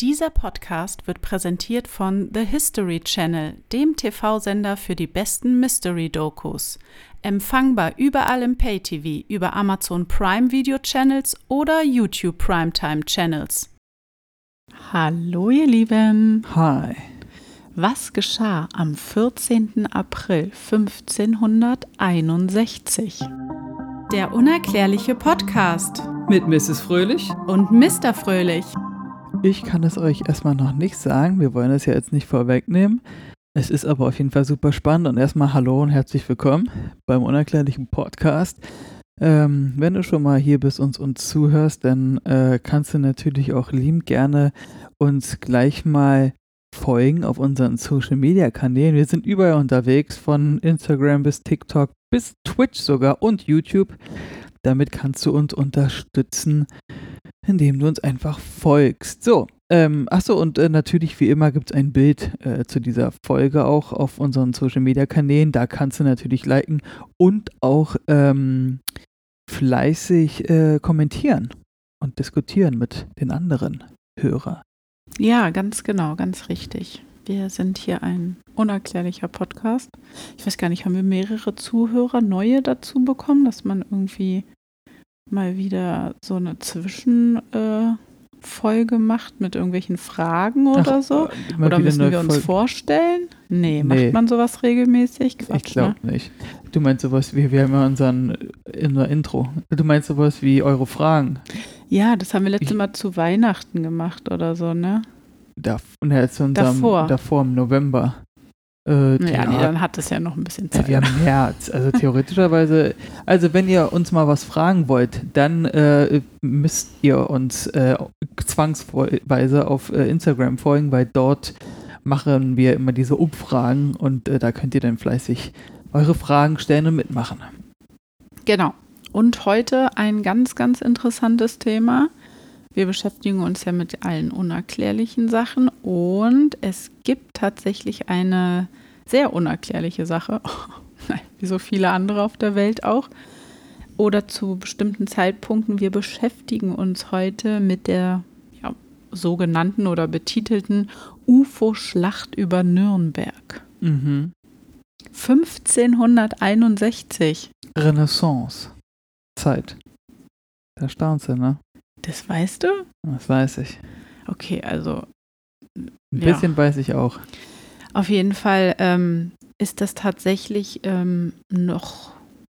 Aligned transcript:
Dieser 0.00 0.30
Podcast 0.30 1.06
wird 1.08 1.20
präsentiert 1.22 1.88
von 1.88 2.30
The 2.32 2.44
History 2.44 3.00
Channel, 3.00 3.56
dem 3.72 3.96
TV-Sender 3.96 4.76
für 4.76 4.94
die 4.94 5.08
besten 5.08 5.58
Mystery-Dokus. 5.58 6.78
Empfangbar 7.22 7.94
überall 7.96 8.42
im 8.42 8.56
Pay-TV, 8.56 9.26
über 9.28 9.56
Amazon 9.56 10.06
Prime 10.06 10.52
Video 10.52 10.78
Channels 10.78 11.34
oder 11.48 11.82
YouTube 11.82 12.38
Primetime 12.38 13.00
Channels. 13.06 13.70
Hallo 14.92 15.50
ihr 15.50 15.66
Lieben. 15.66 16.46
Hi. 16.54 16.94
Was 17.74 18.12
geschah 18.12 18.68
am 18.74 18.94
14. 18.94 19.88
April 19.90 20.52
1561? 20.70 23.18
Der 24.12 24.32
unerklärliche 24.32 25.16
Podcast 25.16 26.04
Mit 26.28 26.46
Mrs. 26.46 26.80
Fröhlich? 26.80 27.28
und 27.48 27.72
Mr. 27.72 28.14
Fröhlich. 28.14 28.64
Ich 29.42 29.62
kann 29.62 29.84
es 29.84 29.98
euch 29.98 30.22
erstmal 30.26 30.54
noch 30.54 30.72
nicht 30.72 30.96
sagen. 30.96 31.40
Wir 31.40 31.54
wollen 31.54 31.70
es 31.70 31.86
ja 31.86 31.94
jetzt 31.94 32.12
nicht 32.12 32.26
vorwegnehmen. 32.26 33.00
Es 33.54 33.70
ist 33.70 33.84
aber 33.84 34.08
auf 34.08 34.18
jeden 34.18 34.30
Fall 34.30 34.44
super 34.44 34.72
spannend. 34.72 35.06
Und 35.06 35.16
erstmal 35.16 35.54
hallo 35.54 35.82
und 35.82 35.90
herzlich 35.90 36.28
willkommen 36.28 36.70
beim 37.06 37.22
unerklärlichen 37.22 37.86
Podcast. 37.88 38.58
Ähm, 39.20 39.74
wenn 39.76 39.94
du 39.94 40.02
schon 40.02 40.22
mal 40.22 40.38
hier 40.38 40.60
bist 40.60 40.80
und 40.80 40.98
uns 40.98 41.28
zuhörst, 41.28 41.84
dann 41.84 42.18
äh, 42.18 42.58
kannst 42.62 42.94
du 42.94 42.98
natürlich 42.98 43.52
auch 43.52 43.72
liebend 43.72 44.06
gerne 44.06 44.52
uns 44.98 45.40
gleich 45.40 45.84
mal 45.84 46.32
folgen 46.74 47.24
auf 47.24 47.38
unseren 47.38 47.76
Social 47.76 48.16
Media 48.16 48.50
Kanälen. 48.50 48.94
Wir 48.94 49.06
sind 49.06 49.26
überall 49.26 49.54
unterwegs, 49.54 50.16
von 50.16 50.58
Instagram 50.58 51.22
bis 51.22 51.42
TikTok 51.42 51.90
bis 52.10 52.34
Twitch 52.44 52.80
sogar 52.80 53.22
und 53.22 53.46
YouTube. 53.46 53.96
Damit 54.62 54.92
kannst 54.92 55.24
du 55.26 55.32
uns 55.32 55.54
unterstützen, 55.54 56.66
indem 57.48 57.78
du 57.78 57.88
uns 57.88 57.98
einfach 58.00 58.38
folgst. 58.38 59.24
So, 59.24 59.46
ähm, 59.70 60.06
achso, 60.10 60.40
und 60.40 60.58
äh, 60.58 60.68
natürlich 60.68 61.18
wie 61.20 61.30
immer 61.30 61.52
gibt 61.52 61.70
es 61.70 61.76
ein 61.76 61.92
Bild 61.92 62.32
äh, 62.44 62.64
zu 62.64 62.80
dieser 62.80 63.12
Folge 63.24 63.64
auch 63.64 63.92
auf 63.92 64.18
unseren 64.18 64.52
Social 64.52 64.80
Media 64.80 65.06
Kanälen. 65.06 65.52
Da 65.52 65.66
kannst 65.66 66.00
du 66.00 66.04
natürlich 66.04 66.46
liken 66.46 66.80
und 67.18 67.50
auch 67.60 67.96
ähm, 68.06 68.80
fleißig 69.50 70.48
äh, 70.48 70.78
kommentieren 70.80 71.50
und 72.02 72.18
diskutieren 72.18 72.78
mit 72.78 73.06
den 73.20 73.30
anderen 73.30 73.84
Hörern. 74.18 74.62
Ja, 75.18 75.50
ganz 75.50 75.84
genau, 75.84 76.16
ganz 76.16 76.48
richtig. 76.48 77.02
Wir 77.26 77.50
sind 77.50 77.76
hier 77.76 78.02
ein 78.02 78.36
unerklärlicher 78.54 79.28
Podcast. 79.28 79.90
Ich 80.38 80.46
weiß 80.46 80.56
gar 80.56 80.70
nicht, 80.70 80.86
haben 80.86 80.94
wir 80.94 81.02
mehrere 81.02 81.54
Zuhörer, 81.54 82.22
neue 82.22 82.62
dazu 82.62 83.04
bekommen, 83.04 83.44
dass 83.44 83.64
man 83.64 83.82
irgendwie 83.82 84.44
mal 85.32 85.56
wieder 85.56 86.14
so 86.24 86.36
eine 86.36 86.58
Zwischenfolge 86.58 88.94
äh, 88.94 88.98
macht 88.98 89.40
mit 89.40 89.54
irgendwelchen 89.54 89.96
Fragen 89.96 90.66
oder 90.66 90.96
Ach, 90.98 91.02
so? 91.02 91.28
äh, 91.28 91.62
Oder 91.64 91.78
müssen 91.78 92.10
wir 92.10 92.18
uns 92.20 92.28
Folge- 92.28 92.42
vorstellen? 92.42 93.28
Nee, 93.48 93.82
Nee. 93.82 94.04
macht 94.04 94.12
man 94.12 94.28
sowas 94.28 94.62
regelmäßig? 94.62 95.36
Ich 95.40 95.46
Quatsch, 95.46 95.72
glaube 95.72 95.94
ne? 96.02 96.12
nicht. 96.12 96.30
Du 96.72 96.80
meinst 96.80 97.02
sowas 97.02 97.34
wie, 97.34 97.50
wir 97.50 97.62
haben 97.62 97.72
ja 97.72 97.86
unseren 97.86 98.36
in 98.72 98.94
der 98.94 99.08
Intro. 99.08 99.48
Du 99.70 99.84
meinst 99.84 100.08
sowas 100.08 100.42
wie 100.42 100.62
eure 100.62 100.86
Fragen. 100.86 101.38
Ja, 101.88 102.16
das 102.16 102.34
haben 102.34 102.44
wir 102.44 102.50
letztes 102.50 102.72
Ich- 102.72 102.76
Mal 102.76 102.92
zu 102.92 103.16
Weihnachten 103.16 103.82
gemacht 103.82 104.30
oder 104.30 104.54
so, 104.54 104.74
ne? 104.74 105.02
Da, 105.56 105.78
und 106.00 106.12
jetzt 106.12 106.36
zu 106.36 106.44
unserem, 106.44 106.74
Davor. 106.76 107.06
davor 107.08 107.42
im 107.42 107.54
November. 107.54 108.14
Äh, 108.88 109.32
Ja, 109.32 109.44
nee, 109.46 109.58
dann 109.58 109.80
hat 109.80 109.98
es 109.98 110.08
ja 110.10 110.18
noch 110.18 110.36
ein 110.36 110.44
bisschen 110.44 110.70
Zeit. 110.70 110.88
wir 110.88 110.96
haben 110.96 111.24
März. 111.24 111.70
Also 111.70 111.90
theoretischerweise, 111.90 112.94
also 113.26 113.52
wenn 113.52 113.68
ihr 113.68 113.92
uns 113.92 114.12
mal 114.12 114.26
was 114.26 114.44
fragen 114.44 114.88
wollt, 114.88 115.20
dann 115.34 115.66
äh, 115.66 116.22
müsst 116.40 116.90
ihr 117.02 117.28
uns 117.28 117.66
äh, 117.68 117.96
zwangsweise 118.44 119.68
auf 119.68 119.92
äh, 119.92 120.08
Instagram 120.08 120.58
folgen, 120.58 120.90
weil 120.90 121.06
dort 121.06 121.54
machen 122.04 122.56
wir 122.56 122.74
immer 122.74 122.92
diese 122.92 123.16
Umfragen 123.16 123.94
und 123.94 124.28
äh, 124.28 124.38
da 124.38 124.52
könnt 124.52 124.74
ihr 124.74 124.80
dann 124.80 124.96
fleißig 124.96 125.52
eure 125.92 126.14
Fragen 126.14 126.58
stellen 126.58 126.86
und 126.86 126.96
mitmachen. 126.96 127.38
Genau. 128.44 128.72
Und 129.12 129.44
heute 129.46 129.96
ein 129.96 130.22
ganz, 130.22 130.54
ganz 130.54 130.80
interessantes 130.80 131.58
Thema. 131.58 132.08
Wir 132.78 132.86
beschäftigen 132.86 133.40
uns 133.40 133.64
ja 133.64 133.72
mit 133.72 134.06
allen 134.06 134.30
unerklärlichen 134.30 135.28
Sachen 135.28 135.68
und 135.82 136.56
es 136.60 136.92
gibt 137.02 137.34
tatsächlich 137.34 138.08
eine 138.08 138.68
sehr 139.04 139.32
unerklärliche 139.32 140.06
Sache, 140.06 140.40
Nein, 141.08 141.18
wie 141.40 141.46
so 141.46 141.58
viele 141.58 141.90
andere 141.90 142.22
auf 142.22 142.36
der 142.36 142.54
Welt 142.54 142.84
auch, 142.84 143.08
oder 143.96 144.28
zu 144.28 144.60
bestimmten 144.60 145.08
Zeitpunkten. 145.08 145.80
Wir 145.80 145.90
beschäftigen 145.90 146.72
uns 146.72 147.10
heute 147.10 147.58
mit 147.58 147.88
der 147.88 148.22
ja, 148.62 148.72
sogenannten 149.10 149.88
oder 149.88 150.06
betitelten 150.06 150.88
UFO-Schlacht 151.26 152.36
über 152.36 152.62
Nürnberg. 152.62 153.64
Mhm. 153.80 154.30
1561. 155.06 157.50
Renaissance. 157.76 158.70
Zeit. 159.36 159.76
Da 160.76 160.88
staunst 160.88 161.26
du, 161.26 161.34
ne? 161.34 161.58
Das 162.02 162.28
weißt 162.28 162.62
du? 162.64 162.68
Das 163.06 163.28
weiß 163.28 163.58
ich. 163.58 163.78
Okay, 164.26 164.62
also 164.62 165.04
Ein 165.76 165.90
Ja. 166.12 166.32
bisschen 166.32 166.56
weiß 166.56 166.76
ich 166.78 166.94
auch. 166.94 167.18
Auf 167.94 168.08
jeden 168.08 168.32
Fall 168.32 168.74
ähm, 168.78 169.32
ist 169.58 169.80
das 169.80 169.94
tatsächlich 169.94 170.80
ähm, 170.84 171.32
noch 171.50 172.12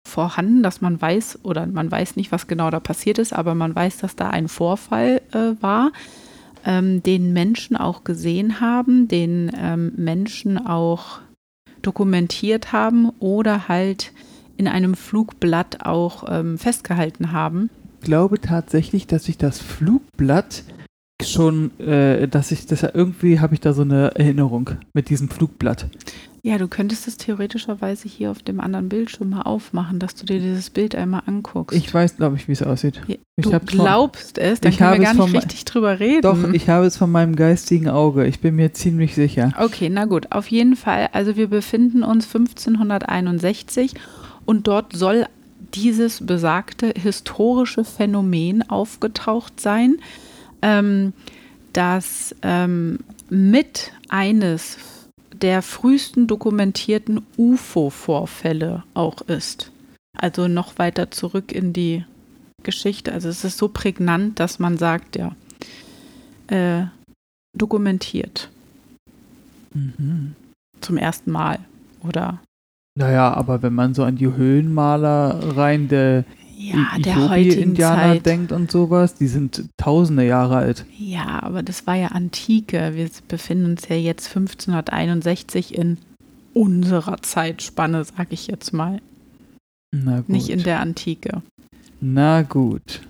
vorhanden, 0.07 0.63
dass 0.63 0.81
man 0.81 1.01
weiß, 1.01 1.39
oder 1.43 1.65
man 1.65 1.91
weiß 1.91 2.15
nicht, 2.15 2.31
was 2.31 2.47
genau 2.47 2.69
da 2.69 2.79
passiert 2.79 3.17
ist, 3.19 3.33
aber 3.33 3.55
man 3.55 3.75
weiß, 3.75 3.97
dass 3.97 4.15
da 4.15 4.29
ein 4.29 4.47
Vorfall 4.47 5.21
äh, 5.31 5.61
war, 5.61 5.91
ähm, 6.65 7.01
den 7.03 7.33
Menschen 7.33 7.75
auch 7.77 8.03
gesehen 8.03 8.59
haben, 8.59 9.07
den 9.07 9.51
ähm, 9.55 9.93
Menschen 9.95 10.57
auch 10.65 11.19
dokumentiert 11.81 12.71
haben 12.71 13.09
oder 13.19 13.67
halt 13.67 14.11
in 14.57 14.67
einem 14.67 14.95
Flugblatt 14.95 15.85
auch 15.85 16.25
ähm, 16.29 16.57
festgehalten 16.57 17.31
haben. 17.31 17.69
Glaube 18.01 18.39
tatsächlich, 18.39 19.07
dass 19.07 19.27
ich 19.29 19.37
das 19.37 19.59
Flugblatt 19.59 20.63
schon, 21.21 21.77
äh, 21.79 22.27
dass 22.27 22.51
ich 22.51 22.65
das 22.65 22.83
irgendwie 22.83 23.39
habe 23.39 23.53
ich 23.53 23.59
da 23.59 23.73
so 23.73 23.81
eine 23.81 24.15
Erinnerung 24.15 24.69
mit 24.93 25.09
diesem 25.09 25.29
Flugblatt. 25.29 25.87
Ja, 26.41 26.57
du 26.57 26.69
könntest 26.69 27.05
es 27.09 27.17
theoretischerweise 27.17 28.07
hier 28.07 28.31
auf 28.31 28.41
dem 28.41 28.61
anderen 28.61 28.87
Bildschirm 28.87 29.31
mal 29.31 29.41
aufmachen, 29.41 29.99
dass 29.99 30.15
du 30.15 30.25
dir 30.25 30.39
dieses 30.39 30.69
Bild 30.69 30.95
einmal 30.95 31.23
anguckst. 31.25 31.77
Ich 31.77 31.93
weiß, 31.93 32.15
glaube 32.15 32.37
ich, 32.37 32.47
wie 32.47 32.53
es 32.53 32.63
aussieht. 32.63 33.01
Ja, 33.07 33.15
ich 33.35 33.43
du 33.45 33.51
hab's 33.53 33.69
von- 33.73 33.83
glaubst 33.83 34.37
es, 34.37 34.61
dann 34.61 34.71
ich 34.71 34.77
können 34.77 35.01
wir 35.01 35.13
gar 35.13 35.13
nicht 35.15 35.33
richtig 35.35 35.65
drüber 35.65 35.99
reden. 35.99 36.21
Doch, 36.21 36.53
ich 36.53 36.69
habe 36.69 36.85
es 36.85 36.95
von 36.95 37.11
meinem 37.11 37.35
geistigen 37.35 37.89
Auge. 37.89 38.25
Ich 38.25 38.39
bin 38.39 38.55
mir 38.55 38.71
ziemlich 38.71 39.15
sicher. 39.15 39.51
Okay, 39.59 39.89
na 39.89 40.05
gut, 40.05 40.31
auf 40.31 40.47
jeden 40.47 40.77
Fall. 40.77 41.09
Also 41.11 41.35
wir 41.35 41.47
befinden 41.49 42.03
uns 42.03 42.25
1561 42.33 43.93
und 44.45 44.67
dort 44.67 44.95
soll 44.95 45.25
dieses 45.73 46.25
besagte 46.25 46.93
historische 46.95 47.83
Phänomen 47.83 48.67
aufgetaucht 48.69 49.59
sein, 49.59 49.97
ähm, 50.61 51.13
das 51.73 52.35
ähm, 52.41 52.99
mit 53.29 53.91
eines 54.09 54.77
der 55.33 55.61
frühesten 55.61 56.27
dokumentierten 56.27 57.21
UFO-Vorfälle 57.37 58.83
auch 58.93 59.21
ist. 59.21 59.71
Also 60.17 60.47
noch 60.47 60.77
weiter 60.77 61.11
zurück 61.11 61.51
in 61.51 61.71
die 61.71 62.03
Geschichte. 62.63 63.13
Also 63.13 63.29
es 63.29 63.43
ist 63.43 63.57
so 63.57 63.69
prägnant, 63.69 64.39
dass 64.39 64.59
man 64.59 64.77
sagt, 64.77 65.15
ja, 65.15 65.35
äh, 66.47 66.87
dokumentiert 67.57 68.49
Mhm. 69.73 70.35
zum 70.81 70.97
ersten 70.97 71.31
Mal. 71.31 71.59
Oder 72.01 72.39
Naja, 72.99 73.33
aber 73.33 73.61
wenn 73.61 73.73
man 73.73 73.93
so 73.93 74.03
an 74.03 74.17
die 74.17 74.27
Höhlenmaler 74.27 75.55
rein 75.57 75.87
der 75.87 76.25
ja, 76.57 76.75
I- 76.97 77.01
der 77.01 77.15
heutigen 77.29 77.49
Ethiopi-Indianer 77.51 78.13
Zeit. 78.15 78.25
denkt 78.25 78.51
und 78.51 78.69
sowas, 78.69 79.15
die 79.15 79.27
sind 79.27 79.63
tausende 79.77 80.25
Jahre 80.27 80.57
alt. 80.57 80.85
Ja, 80.97 81.41
aber 81.41 81.63
das 81.63 81.87
war 81.87 81.95
ja 81.95 82.07
Antike. 82.09 82.91
Wir 82.95 83.09
befinden 83.29 83.65
uns 83.71 83.87
ja 83.87 83.95
jetzt 83.95 84.27
1561 84.27 85.73
in 85.77 85.97
unserer 86.53 87.21
Zeitspanne, 87.21 88.03
sag 88.03 88.33
ich 88.33 88.47
jetzt 88.47 88.73
mal. 88.73 88.99
Na 89.95 90.17
gut. 90.17 90.27
Nicht 90.29 90.49
in 90.49 90.63
der 90.63 90.81
Antike. 90.81 91.41
Na 92.01 92.41
gut. 92.41 93.01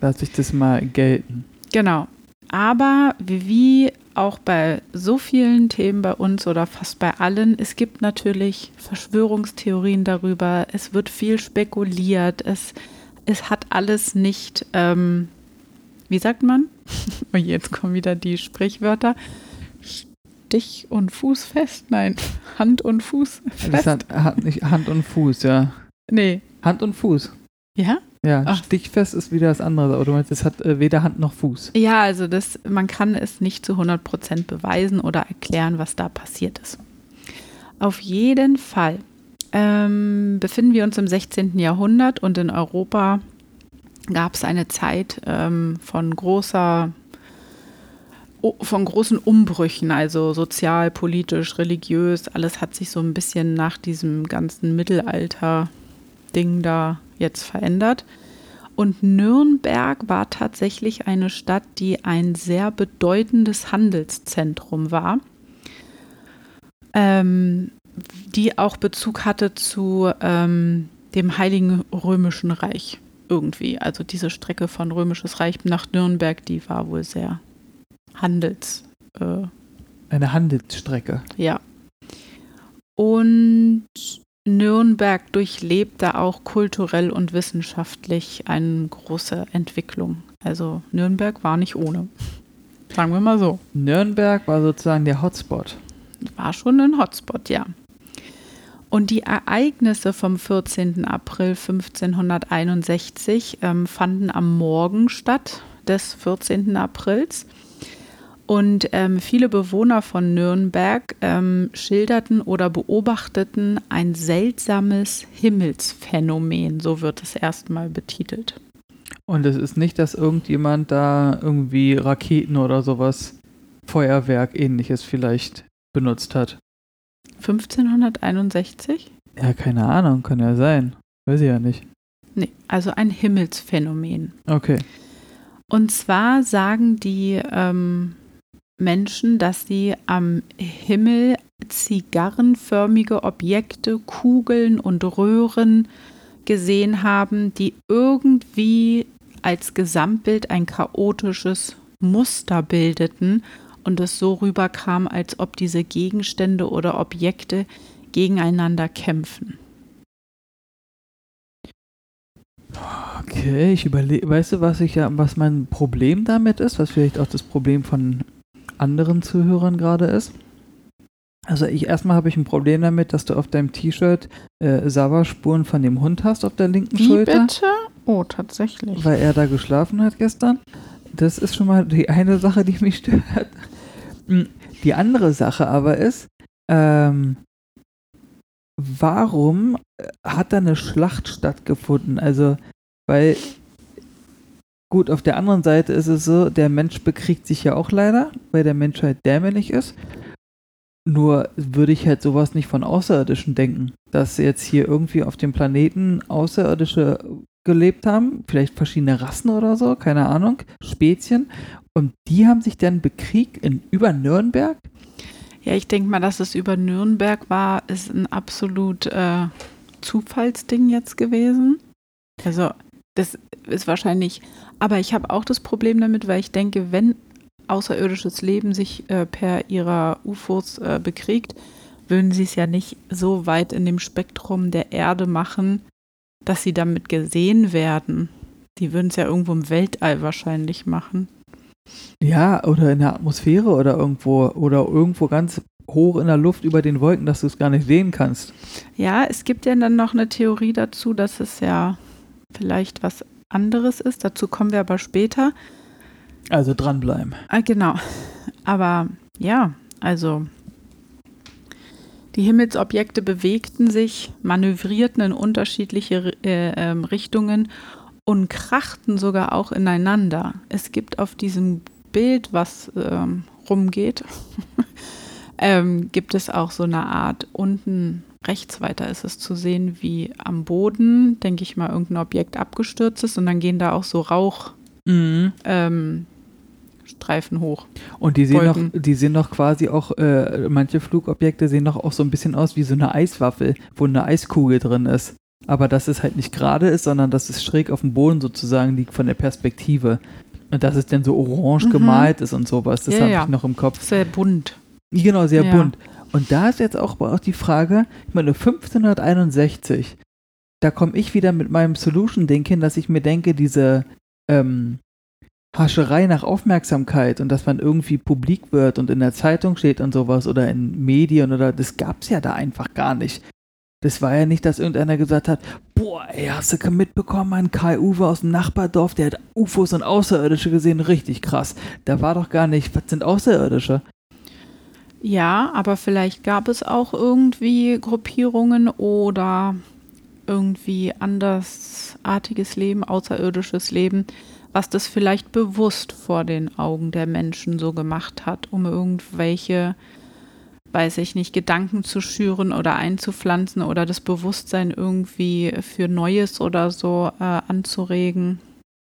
Lass 0.00 0.20
ich 0.20 0.32
das 0.32 0.52
mal 0.52 0.84
gelten. 0.84 1.44
Genau. 1.72 2.08
Aber 2.50 3.14
wie 3.24 3.92
auch 4.14 4.38
bei 4.38 4.82
so 4.92 5.18
vielen 5.18 5.68
Themen 5.68 6.02
bei 6.02 6.14
uns 6.14 6.46
oder 6.46 6.66
fast 6.66 6.98
bei 6.98 7.12
allen, 7.18 7.58
es 7.58 7.76
gibt 7.76 8.02
natürlich 8.02 8.72
Verschwörungstheorien 8.76 10.04
darüber. 10.04 10.66
Es 10.72 10.92
wird 10.94 11.08
viel 11.08 11.38
spekuliert. 11.38 12.42
Es, 12.44 12.74
es 13.26 13.50
hat 13.50 13.66
alles 13.70 14.14
nicht, 14.14 14.66
ähm, 14.72 15.28
wie 16.08 16.18
sagt 16.18 16.42
man? 16.42 16.66
Oh, 17.32 17.36
jetzt 17.36 17.70
kommen 17.70 17.94
wieder 17.94 18.16
die 18.16 18.36
Sprichwörter. 18.38 19.14
Stich 19.80 20.86
und 20.88 21.12
Fuß 21.12 21.44
fest? 21.44 21.86
Nein, 21.90 22.16
Hand 22.58 22.82
und 22.82 23.02
Fuß 23.04 23.42
Das 23.44 23.60
fest? 23.60 23.86
hat, 23.86 24.08
hat 24.10 24.42
nicht 24.42 24.62
Hand 24.64 24.88
und 24.88 25.04
Fuß, 25.04 25.44
ja. 25.44 25.72
Nee. 26.10 26.40
Hand 26.62 26.82
und 26.82 26.94
Fuß. 26.94 27.30
Ja? 27.78 27.98
Ja, 28.24 28.42
Ach. 28.44 28.64
stichfest 28.64 29.14
ist 29.14 29.32
wieder 29.32 29.48
das 29.48 29.60
andere. 29.60 29.94
Aber 29.94 30.04
du 30.04 30.12
meinst, 30.12 30.30
es 30.30 30.44
hat 30.44 30.60
äh, 30.60 30.78
weder 30.78 31.02
Hand 31.02 31.18
noch 31.18 31.32
Fuß. 31.32 31.72
Ja, 31.74 32.02
also 32.02 32.26
das, 32.26 32.58
man 32.68 32.86
kann 32.86 33.14
es 33.14 33.40
nicht 33.40 33.64
zu 33.64 33.72
100 33.72 34.04
Prozent 34.04 34.46
beweisen 34.46 35.00
oder 35.00 35.20
erklären, 35.28 35.78
was 35.78 35.96
da 35.96 36.08
passiert 36.08 36.58
ist. 36.58 36.78
Auf 37.78 38.00
jeden 38.00 38.58
Fall 38.58 38.98
ähm, 39.52 40.36
befinden 40.38 40.74
wir 40.74 40.84
uns 40.84 40.98
im 40.98 41.06
16. 41.06 41.58
Jahrhundert 41.58 42.22
und 42.22 42.36
in 42.36 42.50
Europa 42.50 43.20
gab 44.12 44.34
es 44.34 44.44
eine 44.44 44.68
Zeit 44.68 45.20
ähm, 45.26 45.76
von 45.80 46.14
großer 46.14 46.92
von 48.62 48.86
großen 48.86 49.18
Umbrüchen, 49.18 49.90
also 49.90 50.32
sozial, 50.32 50.90
politisch, 50.90 51.58
religiös, 51.58 52.26
alles 52.28 52.62
hat 52.62 52.74
sich 52.74 52.90
so 52.90 52.98
ein 53.00 53.12
bisschen 53.12 53.52
nach 53.52 53.76
diesem 53.76 54.26
ganzen 54.28 54.74
Mittelalter-Ding 56.30 56.62
da 56.62 57.00
jetzt 57.18 57.42
verändert. 57.42 58.04
Und 58.76 59.02
Nürnberg 59.02 60.08
war 60.08 60.30
tatsächlich 60.30 61.06
eine 61.06 61.28
Stadt, 61.28 61.64
die 61.78 62.04
ein 62.04 62.34
sehr 62.34 62.70
bedeutendes 62.70 63.72
Handelszentrum 63.72 64.90
war, 64.90 65.18
ähm, 66.94 67.72
die 68.34 68.56
auch 68.56 68.76
Bezug 68.78 69.26
hatte 69.26 69.54
zu 69.54 70.10
ähm, 70.20 70.88
dem 71.14 71.36
Heiligen 71.36 71.84
Römischen 71.92 72.52
Reich 72.52 72.98
irgendwie. 73.28 73.78
Also 73.78 74.02
diese 74.02 74.30
Strecke 74.30 74.66
von 74.66 74.92
Römisches 74.92 75.40
Reich 75.40 75.56
nach 75.64 75.86
Nürnberg, 75.92 76.44
die 76.46 76.66
war 76.68 76.88
wohl 76.88 77.04
sehr 77.04 77.40
handels. 78.14 78.84
Äh, 79.20 79.42
Eine 80.08 80.32
Handelsstrecke. 80.32 81.22
ja. 81.36 81.60
Und 82.96 83.84
Nürnberg 84.46 85.30
durchlebte 85.32 86.14
auch 86.14 86.44
kulturell 86.44 87.10
und 87.10 87.34
wissenschaftlich 87.34 88.44
eine 88.46 88.88
große 88.88 89.44
Entwicklung. 89.52 90.22
Also 90.42 90.80
Nürnberg 90.92 91.44
war 91.44 91.58
nicht 91.58 91.76
ohne. 91.76 92.08
Sagen 92.94 93.12
wir 93.12 93.20
mal 93.20 93.38
so. 93.38 93.58
Nürnberg 93.74 94.48
war 94.48 94.62
sozusagen 94.62 95.04
der 95.04 95.20
Hotspot. 95.20 95.76
War 96.36 96.54
schon 96.54 96.80
ein 96.80 96.98
Hotspot, 96.98 97.50
ja. 97.50 97.66
Und 98.88 99.10
die 99.10 99.20
Ereignisse 99.20 100.12
vom 100.12 100.38
14. 100.38 101.04
April 101.04 101.50
1561 101.50 103.58
ähm, 103.62 103.86
fanden 103.86 104.30
am 104.30 104.58
Morgen 104.58 105.08
statt 105.08 105.62
des 105.86 106.14
14. 106.14 106.76
Aprils. 106.76 107.46
Und 108.50 108.88
ähm, 108.90 109.20
viele 109.20 109.48
Bewohner 109.48 110.02
von 110.02 110.34
Nürnberg 110.34 111.14
ähm, 111.20 111.70
schilderten 111.72 112.40
oder 112.40 112.68
beobachteten 112.68 113.78
ein 113.90 114.16
seltsames 114.16 115.24
Himmelsphänomen, 115.30 116.80
so 116.80 117.00
wird 117.00 117.22
es 117.22 117.36
erstmal 117.36 117.88
betitelt. 117.88 118.60
Und 119.24 119.46
es 119.46 119.54
ist 119.54 119.76
nicht, 119.76 120.00
dass 120.00 120.14
irgendjemand 120.14 120.90
da 120.90 121.38
irgendwie 121.40 121.94
Raketen 121.94 122.56
oder 122.56 122.82
sowas, 122.82 123.38
Feuerwerk 123.86 124.58
ähnliches 124.58 125.04
vielleicht 125.04 125.64
benutzt 125.92 126.34
hat. 126.34 126.58
1561? 127.36 129.12
Ja, 129.40 129.52
keine 129.52 129.86
Ahnung, 129.86 130.24
kann 130.24 130.40
ja 130.40 130.56
sein. 130.56 130.96
Weiß 131.26 131.40
ich 131.40 131.46
ja 131.46 131.60
nicht. 131.60 131.86
Nee, 132.34 132.50
also 132.66 132.90
ein 132.96 133.10
Himmelsphänomen. 133.10 134.32
Okay. 134.48 134.80
Und 135.70 135.92
zwar 135.92 136.42
sagen 136.42 136.96
die 136.96 137.40
ähm, 137.52 138.16
Menschen, 138.80 139.38
dass 139.38 139.66
sie 139.66 139.94
am 140.06 140.42
Himmel 140.56 141.36
zigarrenförmige 141.68 143.22
Objekte, 143.22 143.98
Kugeln 143.98 144.80
und 144.80 145.04
Röhren 145.04 145.88
gesehen 146.44 147.02
haben, 147.02 147.54
die 147.54 147.74
irgendwie 147.88 149.06
als 149.42 149.74
Gesamtbild 149.74 150.50
ein 150.50 150.66
chaotisches 150.66 151.76
Muster 152.00 152.62
bildeten 152.62 153.42
und 153.84 154.00
es 154.00 154.18
so 154.18 154.34
rüberkam, 154.34 155.06
als 155.06 155.38
ob 155.38 155.56
diese 155.56 155.84
Gegenstände 155.84 156.68
oder 156.68 156.98
Objekte 156.98 157.66
gegeneinander 158.12 158.88
kämpfen. 158.88 159.58
Okay, 163.20 163.72
ich 163.72 163.84
überlege, 163.84 164.28
weißt 164.28 164.52
du, 164.52 164.60
was 164.60 164.80
ich 164.80 164.94
ja, 164.96 165.08
was 165.16 165.36
mein 165.36 165.66
Problem 165.66 166.24
damit 166.24 166.60
ist, 166.60 166.78
was 166.78 166.90
vielleicht 166.90 167.18
auch 167.18 167.26
das 167.26 167.42
Problem 167.42 167.84
von 167.84 168.20
anderen 168.78 169.22
Zuhörern 169.22 169.76
gerade 169.76 170.06
ist? 170.06 170.32
Also 171.46 171.66
ich 171.66 171.86
erstmal 171.88 172.16
habe 172.16 172.28
ich 172.28 172.36
ein 172.36 172.44
Problem 172.44 172.82
damit, 172.82 173.12
dass 173.12 173.24
du 173.24 173.34
auf 173.34 173.48
deinem 173.48 173.72
T-Shirt 173.72 174.28
äh, 174.62 174.88
Sauerspuren 174.88 175.64
von 175.64 175.82
dem 175.82 176.00
Hund 176.00 176.22
hast 176.22 176.44
auf 176.44 176.54
der 176.54 176.68
linken 176.68 176.98
Schulter, 176.98 177.46
Oh, 178.04 178.24
tatsächlich. 178.24 179.04
weil 179.04 179.18
er 179.20 179.32
da 179.32 179.46
geschlafen 179.46 180.02
hat 180.02 180.18
gestern. 180.18 180.58
Das 181.12 181.38
ist 181.38 181.56
schon 181.56 181.66
mal 181.66 181.84
die 181.84 182.08
eine 182.08 182.38
Sache, 182.38 182.64
die 182.64 182.76
mich 182.84 182.98
stört. 182.98 183.22
Mm, 184.28 184.42
Die 184.84 184.94
andere 184.94 185.32
Sache 185.32 185.66
aber 185.66 185.96
ist, 185.96 186.28
ähm, 186.70 187.36
warum 188.80 189.76
hat 190.24 190.52
da 190.52 190.58
eine 190.58 190.76
Schlacht 190.76 191.28
stattgefunden? 191.28 192.18
Also, 192.18 192.56
weil, 193.08 193.36
gut, 194.90 195.10
auf 195.10 195.22
der 195.22 195.36
anderen 195.36 195.62
Seite 195.62 195.92
ist 195.92 196.08
es 196.08 196.24
so, 196.24 196.50
der 196.50 196.68
Mensch 196.68 197.02
bekriegt 197.02 197.46
sich 197.46 197.64
ja 197.64 197.74
auch 197.74 197.90
leider, 197.90 198.30
weil 198.52 198.64
der 198.64 198.74
Mensch 198.74 199.02
halt 199.02 199.24
dämlich 199.24 199.70
ist. 199.70 199.94
Nur 201.08 201.48
würde 201.56 201.92
ich 201.92 202.06
halt 202.06 202.20
sowas 202.20 202.54
nicht 202.54 202.66
von 202.66 202.84
Außerirdischen 202.84 203.54
denken, 203.54 203.92
dass 204.10 204.36
jetzt 204.36 204.62
hier 204.62 204.86
irgendwie 204.86 205.22
auf 205.22 205.36
dem 205.36 205.52
Planeten 205.52 206.20
Außerirdische 206.28 207.18
gelebt 207.64 208.06
haben, 208.06 208.44
vielleicht 208.48 208.74
verschiedene 208.74 209.20
Rassen 209.20 209.50
oder 209.50 209.76
so, 209.76 209.96
keine 209.96 210.26
Ahnung, 210.26 210.58
Spezien. 210.82 211.50
Und 211.94 212.12
die 212.28 212.46
haben 212.46 212.62
sich 212.62 212.76
dann 212.76 213.00
bekriegt 213.00 213.58
in 213.58 213.82
über 213.90 214.12
Nürnberg. 214.12 214.78
Ja, 215.62 215.74
ich 215.74 215.86
denke 215.86 216.08
mal, 216.08 216.20
dass 216.20 216.40
es 216.40 216.54
über 216.54 216.76
Nürnberg 216.76 217.50
war, 217.50 217.82
ist 217.88 218.10
ein 218.10 218.26
absolut 218.26 219.06
äh, 219.06 219.46
Zufallsding 220.00 220.88
jetzt 220.88 221.16
gewesen. 221.16 221.78
Also, 222.44 222.70
das 223.20 223.38
ist 223.68 223.86
wahrscheinlich, 223.86 224.40
aber 224.78 224.98
ich 224.98 225.12
habe 225.12 225.28
auch 225.28 225.44
das 225.44 225.60
Problem 225.60 226.00
damit, 226.00 226.26
weil 226.26 226.40
ich 226.40 226.50
denke, 226.50 226.90
wenn 226.90 227.14
außerirdisches 227.68 228.40
Leben 228.40 228.72
sich 228.72 229.08
äh, 229.08 229.26
per 229.26 229.68
ihrer 229.68 230.18
UFOs 230.24 230.78
äh, 230.78 230.98
bekriegt, 231.02 231.54
würden 232.08 232.32
sie 232.32 232.44
es 232.44 232.54
ja 232.54 232.66
nicht 232.66 232.96
so 233.10 233.46
weit 233.46 233.72
in 233.72 233.84
dem 233.84 233.98
Spektrum 233.98 234.70
der 234.70 234.90
Erde 234.92 235.26
machen, 235.26 235.82
dass 236.44 236.62
sie 236.62 236.72
damit 236.72 237.08
gesehen 237.08 237.72
werden. 237.72 238.30
Die 238.78 238.92
würden 238.92 239.08
es 239.08 239.16
ja 239.16 239.26
irgendwo 239.26 239.52
im 239.52 239.68
Weltall 239.68 240.22
wahrscheinlich 240.22 240.86
machen. 240.86 241.28
Ja, 242.22 242.64
oder 242.64 242.90
in 242.90 243.00
der 243.00 243.14
Atmosphäre 243.14 243.68
oder 243.68 243.96
irgendwo 243.96 244.46
oder 244.48 244.86
irgendwo 244.86 245.28
ganz 245.28 245.60
hoch 245.88 246.16
in 246.16 246.26
der 246.26 246.36
Luft 246.36 246.64
über 246.64 246.82
den 246.82 247.00
Wolken, 247.00 247.26
dass 247.26 247.42
du 247.42 247.46
es 247.46 247.58
gar 247.58 247.68
nicht 247.68 247.86
sehen 247.86 248.10
kannst. 248.10 248.54
Ja, 248.96 249.24
es 249.24 249.44
gibt 249.44 249.66
ja 249.66 249.74
dann 249.74 249.96
noch 249.96 250.14
eine 250.14 250.28
Theorie 250.28 250.72
dazu, 250.72 251.12
dass 251.12 251.40
es 251.40 251.60
ja 251.60 251.98
vielleicht 252.56 253.02
was 253.02 253.24
anderes 253.48 254.00
ist. 254.00 254.24
Dazu 254.24 254.48
kommen 254.48 254.72
wir 254.72 254.80
aber 254.80 254.98
später. 254.98 255.52
Also 256.48 256.74
dranbleiben. 256.74 257.34
Ah, 257.48 257.60
genau. 257.60 257.94
Aber 258.64 259.08
ja, 259.38 259.74
also 260.00 260.46
die 262.36 262.42
Himmelsobjekte 262.42 263.22
bewegten 263.22 263.90
sich, 263.90 264.32
manövrierten 264.42 265.22
in 265.22 265.32
unterschiedliche 265.32 266.32
äh, 266.44 266.72
ähm, 266.76 267.04
Richtungen 267.04 267.68
und 268.24 268.48
krachten 268.48 269.18
sogar 269.18 269.52
auch 269.52 269.72
ineinander. 269.72 270.54
Es 270.68 270.92
gibt 270.92 271.18
auf 271.18 271.34
diesem 271.34 271.82
Bild, 272.12 272.52
was 272.52 272.92
ähm, 272.96 273.44
rumgeht, 273.68 274.24
ähm, 275.58 276.10
gibt 276.12 276.34
es 276.34 276.50
auch 276.50 276.70
so 276.70 276.84
eine 276.84 277.06
Art 277.06 277.48
unten 277.52 278.24
rechts 278.46 278.80
weiter 278.80 279.08
ist 279.08 279.24
es 279.24 279.38
zu 279.38 279.54
sehen, 279.54 279.98
wie 280.00 280.32
am 280.38 280.64
Boden, 280.64 281.38
denke 281.40 281.62
ich 281.62 281.76
mal, 281.76 281.90
irgendein 281.90 282.16
Objekt 282.18 282.56
abgestürzt 282.56 283.22
ist 283.24 283.36
und 283.38 283.46
dann 283.46 283.60
gehen 283.60 283.78
da 283.78 283.92
auch 283.92 284.04
so 284.04 284.20
Rauch 284.20 284.72
Mhm. 285.06 285.52
ähm, 285.64 286.26
Streifen 287.04 287.60
hoch. 287.60 287.86
Und 288.20 288.36
die 288.36 288.46
sehen 288.46 288.64
noch, 288.64 288.76
Wolken. 288.76 289.02
die 289.02 289.14
sehen 289.14 289.32
noch 289.32 289.50
quasi 289.50 289.88
auch, 289.88 290.12
äh, 290.18 290.68
manche 290.68 291.00
Flugobjekte 291.00 291.68
sehen 291.68 291.84
doch 291.84 291.96
auch 291.96 292.12
so 292.12 292.22
ein 292.22 292.30
bisschen 292.30 292.54
aus 292.54 292.76
wie 292.76 292.82
so 292.84 292.94
eine 292.94 293.14
Eiswaffel, 293.14 293.74
wo 293.96 294.04
eine 294.04 294.24
Eiskugel 294.24 294.78
drin 294.78 295.06
ist. 295.06 295.34
Aber 295.66 295.88
dass 295.88 296.06
es 296.08 296.22
halt 296.22 296.36
nicht 296.36 296.52
gerade 296.52 296.88
ist, 296.88 297.04
sondern 297.04 297.30
dass 297.30 297.50
es 297.50 297.64
schräg 297.64 297.90
auf 297.90 298.02
dem 298.02 298.14
Boden 298.14 298.40
sozusagen 298.40 298.96
liegt 298.96 299.12
von 299.12 299.26
der 299.26 299.34
Perspektive. 299.34 300.20
Und 300.70 300.84
dass 300.84 300.94
es 300.94 301.06
dann 301.06 301.24
so 301.24 301.36
orange 301.36 301.86
Mhm. 301.88 301.90
gemalt 301.92 302.40
ist 302.42 302.52
und 302.52 302.68
sowas. 302.68 303.04
Das 303.04 303.14
Ja, 303.14 303.20
habe 303.22 303.32
ja. 303.32 303.42
ich 303.42 303.48
noch 303.48 303.64
im 303.64 303.74
Kopf. 303.74 304.00
Sehr 304.00 304.24
bunt. 304.24 304.76
Genau, 305.10 305.46
sehr 305.48 305.64
Ja. 305.64 305.74
bunt. 305.74 305.98
Und 306.32 306.52
da 306.52 306.68
ist 306.68 306.80
jetzt 306.80 306.96
auch, 306.96 307.20
auch 307.20 307.40
die 307.40 307.52
Frage, 307.52 308.06
ich 308.28 308.34
meine, 308.34 308.50
1561, 308.50 310.16
da 310.80 310.90
komme 310.90 311.16
ich 311.16 311.34
wieder 311.34 311.52
mit 311.52 311.70
meinem 311.70 311.94
Solution-Ding 311.94 312.64
hin, 312.64 312.80
dass 312.80 312.96
ich 312.96 313.08
mir 313.08 313.20
denke, 313.20 313.54
diese 313.54 314.04
ähm, 314.48 314.98
Hascherei 315.76 316.26
nach 316.26 316.42
Aufmerksamkeit 316.42 317.40
und 317.40 317.48
dass 317.48 317.66
man 317.66 317.78
irgendwie 317.78 318.18
publik 318.18 318.72
wird 318.72 318.98
und 318.98 319.10
in 319.10 319.20
der 319.20 319.32
Zeitung 319.32 319.76
steht 319.76 320.00
und 320.00 320.12
sowas 320.12 320.46
oder 320.46 320.68
in 320.68 321.04
Medien 321.04 321.52
oder 321.52 321.72
das 321.72 321.96
gab 321.96 322.22
es 322.22 322.28
ja 322.28 322.40
da 322.40 322.54
einfach 322.54 322.92
gar 322.94 323.14
nicht. 323.14 323.42
Das 324.02 324.22
war 324.22 324.34
ja 324.34 324.46
nicht, 324.46 324.64
dass 324.64 324.78
irgendeiner 324.78 325.18
gesagt 325.18 325.46
hat, 325.46 325.60
boah, 325.94 326.26
ey, 326.30 326.46
hast 326.46 326.72
du 326.72 326.90
mitbekommen, 326.90 327.52
ein 327.52 327.70
Kai 327.70 327.98
Uwe 327.98 328.26
aus 328.26 328.40
dem 328.40 328.50
Nachbardorf, 328.50 329.14
der 329.14 329.26
hat 329.26 329.40
UFOs 329.54 329.92
und 329.92 330.02
Außerirdische 330.02 330.70
gesehen, 330.70 331.00
richtig 331.00 331.42
krass. 331.42 331.74
Da 332.06 332.22
war 332.22 332.34
doch 332.34 332.48
gar 332.48 332.66
nicht, 332.66 332.96
was 332.96 333.04
sind 333.08 333.22
Außerirdische? 333.22 334.00
Ja, 335.22 335.70
aber 335.74 335.96
vielleicht 335.96 336.44
gab 336.44 336.68
es 336.68 336.82
auch 336.82 337.12
irgendwie 337.12 337.98
Gruppierungen 338.00 338.88
oder 338.88 339.74
irgendwie 340.46 341.12
andersartiges 341.18 342.76
Leben, 342.76 343.04
außerirdisches 343.04 343.90
Leben, 343.90 344.26
was 344.72 344.88
das 344.88 345.06
vielleicht 345.06 345.52
bewusst 345.52 346.12
vor 346.12 346.44
den 346.44 346.78
Augen 346.78 347.10
der 347.10 347.26
Menschen 347.26 347.78
so 347.78 347.92
gemacht 347.92 348.46
hat, 348.46 348.68
um 348.72 348.86
irgendwelche, 348.86 349.94
weiß 350.92 351.18
ich 351.18 351.34
nicht, 351.34 351.52
Gedanken 351.52 352.02
zu 352.02 352.22
schüren 352.22 352.72
oder 352.72 352.96
einzupflanzen 352.96 353.82
oder 353.82 354.06
das 354.06 354.20
Bewusstsein 354.20 354.90
irgendwie 354.90 355.72
für 355.82 356.08
Neues 356.08 356.62
oder 356.62 356.90
so 356.90 357.30
äh, 357.38 357.44
anzuregen 357.68 358.58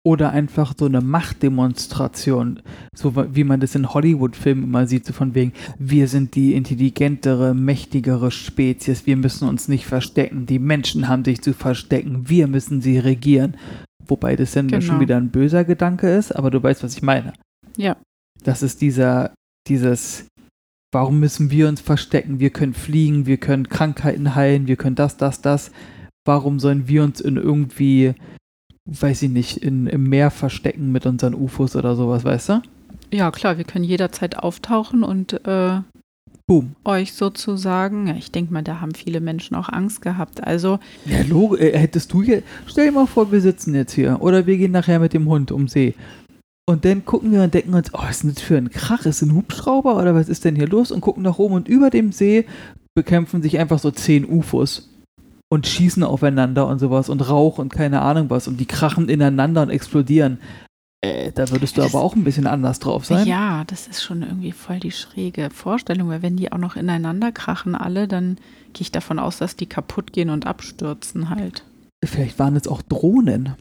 oder 0.05 0.31
einfach 0.31 0.75
so 0.77 0.87
eine 0.87 1.01
Machtdemonstration, 1.01 2.61
so 2.95 3.15
wie 3.35 3.45
man 3.45 3.61
das 3.61 3.77
in 3.77 3.93
Hollywood-Filmen 3.95 4.65
immer 4.65 4.87
sieht, 4.87 5.07
so 5.07 5.13
von 5.13 5.35
wegen, 5.35 5.53
wir 5.79 6.09
sind 6.09 6.35
die 6.35 6.55
intelligentere, 6.55 7.55
mächtigere 7.55 8.33
Spezies, 8.33 9.07
wir 9.07 9.17
müssen 9.17 9.49
uns 9.49 9.69
nicht 9.69 9.87
verstecken, 9.87 10.47
die 10.47 10.59
Menschen 10.59 11.09
haben 11.09 11.25
sich 11.25 11.41
zu 11.41 11.55
verstecken, 11.55 12.29
wir 12.29 12.49
müssen 12.49 12.81
sie 12.81 12.99
regieren. 12.99 13.57
Wobei 14.09 14.35
das 14.35 14.53
dann 14.53 14.67
genau. 14.67 14.81
schon 14.81 15.01
wieder 15.01 15.17
ein 15.17 15.31
böser 15.31 15.65
Gedanke 15.65 16.13
ist, 16.13 16.33
aber 16.33 16.51
du 16.51 16.61
weißt, 16.61 16.83
was 16.83 16.97
ich 16.97 17.03
meine. 17.03 17.33
Ja. 17.77 17.97
Das 18.43 18.65
ist 18.65 18.81
dieser, 18.81 19.33
dieses, 19.69 20.27
warum 20.93 21.21
müssen 21.21 21.53
wir 21.53 21.69
uns 21.69 21.81
verstecken? 21.81 22.41
Wir 22.41 22.51
können 22.51 22.75
fliegen, 22.75 23.27
wir 23.27 23.37
können 23.37 23.69
Krankheiten 23.69 24.35
heilen, 24.35 24.67
wir 24.67 24.77
können 24.77 24.97
das, 24.97 25.17
das, 25.17 25.41
das. 25.41 25.71
Warum 26.25 26.59
sollen 26.59 26.89
wir 26.89 27.05
uns 27.05 27.21
in 27.21 27.37
irgendwie 27.37 28.15
weiß 28.87 29.23
ich 29.23 29.31
nicht, 29.31 29.59
in, 29.59 29.87
im 29.87 30.09
Meer 30.09 30.31
verstecken 30.31 30.93
mit 30.93 31.07
unseren 31.07 31.35
UFOs 31.35 31.77
oder 31.77 31.97
sowas, 31.97 32.25
weißt 32.25 32.49
du? 32.49 32.63
Ja, 33.13 33.31
klar, 33.31 33.59
wir 33.59 33.65
können 33.65 33.85
jederzeit 33.85 34.39
auftauchen 34.39 35.03
und 35.03 35.47
äh, 35.47 35.81
Boom. 36.47 36.75
euch 36.85 37.13
sozusagen, 37.13 38.09
ja, 38.09 38.15
ich 38.15 38.33
denke 38.33 38.53
mal, 38.53 38.63
da 38.63 38.81
haben 38.81 38.95
viele 38.95 39.21
Menschen 39.21 39.55
auch 39.55 39.69
Angst 39.69 40.03
gehabt. 40.03 40.45
Also. 40.45 40.79
Ja, 41.05 41.23
Logo, 41.29 41.57
äh, 41.57 41.79
hättest 41.79 42.13
du 42.13 42.23
hier, 42.23 42.43
stell 42.67 42.87
dir 42.87 42.93
mal 42.93 43.07
vor, 43.07 43.31
wir 43.31 43.41
sitzen 43.41 43.75
jetzt 43.75 43.93
hier 43.93 44.21
oder 44.21 44.47
wir 44.47 44.57
gehen 44.57 44.73
nachher 44.73 44.99
mit 44.99 45.13
dem 45.13 45.29
Hund 45.29 45.53
um 45.53 45.69
See. 45.69 45.95
Und 46.65 46.85
dann 46.85 47.05
gucken 47.05 47.33
wir 47.33 47.43
und 47.43 47.55
denken 47.55 47.75
uns, 47.75 47.93
oh, 47.93 47.99
was 48.03 48.17
ist 48.17 48.23
denn 48.23 48.35
das 48.35 48.43
für 48.43 48.57
ein 48.57 48.71
Krach? 48.71 49.05
Ist 49.05 49.23
ein 49.23 49.35
Hubschrauber 49.35 49.97
oder 49.97 50.15
was 50.15 50.29
ist 50.29 50.45
denn 50.45 50.57
hier 50.57 50.69
los? 50.69 50.91
Und 50.91 51.01
gucken 51.01 51.23
nach 51.23 51.39
oben 51.39 51.55
und 51.55 51.69
über 51.69 51.91
dem 51.91 52.13
See 52.13 52.47
bekämpfen 52.95 53.43
sich 53.43 53.59
einfach 53.59 53.79
so 53.79 53.91
zehn 53.91 54.25
UFOs 54.25 54.92
und 55.53 55.67
schießen 55.67 56.03
aufeinander 56.03 56.67
und 56.67 56.79
sowas 56.79 57.11
und 57.11 57.29
Rauch 57.29 57.59
und 57.59 57.71
keine 57.71 58.01
Ahnung 58.01 58.31
was 58.31 58.49
und 58.49 58.59
die 58.59 58.65
krachen 58.65 59.11
ineinander 59.11 59.61
und 59.61 59.69
explodieren. 59.69 60.39
Äh, 61.03 61.31
da 61.33 61.51
würdest 61.51 61.77
du 61.77 61.83
das, 61.83 61.95
aber 61.95 62.03
auch 62.03 62.17
ein 62.17 62.25
bisschen 62.25 62.47
anders 62.47 62.79
drauf 62.79 63.05
sein. 63.05 63.27
Ja, 63.27 63.63
das 63.67 63.87
ist 63.87 64.03
schon 64.03 64.23
irgendwie 64.23 64.53
voll 64.53 64.81
die 64.81 64.93
schräge 64.93 65.51
Vorstellung, 65.51 66.09
weil 66.09 66.23
wenn 66.23 66.37
die 66.39 66.51
auch 66.53 66.59
noch 66.59 66.75
ineinander 66.75 67.33
krachen 67.33 67.75
alle, 67.75 68.09
dann 68.09 68.39
gehe 68.73 68.81
ich 68.81 68.93
davon 68.93 69.19
aus, 69.19 69.37
dass 69.37 69.55
die 69.55 69.67
kaputt 69.67 70.15
gehen 70.15 70.31
und 70.31 70.47
abstürzen 70.47 71.29
halt. 71.29 71.65
Vielleicht 72.03 72.39
waren 72.39 72.57
es 72.57 72.67
auch 72.67 72.81
Drohnen. 72.81 73.55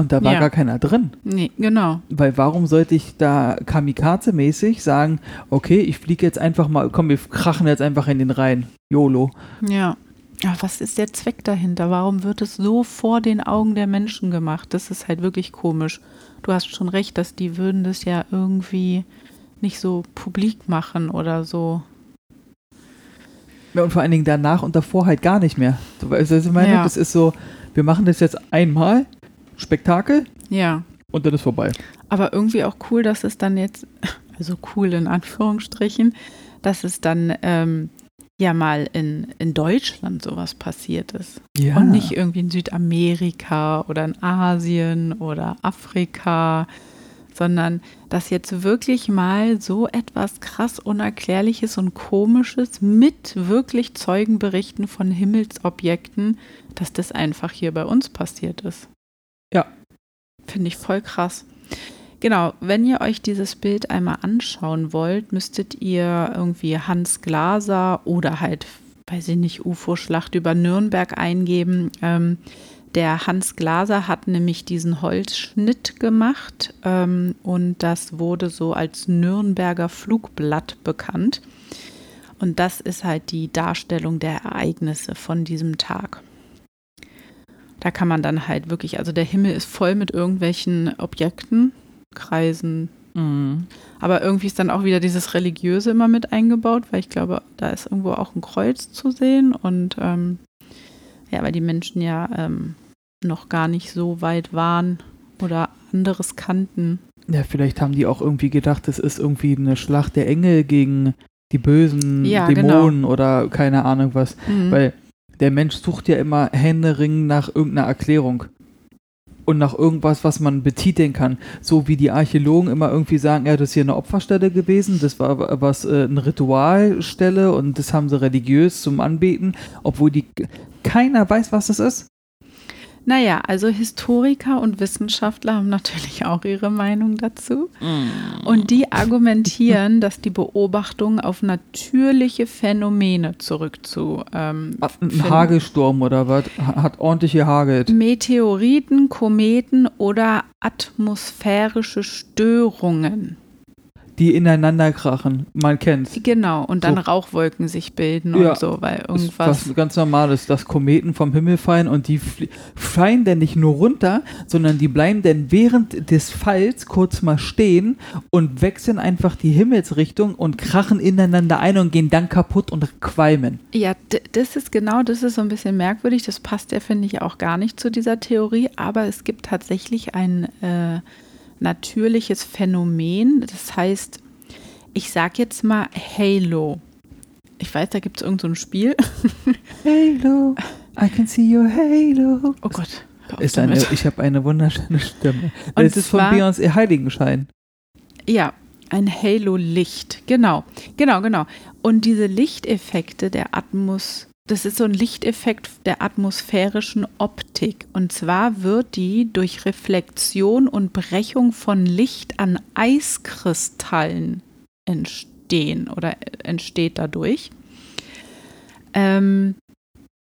Und 0.00 0.12
da 0.12 0.24
war 0.24 0.32
ja. 0.32 0.40
gar 0.40 0.48
keiner 0.48 0.78
drin. 0.78 1.10
Nee, 1.24 1.50
genau. 1.58 2.00
Weil 2.08 2.38
warum 2.38 2.66
sollte 2.66 2.94
ich 2.94 3.18
da 3.18 3.58
kamikaze-mäßig 3.66 4.82
sagen, 4.82 5.20
okay, 5.50 5.80
ich 5.80 5.98
fliege 5.98 6.24
jetzt 6.24 6.38
einfach 6.38 6.68
mal, 6.68 6.88
komm, 6.88 7.10
wir 7.10 7.18
krachen 7.18 7.66
jetzt 7.66 7.82
einfach 7.82 8.08
in 8.08 8.18
den 8.18 8.30
Rhein. 8.30 8.68
YOLO. 8.90 9.30
Ja. 9.68 9.98
Ja, 10.40 10.56
was 10.60 10.80
ist 10.80 10.98
der 10.98 11.12
Zweck 11.12 11.44
dahinter? 11.44 11.90
Warum 11.90 12.24
wird 12.24 12.42
es 12.42 12.56
so 12.56 12.82
vor 12.82 13.20
den 13.20 13.40
Augen 13.40 13.74
der 13.74 13.86
Menschen 13.86 14.30
gemacht? 14.30 14.74
Das 14.74 14.90
ist 14.90 15.08
halt 15.08 15.22
wirklich 15.22 15.52
komisch. 15.52 16.00
Du 16.42 16.52
hast 16.52 16.74
schon 16.74 16.88
recht, 16.88 17.16
dass 17.16 17.34
die 17.34 17.56
würden 17.56 17.84
das 17.84 18.04
ja 18.04 18.24
irgendwie 18.30 19.04
nicht 19.60 19.78
so 19.78 20.02
publik 20.14 20.68
machen 20.68 21.10
oder 21.10 21.44
so. 21.44 21.82
Ja, 23.74 23.84
und 23.84 23.92
vor 23.92 24.02
allen 24.02 24.10
Dingen 24.10 24.24
danach 24.24 24.62
und 24.62 24.76
davor 24.76 25.06
halt 25.06 25.22
gar 25.22 25.38
nicht 25.38 25.56
mehr. 25.56 25.78
Du 26.00 26.10
weißt, 26.10 26.30
was 26.30 26.46
ich 26.46 26.52
meine? 26.52 26.72
Ja. 26.72 26.82
Das 26.82 26.96
ist 26.96 27.12
so, 27.12 27.32
wir 27.74 27.84
machen 27.84 28.04
das 28.04 28.20
jetzt 28.20 28.36
einmal, 28.52 29.06
Spektakel. 29.56 30.24
Ja. 30.50 30.82
Und 31.10 31.24
dann 31.24 31.34
ist 31.34 31.42
vorbei. 31.42 31.70
Aber 32.08 32.32
irgendwie 32.32 32.64
auch 32.64 32.76
cool, 32.90 33.02
dass 33.02 33.24
es 33.24 33.38
dann 33.38 33.56
jetzt, 33.56 33.86
also 34.38 34.56
cool 34.74 34.92
in 34.92 35.06
Anführungsstrichen, 35.06 36.14
dass 36.60 36.84
es 36.84 37.00
dann 37.00 37.34
ähm, 37.42 37.88
ja 38.40 38.54
mal 38.54 38.88
in, 38.92 39.34
in 39.38 39.54
Deutschland 39.54 40.22
sowas 40.22 40.54
passiert 40.54 41.12
ist. 41.12 41.40
Ja. 41.56 41.76
Und 41.76 41.90
nicht 41.90 42.12
irgendwie 42.12 42.40
in 42.40 42.50
Südamerika 42.50 43.82
oder 43.82 44.04
in 44.04 44.22
Asien 44.22 45.14
oder 45.14 45.56
Afrika, 45.62 46.66
sondern 47.34 47.80
dass 48.08 48.30
jetzt 48.30 48.62
wirklich 48.62 49.08
mal 49.08 49.60
so 49.60 49.88
etwas 49.88 50.40
krass 50.40 50.78
Unerklärliches 50.78 51.78
und 51.78 51.94
Komisches 51.94 52.82
mit 52.82 53.32
wirklich 53.36 53.94
Zeugenberichten 53.94 54.86
von 54.86 55.10
Himmelsobjekten, 55.10 56.38
dass 56.74 56.92
das 56.92 57.12
einfach 57.12 57.52
hier 57.52 57.72
bei 57.72 57.84
uns 57.84 58.08
passiert 58.08 58.62
ist. 58.62 58.88
Ja. 59.52 59.66
Finde 60.46 60.68
ich 60.68 60.76
voll 60.76 61.00
krass. 61.00 61.44
Genau, 62.22 62.54
wenn 62.60 62.86
ihr 62.86 63.00
euch 63.00 63.20
dieses 63.20 63.56
Bild 63.56 63.90
einmal 63.90 64.18
anschauen 64.22 64.92
wollt, 64.92 65.32
müsstet 65.32 65.82
ihr 65.82 66.30
irgendwie 66.36 66.78
Hans 66.78 67.20
Glaser 67.20 68.00
oder 68.04 68.38
halt, 68.38 68.64
weiß 69.08 69.26
ich 69.26 69.36
nicht, 69.36 69.66
UFO-Schlacht 69.66 70.36
über 70.36 70.54
Nürnberg 70.54 71.18
eingeben. 71.18 71.90
Ähm, 72.00 72.38
der 72.94 73.26
Hans 73.26 73.56
Glaser 73.56 74.06
hat 74.06 74.28
nämlich 74.28 74.64
diesen 74.64 75.02
Holzschnitt 75.02 75.98
gemacht 75.98 76.72
ähm, 76.84 77.34
und 77.42 77.82
das 77.82 78.20
wurde 78.20 78.50
so 78.50 78.72
als 78.72 79.08
Nürnberger 79.08 79.88
Flugblatt 79.88 80.76
bekannt. 80.84 81.42
Und 82.38 82.60
das 82.60 82.80
ist 82.80 83.02
halt 83.02 83.32
die 83.32 83.52
Darstellung 83.52 84.20
der 84.20 84.42
Ereignisse 84.44 85.16
von 85.16 85.42
diesem 85.42 85.76
Tag. 85.76 86.22
Da 87.80 87.90
kann 87.90 88.06
man 88.06 88.22
dann 88.22 88.46
halt 88.46 88.70
wirklich, 88.70 89.00
also 89.00 89.10
der 89.10 89.24
Himmel 89.24 89.56
ist 89.56 89.64
voll 89.64 89.96
mit 89.96 90.12
irgendwelchen 90.12 90.94
Objekten, 91.00 91.72
Kreisen. 92.14 92.88
Mhm. 93.14 93.66
Aber 94.00 94.22
irgendwie 94.22 94.46
ist 94.46 94.58
dann 94.58 94.70
auch 94.70 94.84
wieder 94.84 95.00
dieses 95.00 95.34
Religiöse 95.34 95.90
immer 95.90 96.08
mit 96.08 96.32
eingebaut, 96.32 96.84
weil 96.90 97.00
ich 97.00 97.08
glaube, 97.08 97.42
da 97.56 97.70
ist 97.70 97.86
irgendwo 97.86 98.12
auch 98.12 98.34
ein 98.34 98.40
Kreuz 98.40 98.90
zu 98.90 99.10
sehen 99.10 99.54
und 99.54 99.96
ähm, 100.00 100.38
ja, 101.30 101.42
weil 101.42 101.52
die 101.52 101.60
Menschen 101.60 102.02
ja 102.02 102.28
ähm, 102.36 102.74
noch 103.24 103.48
gar 103.48 103.68
nicht 103.68 103.92
so 103.92 104.20
weit 104.20 104.52
waren 104.52 104.98
oder 105.40 105.70
anderes 105.92 106.36
kannten. 106.36 106.98
Ja, 107.28 107.42
vielleicht 107.44 107.80
haben 107.80 107.92
die 107.92 108.06
auch 108.06 108.20
irgendwie 108.20 108.50
gedacht, 108.50 108.88
es 108.88 108.98
ist 108.98 109.18
irgendwie 109.18 109.56
eine 109.56 109.76
Schlacht 109.76 110.16
der 110.16 110.28
Engel 110.28 110.64
gegen 110.64 111.14
die 111.52 111.58
bösen 111.58 112.24
ja, 112.24 112.46
Dämonen 112.46 113.02
genau. 113.02 113.12
oder 113.12 113.48
keine 113.48 113.84
Ahnung 113.84 114.14
was. 114.14 114.36
Mhm. 114.48 114.70
Weil 114.70 114.92
der 115.40 115.50
Mensch 115.50 115.76
sucht 115.76 116.08
ja 116.08 116.16
immer 116.16 116.50
händeringend 116.52 117.26
nach 117.26 117.54
irgendeiner 117.54 117.86
Erklärung 117.86 118.44
und 119.44 119.58
nach 119.58 119.76
irgendwas, 119.76 120.24
was 120.24 120.40
man 120.40 120.62
betiteln 120.62 121.12
kann. 121.12 121.38
So 121.60 121.88
wie 121.88 121.96
die 121.96 122.10
Archäologen 122.10 122.70
immer 122.70 122.90
irgendwie 122.90 123.18
sagen, 123.18 123.46
ja, 123.46 123.56
das 123.56 123.70
ist 123.70 123.74
hier 123.74 123.82
eine 123.82 123.96
Opferstelle 123.96 124.50
gewesen, 124.50 124.98
das 125.00 125.18
war 125.18 125.60
was, 125.60 125.84
äh, 125.84 126.04
eine 126.04 126.24
Ritualstelle 126.24 127.52
und 127.52 127.78
das 127.78 127.92
haben 127.92 128.08
sie 128.08 128.20
religiös 128.20 128.82
zum 128.82 129.00
Anbeten, 129.00 129.54
obwohl 129.82 130.10
die 130.10 130.26
keiner 130.82 131.28
weiß, 131.28 131.52
was 131.52 131.68
das 131.68 131.78
ist. 131.78 132.11
Naja, 133.04 133.40
also 133.46 133.68
Historiker 133.68 134.60
und 134.60 134.80
Wissenschaftler 134.80 135.54
haben 135.54 135.68
natürlich 135.68 136.24
auch 136.26 136.44
ihre 136.44 136.70
Meinung 136.70 137.16
dazu. 137.16 137.70
Mm. 137.80 138.46
Und 138.46 138.70
die 138.70 138.90
argumentieren, 138.92 140.00
dass 140.00 140.20
die 140.20 140.30
Beobachtung 140.30 141.20
auf 141.20 141.42
natürliche 141.42 142.46
Phänomene 142.46 143.38
zurückzu. 143.38 144.24
Ähm, 144.32 144.76
Ein 145.00 145.30
Hagelsturm 145.30 146.02
oder 146.02 146.28
was? 146.28 146.44
Hat 146.58 147.00
ordentlich 147.00 147.32
gehagelt. 147.32 147.88
Meteoriten, 147.90 149.08
Kometen 149.08 149.88
oder 149.98 150.44
atmosphärische 150.60 152.02
Störungen 152.02 153.36
die 154.22 154.36
ineinander 154.36 154.92
krachen. 154.92 155.46
Man 155.52 155.80
kennt's. 155.80 156.16
Genau, 156.22 156.64
und 156.64 156.84
dann 156.84 156.94
so. 156.94 157.00
Rauchwolken 157.00 157.66
sich 157.66 157.94
bilden 157.94 158.40
ja, 158.40 158.50
und 158.50 158.58
so, 158.58 158.76
weil 158.80 159.04
irgendwas. 159.08 159.68
Was 159.68 159.74
ganz 159.74 159.96
normal 159.96 160.30
ist, 160.30 160.48
dass 160.48 160.64
Kometen 160.64 161.12
vom 161.12 161.32
Himmel 161.32 161.56
fallen 161.56 161.88
und 161.88 162.06
die 162.06 162.20
fallen 162.76 163.24
dann 163.24 163.38
nicht 163.38 163.56
nur 163.56 163.74
runter, 163.74 164.22
sondern 164.46 164.78
die 164.78 164.86
bleiben 164.86 165.22
dann 165.22 165.50
während 165.50 166.12
des 166.12 166.30
Falls 166.30 166.86
kurz 166.86 167.22
mal 167.22 167.36
stehen 167.36 167.96
und 168.30 168.62
wechseln 168.62 169.00
einfach 169.00 169.34
die 169.34 169.50
Himmelsrichtung 169.50 170.36
und 170.36 170.56
krachen 170.56 171.00
ineinander 171.00 171.58
ein 171.58 171.76
und 171.76 171.90
gehen 171.90 172.08
dann 172.08 172.28
kaputt 172.28 172.70
und 172.70 173.00
qualmen. 173.00 173.58
Ja, 173.74 173.94
das 174.30 174.54
ist 174.54 174.70
genau, 174.70 175.02
das 175.02 175.24
ist 175.24 175.34
so 175.34 175.40
ein 175.40 175.48
bisschen 175.48 175.76
merkwürdig. 175.76 176.22
Das 176.22 176.38
passt 176.38 176.70
ja, 176.70 176.78
finde 176.78 177.06
ich, 177.06 177.22
auch 177.22 177.38
gar 177.38 177.56
nicht 177.56 177.80
zu 177.80 177.90
dieser 177.90 178.20
Theorie, 178.20 178.70
aber 178.76 179.08
es 179.08 179.24
gibt 179.24 179.46
tatsächlich 179.46 180.14
ein. 180.14 180.44
Äh, 180.62 181.00
natürliches 181.62 182.44
Phänomen. 182.44 183.40
Das 183.40 183.76
heißt, 183.76 184.20
ich 184.94 185.10
sage 185.10 185.34
jetzt 185.38 185.64
mal 185.64 185.88
Halo. 186.18 186.80
Ich 187.58 187.72
weiß, 187.72 187.90
da 187.90 188.00
gibt 188.00 188.18
es 188.18 188.22
irgendein 188.22 188.50
so 188.50 188.54
Spiel. 188.56 188.96
Halo. 189.84 190.54
I 191.00 191.08
can 191.08 191.26
see 191.26 191.56
your 191.56 191.68
halo. 191.70 192.54
Oh 192.62 192.68
Gott. 192.68 193.06
Ist 193.38 193.58
eine, 193.58 193.82
ich 193.92 194.04
habe 194.04 194.22
eine 194.22 194.44
wunderschöne 194.44 194.98
Stimme. 194.98 195.52
Und 195.74 195.84
das 195.84 195.96
ist 195.96 196.08
von 196.08 196.20
Beyoncé 196.20 196.74
Heiligenschein. 196.74 197.48
Ja, 198.28 198.52
ein 198.90 199.10
Halo-Licht. 199.10 200.26
Genau, 200.26 200.64
genau, 200.98 201.22
genau. 201.22 201.46
Und 201.80 202.04
diese 202.04 202.26
Lichteffekte 202.26 203.30
der 203.30 203.54
Atmos, 203.54 204.28
das 204.48 204.64
ist 204.64 204.76
so 204.76 204.84
ein 204.84 204.92
Lichteffekt 204.92 205.70
der 205.86 206.02
atmosphärischen 206.02 207.06
Optik. 207.18 207.86
Und 207.92 208.12
zwar 208.12 208.62
wird 208.62 208.96
die 208.96 209.32
durch 209.32 209.64
Reflexion 209.64 210.68
und 210.68 210.92
Brechung 210.92 211.52
von 211.52 211.86
Licht 211.86 212.40
an 212.40 212.58
Eiskristallen 212.74 214.42
entstehen 214.84 215.88
oder 215.88 216.16
entsteht 216.44 216.98
dadurch. 216.98 217.50
Ähm, 218.94 219.54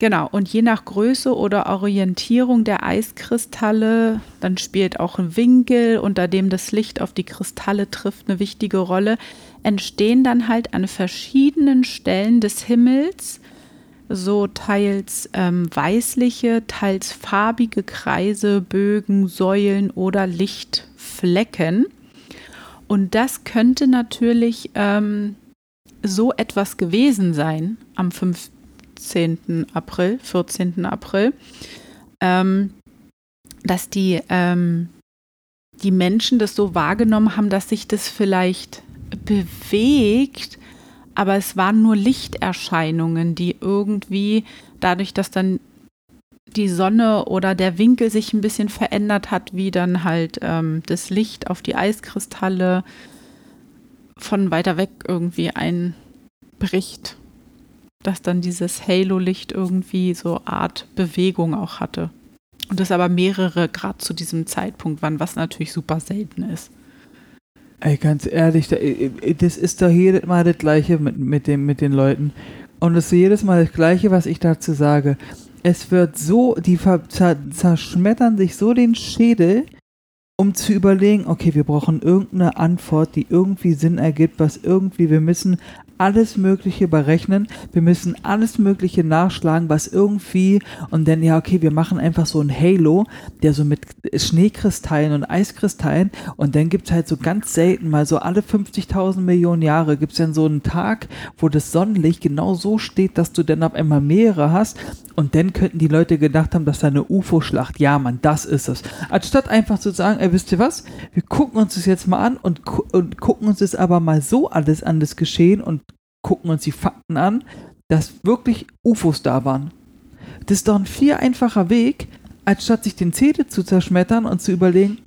Genau, 0.00 0.26
und 0.32 0.48
je 0.48 0.62
nach 0.62 0.86
Größe 0.86 1.36
oder 1.36 1.66
Orientierung 1.66 2.64
der 2.64 2.82
Eiskristalle, 2.82 4.22
dann 4.40 4.56
spielt 4.56 4.98
auch 4.98 5.18
ein 5.18 5.36
Winkel, 5.36 5.98
unter 5.98 6.26
dem 6.26 6.48
das 6.48 6.72
Licht 6.72 7.02
auf 7.02 7.12
die 7.12 7.24
Kristalle 7.24 7.90
trifft, 7.90 8.26
eine 8.26 8.38
wichtige 8.38 8.78
Rolle, 8.78 9.18
entstehen 9.62 10.24
dann 10.24 10.48
halt 10.48 10.72
an 10.72 10.88
verschiedenen 10.88 11.84
Stellen 11.84 12.40
des 12.40 12.62
Himmels 12.62 13.39
so 14.10 14.46
teils 14.46 15.30
ähm, 15.32 15.68
weißliche, 15.74 16.64
teils 16.66 17.12
farbige 17.12 17.82
Kreise, 17.82 18.60
Bögen, 18.60 19.28
Säulen 19.28 19.90
oder 19.90 20.26
Lichtflecken. 20.26 21.86
Und 22.88 23.14
das 23.14 23.44
könnte 23.44 23.86
natürlich 23.86 24.70
ähm, 24.74 25.36
so 26.02 26.32
etwas 26.32 26.76
gewesen 26.76 27.34
sein 27.34 27.78
am 27.94 28.10
5. 28.10 28.50
15. 29.00 29.66
April, 29.72 30.18
14. 30.22 30.84
April, 30.84 31.32
ähm, 32.20 32.74
dass 33.64 33.88
die, 33.88 34.20
ähm, 34.28 34.90
die 35.82 35.90
Menschen 35.90 36.38
das 36.38 36.54
so 36.54 36.74
wahrgenommen 36.74 37.36
haben, 37.36 37.48
dass 37.48 37.70
sich 37.70 37.88
das 37.88 38.08
vielleicht 38.08 38.82
bewegt, 39.24 40.58
aber 41.20 41.34
es 41.34 41.54
waren 41.54 41.82
nur 41.82 41.96
Lichterscheinungen, 41.96 43.34
die 43.34 43.54
irgendwie 43.60 44.44
dadurch, 44.80 45.12
dass 45.12 45.30
dann 45.30 45.60
die 46.56 46.66
Sonne 46.66 47.26
oder 47.26 47.54
der 47.54 47.76
Winkel 47.76 48.10
sich 48.10 48.32
ein 48.32 48.40
bisschen 48.40 48.70
verändert 48.70 49.30
hat, 49.30 49.52
wie 49.52 49.70
dann 49.70 50.02
halt 50.02 50.38
ähm, 50.40 50.82
das 50.86 51.10
Licht 51.10 51.50
auf 51.50 51.60
die 51.60 51.76
Eiskristalle 51.76 52.84
von 54.16 54.50
weiter 54.50 54.78
weg 54.78 54.88
irgendwie 55.06 55.50
einbricht 55.50 57.16
dass 58.02 58.22
dann 58.22 58.40
dieses 58.40 58.88
Halo-Licht 58.88 59.52
irgendwie 59.52 60.14
so 60.14 60.40
Art 60.46 60.86
Bewegung 60.96 61.54
auch 61.54 61.80
hatte. 61.80 62.08
Und 62.70 62.80
das 62.80 62.92
aber 62.92 63.10
mehrere 63.10 63.68
Grad 63.68 64.00
zu 64.00 64.14
diesem 64.14 64.46
Zeitpunkt 64.46 65.02
waren, 65.02 65.20
was 65.20 65.36
natürlich 65.36 65.74
super 65.74 66.00
selten 66.00 66.44
ist. 66.44 66.70
Ey, 67.80 67.96
ganz 67.96 68.26
ehrlich, 68.30 68.68
da, 68.68 68.76
das 69.38 69.56
ist 69.56 69.80
doch 69.80 69.88
jedes 69.88 70.26
Mal 70.26 70.44
das 70.44 70.58
Gleiche 70.58 70.98
mit, 70.98 71.18
mit, 71.18 71.46
dem, 71.46 71.64
mit 71.64 71.80
den 71.80 71.92
Leuten. 71.92 72.32
Und 72.78 72.94
es 72.94 73.06
ist 73.06 73.12
jedes 73.12 73.42
Mal 73.42 73.64
das 73.64 73.72
Gleiche, 73.72 74.10
was 74.10 74.26
ich 74.26 74.38
dazu 74.38 74.74
sage. 74.74 75.16
Es 75.62 75.90
wird 75.90 76.18
so, 76.18 76.54
die 76.54 76.78
zerschmettern 76.78 78.36
sich 78.36 78.56
so 78.56 78.74
den 78.74 78.94
Schädel, 78.94 79.64
um 80.36 80.54
zu 80.54 80.72
überlegen, 80.72 81.26
okay, 81.26 81.54
wir 81.54 81.64
brauchen 81.64 82.02
irgendeine 82.02 82.56
Antwort, 82.56 83.16
die 83.16 83.26
irgendwie 83.28 83.72
Sinn 83.72 83.98
ergibt, 83.98 84.40
was 84.40 84.58
irgendwie, 84.58 85.10
wir 85.10 85.20
müssen 85.20 85.58
alles 86.00 86.38
Mögliche 86.38 86.88
berechnen, 86.88 87.46
wir 87.72 87.82
müssen 87.82 88.16
alles 88.24 88.58
Mögliche 88.58 89.04
nachschlagen, 89.04 89.68
was 89.68 89.86
irgendwie, 89.86 90.60
und 90.90 91.06
dann, 91.06 91.22
ja, 91.22 91.36
okay, 91.36 91.60
wir 91.60 91.70
machen 91.70 91.98
einfach 91.98 92.24
so 92.24 92.40
ein 92.40 92.50
Halo, 92.50 93.04
der 93.42 93.52
so 93.52 93.66
mit 93.66 93.80
Schneekristallen 94.16 95.12
und 95.12 95.24
Eiskristallen, 95.24 96.10
und 96.36 96.54
dann 96.54 96.70
gibt 96.70 96.86
es 96.86 96.92
halt 96.92 97.06
so 97.06 97.18
ganz 97.18 97.52
selten, 97.52 97.90
mal 97.90 98.06
so 98.06 98.16
alle 98.16 98.40
50.000 98.40 99.20
Millionen 99.20 99.60
Jahre, 99.60 99.98
gibt 99.98 100.12
es 100.12 100.18
dann 100.18 100.32
so 100.32 100.46
einen 100.46 100.62
Tag, 100.62 101.06
wo 101.36 101.50
das 101.50 101.70
Sonnenlicht 101.70 102.22
genau 102.22 102.54
so 102.54 102.78
steht, 102.78 103.18
dass 103.18 103.32
du 103.32 103.42
dann 103.42 103.62
auf 103.62 103.74
einmal 103.74 104.00
mehrere 104.00 104.52
hast, 104.52 104.78
und 105.16 105.34
dann 105.34 105.52
könnten 105.52 105.78
die 105.78 105.88
Leute 105.88 106.16
gedacht 106.16 106.54
haben, 106.54 106.64
dass 106.64 106.78
da 106.78 106.86
eine 106.86 107.04
UFO-Schlacht, 107.04 107.78
ja, 107.78 107.98
Mann, 107.98 108.20
das 108.22 108.46
ist 108.46 108.68
es. 108.68 108.82
Anstatt 109.10 109.50
einfach 109.50 109.78
zu 109.78 109.90
sagen, 109.90 110.18
ey, 110.18 110.32
wisst 110.32 110.50
ihr 110.50 110.58
was, 110.58 110.84
wir 111.12 111.22
gucken 111.22 111.60
uns 111.60 111.74
das 111.74 111.84
jetzt 111.84 112.08
mal 112.08 112.24
an 112.24 112.38
und, 112.38 112.64
gu 112.64 112.84
und 112.92 113.20
gucken 113.20 113.48
uns 113.48 113.58
das 113.58 113.74
aber 113.74 114.00
mal 114.00 114.22
so 114.22 114.48
alles 114.48 114.82
an 114.82 114.98
das 114.98 115.16
Geschehen 115.16 115.60
und 115.60 115.82
gucken 116.22 116.50
uns 116.50 116.62
die 116.62 116.72
Fakten 116.72 117.16
an, 117.16 117.44
dass 117.88 118.12
wirklich 118.22 118.66
UFOs 118.84 119.22
da 119.22 119.44
waren. 119.44 119.72
Das 120.46 120.58
ist 120.58 120.68
doch 120.68 120.76
ein 120.76 120.86
viel 120.86 121.14
einfacher 121.14 121.70
Weg, 121.70 122.08
als 122.44 122.64
statt 122.64 122.84
sich 122.84 122.94
den 122.96 123.12
Zähne 123.12 123.46
zu 123.46 123.62
zerschmettern 123.62 124.26
und 124.26 124.40
zu 124.40 124.52
überlegen, 124.52 124.98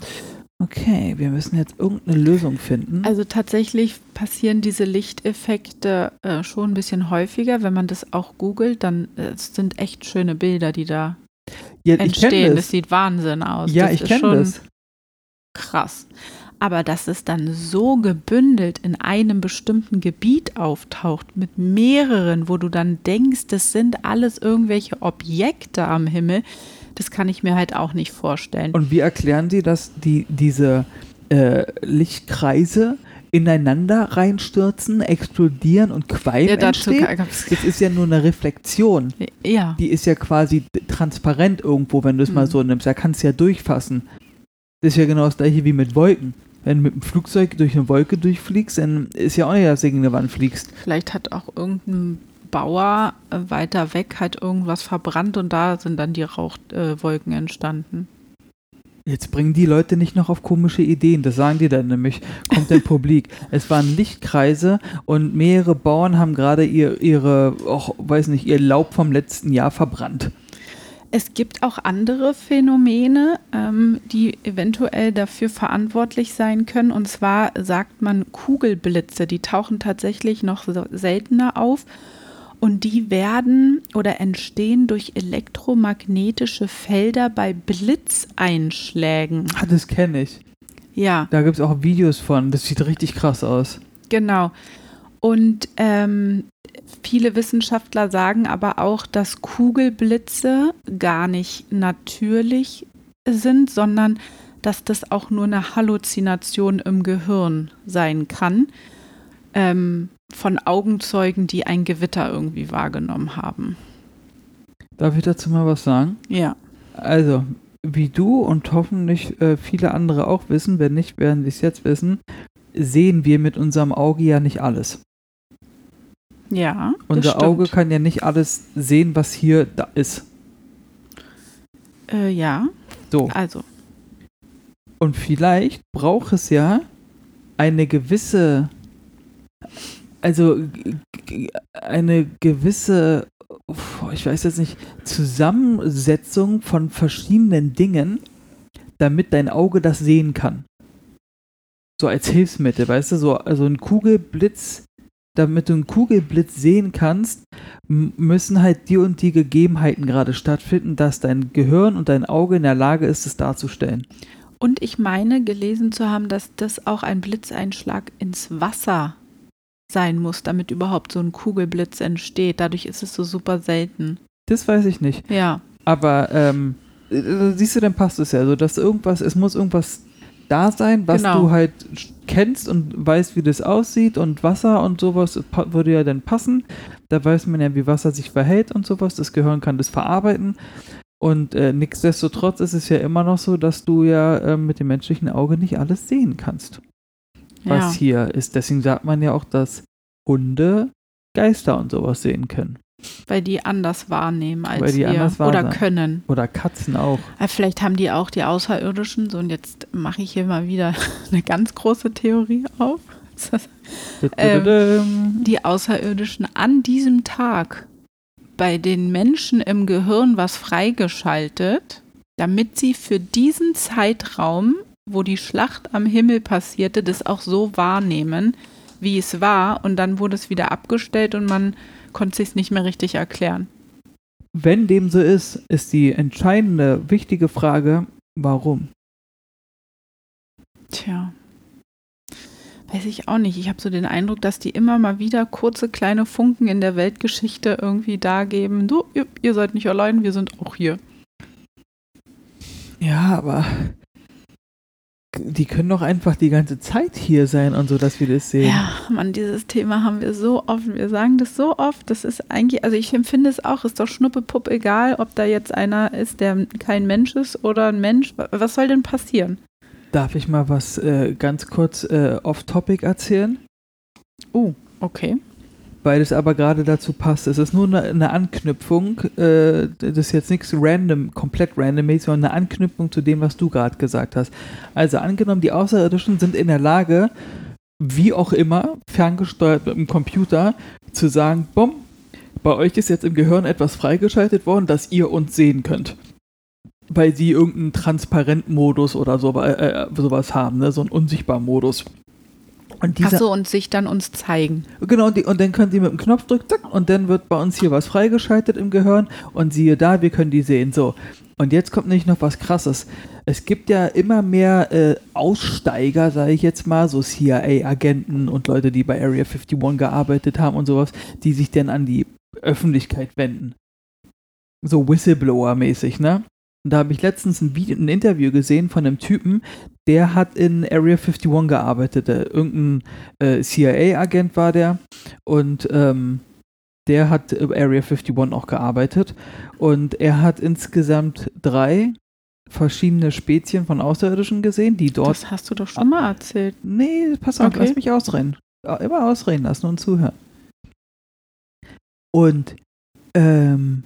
okay, 0.61 1.15
wir 1.17 1.29
müssen 1.29 1.57
jetzt 1.57 1.75
irgendeine 1.77 2.17
Lösung 2.17 2.57
finden. 2.57 3.03
Also 3.05 3.23
tatsächlich 3.23 3.95
passieren 4.13 4.61
diese 4.61 4.85
Lichteffekte 4.85 6.13
äh, 6.21 6.43
schon 6.43 6.71
ein 6.71 6.73
bisschen 6.73 7.09
häufiger. 7.09 7.61
Wenn 7.63 7.73
man 7.73 7.87
das 7.87 8.13
auch 8.13 8.37
googelt, 8.37 8.83
dann 8.83 9.09
äh, 9.17 9.33
sind 9.35 9.79
echt 9.79 10.05
schöne 10.05 10.35
Bilder, 10.35 10.71
die 10.71 10.85
da 10.85 11.17
ja, 11.83 11.95
entstehen. 11.95 12.55
Das. 12.55 12.65
das. 12.65 12.69
sieht 12.69 12.91
Wahnsinn 12.91 13.43
aus. 13.43 13.73
Ja, 13.73 13.87
das 13.87 14.01
ich 14.01 14.03
kenne 14.05 14.35
das. 14.35 14.61
krass. 15.53 16.07
Aber 16.63 16.81
dass 16.81 17.09
es 17.09 17.25
dann 17.25 17.53
so 17.53 17.97
gebündelt 17.97 18.77
in 18.77 18.95
einem 19.01 19.41
bestimmten 19.41 19.99
Gebiet 19.99 20.55
auftaucht, 20.55 21.35
mit 21.35 21.57
mehreren, 21.57 22.47
wo 22.47 22.55
du 22.55 22.69
dann 22.69 22.99
denkst, 23.05 23.47
das 23.47 23.73
sind 23.73 24.05
alles 24.05 24.37
irgendwelche 24.37 25.01
Objekte 25.01 25.85
am 25.85 26.07
Himmel, 26.07 26.41
das 26.95 27.11
kann 27.11 27.27
ich 27.27 27.43
mir 27.43 27.55
halt 27.55 27.75
auch 27.75 27.93
nicht 27.93 28.13
vorstellen. 28.13 28.71
Und 28.71 28.91
wie 28.91 28.99
erklären 28.99 29.49
Sie, 29.49 29.61
dass 29.61 29.91
die, 29.95 30.25
diese 30.29 30.85
äh, 31.27 31.65
Lichtkreise 31.81 32.97
ineinander 33.31 34.03
reinstürzen, 34.15 35.01
explodieren 35.01 35.91
und 35.91 36.07
Qualm 36.07 36.47
ja, 36.47 36.55
gab's, 36.55 36.85
Das 37.49 37.65
ist 37.65 37.81
ja 37.81 37.89
nur 37.89 38.05
eine 38.05 38.23
Reflexion. 38.23 39.11
ja, 39.45 39.75
Die 39.77 39.87
ist 39.87 40.05
ja 40.05 40.15
quasi 40.15 40.63
transparent 40.87 41.59
irgendwo, 41.59 42.05
wenn 42.05 42.17
du 42.17 42.23
es 42.23 42.31
mal 42.31 42.45
Mhm. 42.45 42.49
so 42.51 42.63
nimmst. 42.63 42.85
Da 42.85 42.93
kannst 42.93 43.21
du 43.21 43.27
ja 43.27 43.33
durchfassen. 43.33 44.03
Das 44.81 44.93
ist 44.93 44.97
ja 44.97 45.05
genau 45.05 45.25
das 45.25 45.35
gleiche 45.35 45.65
wie 45.65 45.73
mit 45.73 45.93
Wolken. 45.93 46.33
Wenn 46.63 46.77
du 46.77 46.83
mit 46.83 46.93
dem 46.95 47.01
Flugzeug 47.01 47.57
durch 47.57 47.75
eine 47.75 47.89
Wolke 47.89 48.17
durchfliegst, 48.17 48.77
dann 48.77 49.07
ist 49.13 49.35
ja 49.35 49.47
auch 49.47 49.53
nicht, 49.53 49.65
dass 49.65 49.81
du 49.81 49.87
gegen 49.87 49.99
eine 49.99 50.11
Wand 50.11 50.31
fliegst. 50.31 50.71
vielleicht 50.83 51.13
hat 51.13 51.31
auch 51.31 51.49
irgendein 51.55 52.19
Bauer 52.51 53.13
äh, 53.31 53.39
weiter 53.49 53.93
weg 53.93 54.17
halt 54.19 54.41
irgendwas 54.41 54.83
verbrannt 54.83 55.37
und 55.37 55.51
da 55.51 55.79
sind 55.79 55.97
dann 55.97 56.13
die 56.13 56.23
Rauchwolken 56.23 57.33
äh, 57.33 57.37
entstanden. 57.37 58.07
Jetzt 59.05 59.31
bringen 59.31 59.53
die 59.53 59.65
Leute 59.65 59.97
nicht 59.97 60.15
noch 60.15 60.29
auf 60.29 60.43
komische 60.43 60.81
Ideen. 60.81 61.23
Das 61.23 61.35
sagen 61.35 61.59
die 61.59 61.67
dann 61.67 61.87
nämlich. 61.87 62.21
Kommt 62.47 62.69
der 62.69 62.79
Publik. 62.79 63.27
Es 63.51 63.69
waren 63.69 63.97
Lichtkreise 63.97 64.79
und 65.03 65.35
mehrere 65.35 65.75
Bauern 65.75 66.17
haben 66.17 66.35
gerade 66.35 66.63
ihr, 66.63 67.01
ihre, 67.01 67.57
auch, 67.67 67.95
weiß 67.97 68.29
nicht, 68.29 68.45
ihr 68.45 68.59
Laub 68.59 68.93
vom 68.93 69.11
letzten 69.11 69.51
Jahr 69.51 69.71
verbrannt. 69.71 70.31
Es 71.15 71.35
gibt 71.35 71.61
auch 71.61 71.77
andere 71.83 72.33
Phänomene, 72.33 73.39
ähm, 73.51 74.01
die 74.11 74.35
eventuell 74.43 75.11
dafür 75.11 75.47
verantwortlich 75.47 76.33
sein 76.33 76.65
können. 76.65 76.89
Und 76.91 77.07
zwar 77.07 77.51
sagt 77.55 78.01
man 78.01 78.31
Kugelblitze, 78.31 79.27
die 79.27 79.37
tauchen 79.37 79.77
tatsächlich 79.77 80.41
noch 80.41 80.65
seltener 80.89 81.55
auf. 81.55 81.85
Und 82.59 82.83
die 82.83 83.11
werden 83.11 83.83
oder 83.93 84.19
entstehen 84.21 84.87
durch 84.87 85.11
elektromagnetische 85.13 86.67
Felder 86.67 87.29
bei 87.29 87.53
Blitzeinschlägen. 87.53 89.45
Ah, 89.61 89.67
das 89.67 89.85
kenne 89.85 90.23
ich. 90.23 90.39
Ja, 90.95 91.27
Da 91.29 91.43
gibt 91.43 91.57
es 91.57 91.61
auch 91.61 91.83
Videos 91.83 92.17
von. 92.17 92.49
Das 92.49 92.65
sieht 92.65 92.83
richtig 92.83 93.13
krass 93.13 93.43
aus. 93.43 93.79
genau. 94.09 94.51
Und 95.19 95.69
ähm, 95.77 96.45
viele 97.01 97.35
Wissenschaftler 97.35 98.09
sagen 98.09 98.47
aber 98.47 98.79
auch, 98.79 99.05
dass 99.05 99.41
Kugelblitze 99.41 100.73
gar 100.99 101.27
nicht 101.27 101.71
natürlich 101.71 102.85
sind, 103.27 103.69
sondern 103.69 104.19
dass 104.61 104.83
das 104.83 105.11
auch 105.11 105.29
nur 105.29 105.43
eine 105.45 105.75
Halluzination 105.75 106.79
im 106.79 107.03
Gehirn 107.03 107.71
sein 107.85 108.27
kann 108.27 108.67
ähm, 109.53 110.09
von 110.33 110.57
Augenzeugen, 110.59 111.47
die 111.47 111.67
ein 111.67 111.83
Gewitter 111.83 112.31
irgendwie 112.31 112.71
wahrgenommen 112.71 113.35
haben. 113.35 113.75
Darf 114.97 115.17
ich 115.17 115.23
dazu 115.23 115.49
mal 115.49 115.65
was 115.65 115.83
sagen? 115.83 116.17
Ja, 116.29 116.55
Also, 116.93 117.43
wie 117.85 118.09
du 118.09 118.39
und 118.39 118.71
hoffentlich 118.71 119.39
äh, 119.41 119.57
viele 119.57 119.93
andere 119.93 120.27
auch 120.27 120.43
wissen, 120.49 120.79
wenn 120.79 120.93
nicht, 120.93 121.17
werden 121.17 121.43
sie 121.43 121.49
es 121.49 121.61
jetzt 121.61 121.83
wissen, 121.83 122.19
sehen 122.73 123.25
wir 123.25 123.39
mit 123.39 123.57
unserem 123.57 123.91
Auge 123.91 124.23
ja 124.23 124.39
nicht 124.39 124.61
alles. 124.61 125.01
Ja. 126.55 126.93
Unser. 127.07 127.41
Auge 127.41 127.65
kann 127.65 127.91
ja 127.91 127.99
nicht 127.99 128.23
alles 128.23 128.65
sehen, 128.75 129.15
was 129.15 129.33
hier 129.33 129.65
da 129.65 129.87
ist. 129.95 130.25
Äh, 132.11 132.29
ja, 132.29 132.67
So. 133.11 133.27
also. 133.33 133.63
Und 134.99 135.15
vielleicht 135.15 135.81
braucht 135.91 136.33
es 136.33 136.49
ja 136.49 136.81
eine 137.57 137.87
gewisse, 137.87 138.69
also 140.21 140.63
eine 141.73 142.25
gewisse 142.39 143.27
ich 144.11 144.25
weiß 144.25 144.43
jetzt 144.43 144.59
nicht, 144.59 144.77
Zusammensetzung 145.03 146.61
von 146.61 146.89
verschiedenen 146.89 147.73
Dingen, 147.73 148.19
damit 148.97 149.33
dein 149.33 149.49
Auge 149.49 149.81
das 149.81 149.99
sehen 149.99 150.33
kann. 150.33 150.65
So 152.01 152.07
als 152.07 152.27
Hilfsmittel, 152.27 152.87
weißt 152.87 153.13
du, 153.13 153.17
so 153.17 153.35
also 153.35 153.65
ein 153.65 153.77
Kugelblitz, 153.77 154.85
damit 155.35 155.69
du 155.69 155.73
einen 155.73 155.87
Kugelblitz 155.87 156.55
sehen 156.55 156.91
kannst, 156.91 157.43
müssen 157.87 158.61
halt 158.61 158.89
die 158.89 158.97
und 158.97 159.21
die 159.21 159.31
Gegebenheiten 159.31 160.05
gerade 160.05 160.33
stattfinden, 160.33 160.95
dass 160.95 161.19
dein 161.19 161.51
Gehirn 161.53 161.97
und 161.97 162.09
dein 162.09 162.25
Auge 162.25 162.57
in 162.57 162.63
der 162.63 162.75
Lage 162.75 163.07
ist, 163.07 163.25
es 163.25 163.35
darzustellen. 163.37 164.05
Und 164.59 164.81
ich 164.81 164.99
meine 164.99 165.43
gelesen 165.43 165.91
zu 165.91 166.09
haben, 166.09 166.29
dass 166.29 166.51
das 166.55 166.87
auch 166.87 167.03
ein 167.03 167.19
Blitzeinschlag 167.19 168.11
ins 168.19 168.47
Wasser 168.49 169.15
sein 169.91 170.19
muss, 170.19 170.43
damit 170.43 170.71
überhaupt 170.71 171.11
so 171.11 171.19
ein 171.19 171.31
Kugelblitz 171.31 171.99
entsteht. 171.99 172.59
Dadurch 172.59 172.85
ist 172.85 173.03
es 173.03 173.13
so 173.13 173.23
super 173.23 173.59
selten. 173.59 174.19
Das 174.47 174.67
weiß 174.67 174.85
ich 174.85 175.01
nicht. 175.01 175.29
Ja. 175.29 175.61
Aber 175.85 176.29
ähm, 176.31 176.75
äh, 177.09 177.51
siehst 177.55 177.75
du, 177.75 177.79
dann 177.79 177.93
passt 177.93 178.19
es 178.19 178.31
ja 178.31 178.45
so, 178.45 178.55
dass 178.55 178.77
irgendwas, 178.77 179.21
es 179.21 179.35
muss 179.35 179.55
irgendwas 179.55 180.03
da 180.49 180.71
sein, 180.71 181.07
was 181.07 181.21
Genau. 181.21 181.41
du 181.43 181.51
halt 181.51 181.71
kennst 182.27 182.67
und 182.69 182.93
weißt, 182.95 183.35
wie 183.35 183.41
das 183.41 183.61
aussieht 183.61 184.17
und 184.17 184.43
Wasser 184.43 184.81
und 184.83 185.01
sowas 185.01 185.43
würde 185.67 185.93
ja 185.93 186.03
dann 186.03 186.21
passen. 186.21 186.63
Da 187.09 187.23
weiß 187.23 187.47
man 187.47 187.61
ja, 187.61 187.75
wie 187.75 187.87
Wasser 187.87 188.11
sich 188.11 188.31
verhält 188.31 188.71
und 188.71 188.85
sowas. 188.85 189.15
Das 189.15 189.33
Gehirn 189.33 189.61
kann 189.61 189.77
das 189.77 189.89
verarbeiten. 189.89 190.55
Und 191.21 191.55
äh, 191.55 191.71
nichtsdestotrotz 191.71 192.59
ist 192.59 192.73
es 192.73 192.89
ja 192.89 192.97
immer 192.97 193.23
noch 193.23 193.37
so, 193.37 193.55
dass 193.55 193.85
du 193.85 194.03
ja 194.03 194.37
äh, 194.39 194.57
mit 194.57 194.79
dem 194.79 194.87
menschlichen 194.87 195.29
Auge 195.29 195.57
nicht 195.57 195.79
alles 195.79 196.09
sehen 196.09 196.35
kannst, 196.35 196.81
was 197.63 197.93
ja. 197.95 197.99
hier 197.99 198.35
ist. 198.35 198.55
Deswegen 198.55 198.81
sagt 198.81 199.05
man 199.05 199.21
ja 199.21 199.31
auch, 199.31 199.45
dass 199.45 199.85
Hunde 200.27 200.91
Geister 201.35 201.77
und 201.77 201.91
sowas 201.91 202.21
sehen 202.21 202.47
können. 202.47 202.77
Weil 203.27 203.41
die 203.41 203.63
anders 203.65 204.09
wahrnehmen 204.09 204.65
als 204.65 204.81
Weil 204.81 204.91
die 204.91 204.99
wir. 204.99 205.09
anders 205.09 205.39
Oder 205.39 205.45
wahrnehmen. 205.53 205.69
können. 205.73 206.23
Oder 206.27 206.47
Katzen 206.47 206.95
auch. 206.95 207.19
Ja, 207.39 207.47
vielleicht 207.47 207.81
haben 207.81 207.95
die 207.95 208.11
auch 208.11 208.29
die 208.29 208.43
Außerirdischen, 208.43 209.29
so 209.29 209.37
und 209.39 209.49
jetzt 209.49 209.87
mache 209.91 210.21
ich 210.21 210.31
hier 210.33 210.45
mal 210.45 210.67
wieder 210.67 210.93
eine 211.31 211.41
ganz 211.41 211.73
große 211.75 212.11
Theorie 212.11 212.65
auf. 212.77 212.99
Ähm, 214.37 215.43
Die 215.43 215.65
Außerirdischen 215.65 216.47
an 216.53 216.83
diesem 216.83 217.23
Tag 217.23 217.87
bei 218.57 218.77
den 218.77 219.11
Menschen 219.11 219.59
im 219.61 219.85
Gehirn 219.85 220.37
was 220.37 220.55
freigeschaltet, 220.55 222.01
damit 222.37 222.77
sie 222.77 222.93
für 222.93 223.19
diesen 223.19 223.75
Zeitraum, 223.75 224.75
wo 225.09 225.23
die 225.23 225.37
Schlacht 225.37 225.93
am 225.93 226.05
Himmel 226.05 226.39
passierte, 226.39 227.03
das 227.03 227.25
auch 227.25 227.41
so 227.41 227.71
wahrnehmen, 227.75 228.55
wie 228.99 229.17
es 229.17 229.41
war. 229.41 229.83
Und 229.83 229.95
dann 229.97 230.19
wurde 230.19 230.35
es 230.35 230.49
wieder 230.49 230.71
abgestellt 230.71 231.35
und 231.35 231.45
man 231.45 231.75
konnte 232.13 232.37
sich 232.37 232.55
nicht 232.55 232.71
mehr 232.71 232.85
richtig 232.85 233.15
erklären. 233.15 233.67
Wenn 234.53 234.87
dem 234.87 235.09
so 235.09 235.19
ist, 235.19 235.63
ist 235.67 235.93
die 235.93 236.11
entscheidende, 236.11 237.09
wichtige 237.09 237.47
Frage, 237.47 238.05
warum? 238.35 238.89
Tja. 240.91 241.33
Weiß 242.93 243.05
ich 243.05 243.27
auch 243.27 243.39
nicht. 243.39 243.57
Ich 243.57 243.69
habe 243.69 243.81
so 243.81 243.89
den 243.89 244.05
Eindruck, 244.05 244.39
dass 244.41 244.59
die 244.59 244.69
immer 244.69 244.99
mal 244.99 245.17
wieder 245.17 245.47
kurze 245.47 245.89
kleine 245.89 246.27
Funken 246.27 246.67
in 246.67 246.79
der 246.79 246.95
Weltgeschichte 246.95 247.79
irgendwie 247.81 248.19
da 248.19 248.43
geben. 248.43 248.87
Du, 248.87 249.05
ihr, 249.15 249.25
ihr 249.41 249.55
seid 249.55 249.73
nicht 249.73 249.89
allein, 249.89 250.21
wir 250.21 250.31
sind 250.31 250.59
auch 250.61 250.75
hier. 250.75 250.99
Ja, 252.99 253.35
aber 253.35 253.65
die 255.39 255.65
können 255.65 255.89
doch 255.89 256.01
einfach 256.01 256.35
die 256.35 256.49
ganze 256.49 256.79
Zeit 256.79 257.15
hier 257.15 257.47
sein 257.47 257.73
und 257.73 257.89
so, 257.89 257.97
dass 257.97 258.19
wir 258.19 258.27
das 258.27 258.51
sehen. 258.51 258.69
Ja, 258.69 258.91
Mann, 259.09 259.33
dieses 259.33 259.67
Thema 259.67 260.03
haben 260.03 260.21
wir 260.21 260.33
so 260.33 260.63
oft. 260.67 260.87
Wir 260.93 261.09
sagen 261.09 261.37
das 261.37 261.55
so 261.55 261.77
oft. 261.77 262.09
Das 262.09 262.23
ist 262.23 262.51
eigentlich, 262.51 262.83
also 262.83 262.95
ich 262.95 263.13
empfinde 263.13 263.49
es 263.49 263.63
auch, 263.63 263.83
ist 263.85 263.99
doch 263.99 264.07
Schnuppepupp 264.07 264.67
egal, 264.67 265.15
ob 265.15 265.33
da 265.35 265.45
jetzt 265.45 265.73
einer 265.73 266.13
ist, 266.13 266.39
der 266.39 266.67
kein 266.79 267.07
Mensch 267.07 267.35
ist 267.35 267.63
oder 267.63 267.87
ein 267.87 267.99
Mensch. 267.99 268.33
Was 268.51 268.75
soll 268.75 268.87
denn 268.87 269.03
passieren? 269.03 269.57
Darf 270.11 270.35
ich 270.35 270.47
mal 270.47 270.69
was 270.69 270.99
äh, 270.99 271.33
ganz 271.37 271.67
kurz 271.67 272.03
äh, 272.03 272.39
off-topic 272.43 273.03
erzählen? 273.03 273.57
Oh, 274.51 274.73
okay. 274.99 275.37
Weil 276.03 276.21
es 276.21 276.33
aber 276.33 276.53
gerade 276.53 276.83
dazu 276.83 277.13
passt. 277.13 277.47
Es 277.47 277.57
ist 277.57 277.73
nur 277.73 277.87
eine, 277.87 278.01
eine 278.01 278.29
Anknüpfung. 278.31 279.19
Äh, 279.37 279.87
das 279.97 280.17
ist 280.17 280.31
jetzt 280.33 280.49
nichts 280.49 280.73
random, 280.77 281.33
komplett 281.33 281.71
random, 281.77 282.19
sondern 282.19 282.51
eine 282.51 282.61
Anknüpfung 282.61 283.11
zu 283.11 283.21
dem, 283.21 283.39
was 283.41 283.55
du 283.55 283.69
gerade 283.69 283.97
gesagt 283.97 284.35
hast. 284.35 284.51
Also 284.93 285.17
angenommen, 285.19 285.61
die 285.61 285.71
Außerirdischen 285.71 286.39
sind 286.39 286.55
in 286.55 286.67
der 286.67 286.79
Lage, 286.79 287.29
wie 287.99 288.33
auch 288.33 288.51
immer, 288.51 288.97
ferngesteuert 289.09 289.85
mit 289.85 289.95
dem 289.95 290.07
Computer, 290.07 290.75
zu 291.13 291.29
sagen, 291.29 291.67
bumm, 291.73 291.93
bei 292.63 292.75
euch 292.75 292.97
ist 292.97 293.09
jetzt 293.09 293.23
im 293.23 293.33
Gehirn 293.33 293.65
etwas 293.65 293.95
freigeschaltet 293.95 294.65
worden, 294.65 294.87
dass 294.87 295.11
ihr 295.11 295.31
uns 295.31 295.55
sehen 295.55 295.83
könnt. 295.83 296.15
Weil 297.09 297.35
sie 297.35 297.51
irgendeinen 297.51 297.93
Transparent-Modus 297.93 299.15
oder 299.15 299.37
so, 299.37 299.59
äh, 299.61 300.07
sowas 300.15 300.55
haben, 300.55 300.79
ne? 300.79 300.91
so 300.91 301.01
einen 301.01 301.11
Unsichtbar-Modus. 301.11 302.05
Und 303.03 303.19
dieser, 303.19 303.33
Achso, 303.33 303.51
und 303.51 303.67
sich 303.67 303.89
dann 303.89 304.07
uns 304.07 304.31
zeigen. 304.31 304.85
Genau, 305.01 305.27
und, 305.27 305.35
die, 305.35 305.43
und 305.43 305.59
dann 305.59 305.73
können 305.73 305.91
sie 305.91 305.99
mit 305.99 306.11
dem 306.11 306.17
Knopf 306.17 306.45
drücken, 306.45 306.69
zack, 306.69 306.89
und 306.89 307.09
dann 307.09 307.27
wird 307.27 307.49
bei 307.49 307.61
uns 307.61 307.77
hier 307.77 307.91
was 307.91 308.07
freigeschaltet 308.07 308.77
im 308.77 308.91
Gehirn 308.91 309.27
und 309.51 309.73
siehe 309.73 309.97
da, 309.97 310.21
wir 310.21 310.29
können 310.29 310.51
die 310.51 310.61
sehen. 310.61 310.93
So. 310.93 311.13
Und 311.57 311.73
jetzt 311.73 311.91
kommt 311.91 312.07
nämlich 312.07 312.27
noch 312.27 312.39
was 312.39 312.59
krasses. 312.59 313.07
Es 313.45 313.65
gibt 313.65 313.89
ja 313.89 314.05
immer 314.05 314.41
mehr 314.41 314.89
äh, 314.93 315.15
Aussteiger, 315.33 316.31
sage 316.31 316.53
ich 316.53 316.61
jetzt 316.61 316.87
mal, 316.87 317.09
so 317.09 317.21
CIA-Agenten 317.21 318.47
und 318.47 318.69
Leute, 318.69 318.89
die 318.89 319.03
bei 319.03 319.21
Area 319.21 319.43
51 319.43 319.97
gearbeitet 319.97 320.57
haben 320.57 320.77
und 320.77 320.85
sowas, 320.85 321.11
die 321.43 321.51
sich 321.51 321.71
dann 321.71 321.89
an 321.89 322.05
die 322.05 322.25
Öffentlichkeit 322.61 323.35
wenden. 323.35 323.75
So 324.81 325.09
Whistleblower-mäßig, 325.09 326.21
ne? 326.21 326.43
Und 326.85 326.91
da 326.91 326.97
habe 326.97 327.13
ich 327.13 327.21
letztens 327.21 327.61
ein, 327.61 327.75
Video, 327.75 327.95
ein 327.97 328.09
Interview 328.09 328.51
gesehen 328.51 328.89
von 328.89 329.05
einem 329.05 329.17
Typen, 329.17 329.61
der 330.07 330.35
hat 330.35 330.55
in 330.55 330.83
Area 330.83 331.15
51 331.15 331.67
gearbeitet. 331.67 332.27
Irgendein 332.27 333.03
äh, 333.39 333.61
CIA-Agent 333.61 334.57
war 334.57 334.73
der 334.73 334.97
und 335.45 335.87
ähm, 335.91 336.41
der 337.07 337.29
hat 337.29 337.53
in 337.53 337.71
Area 337.71 338.01
51 338.01 338.37
auch 338.51 338.67
gearbeitet 338.67 339.33
und 339.77 340.19
er 340.19 340.41
hat 340.41 340.59
insgesamt 340.59 341.51
drei 341.61 342.13
verschiedene 342.69 343.31
Spezien 343.31 343.85
von 343.85 344.01
Außerirdischen 344.01 344.61
gesehen, 344.61 344.97
die 344.97 345.11
dort. 345.11 345.29
Das 345.29 345.51
hast 345.51 345.69
du 345.69 345.75
doch 345.75 345.87
schon 345.87 346.09
mal 346.09 346.27
erzählt. 346.29 346.75
Nee, 346.83 347.35
pass 347.39 347.61
auf, 347.61 347.67
Okay. 347.67 347.79
lass 347.79 347.95
mich 347.95 348.11
ausreden. 348.11 348.57
Ja, 348.85 348.97
Immer 348.97 349.29
ausreden 349.29 349.63
lassen 349.63 349.85
und 349.85 349.99
zuhören. 349.99 350.33
Und 352.35 352.75
ähm, 353.35 354.03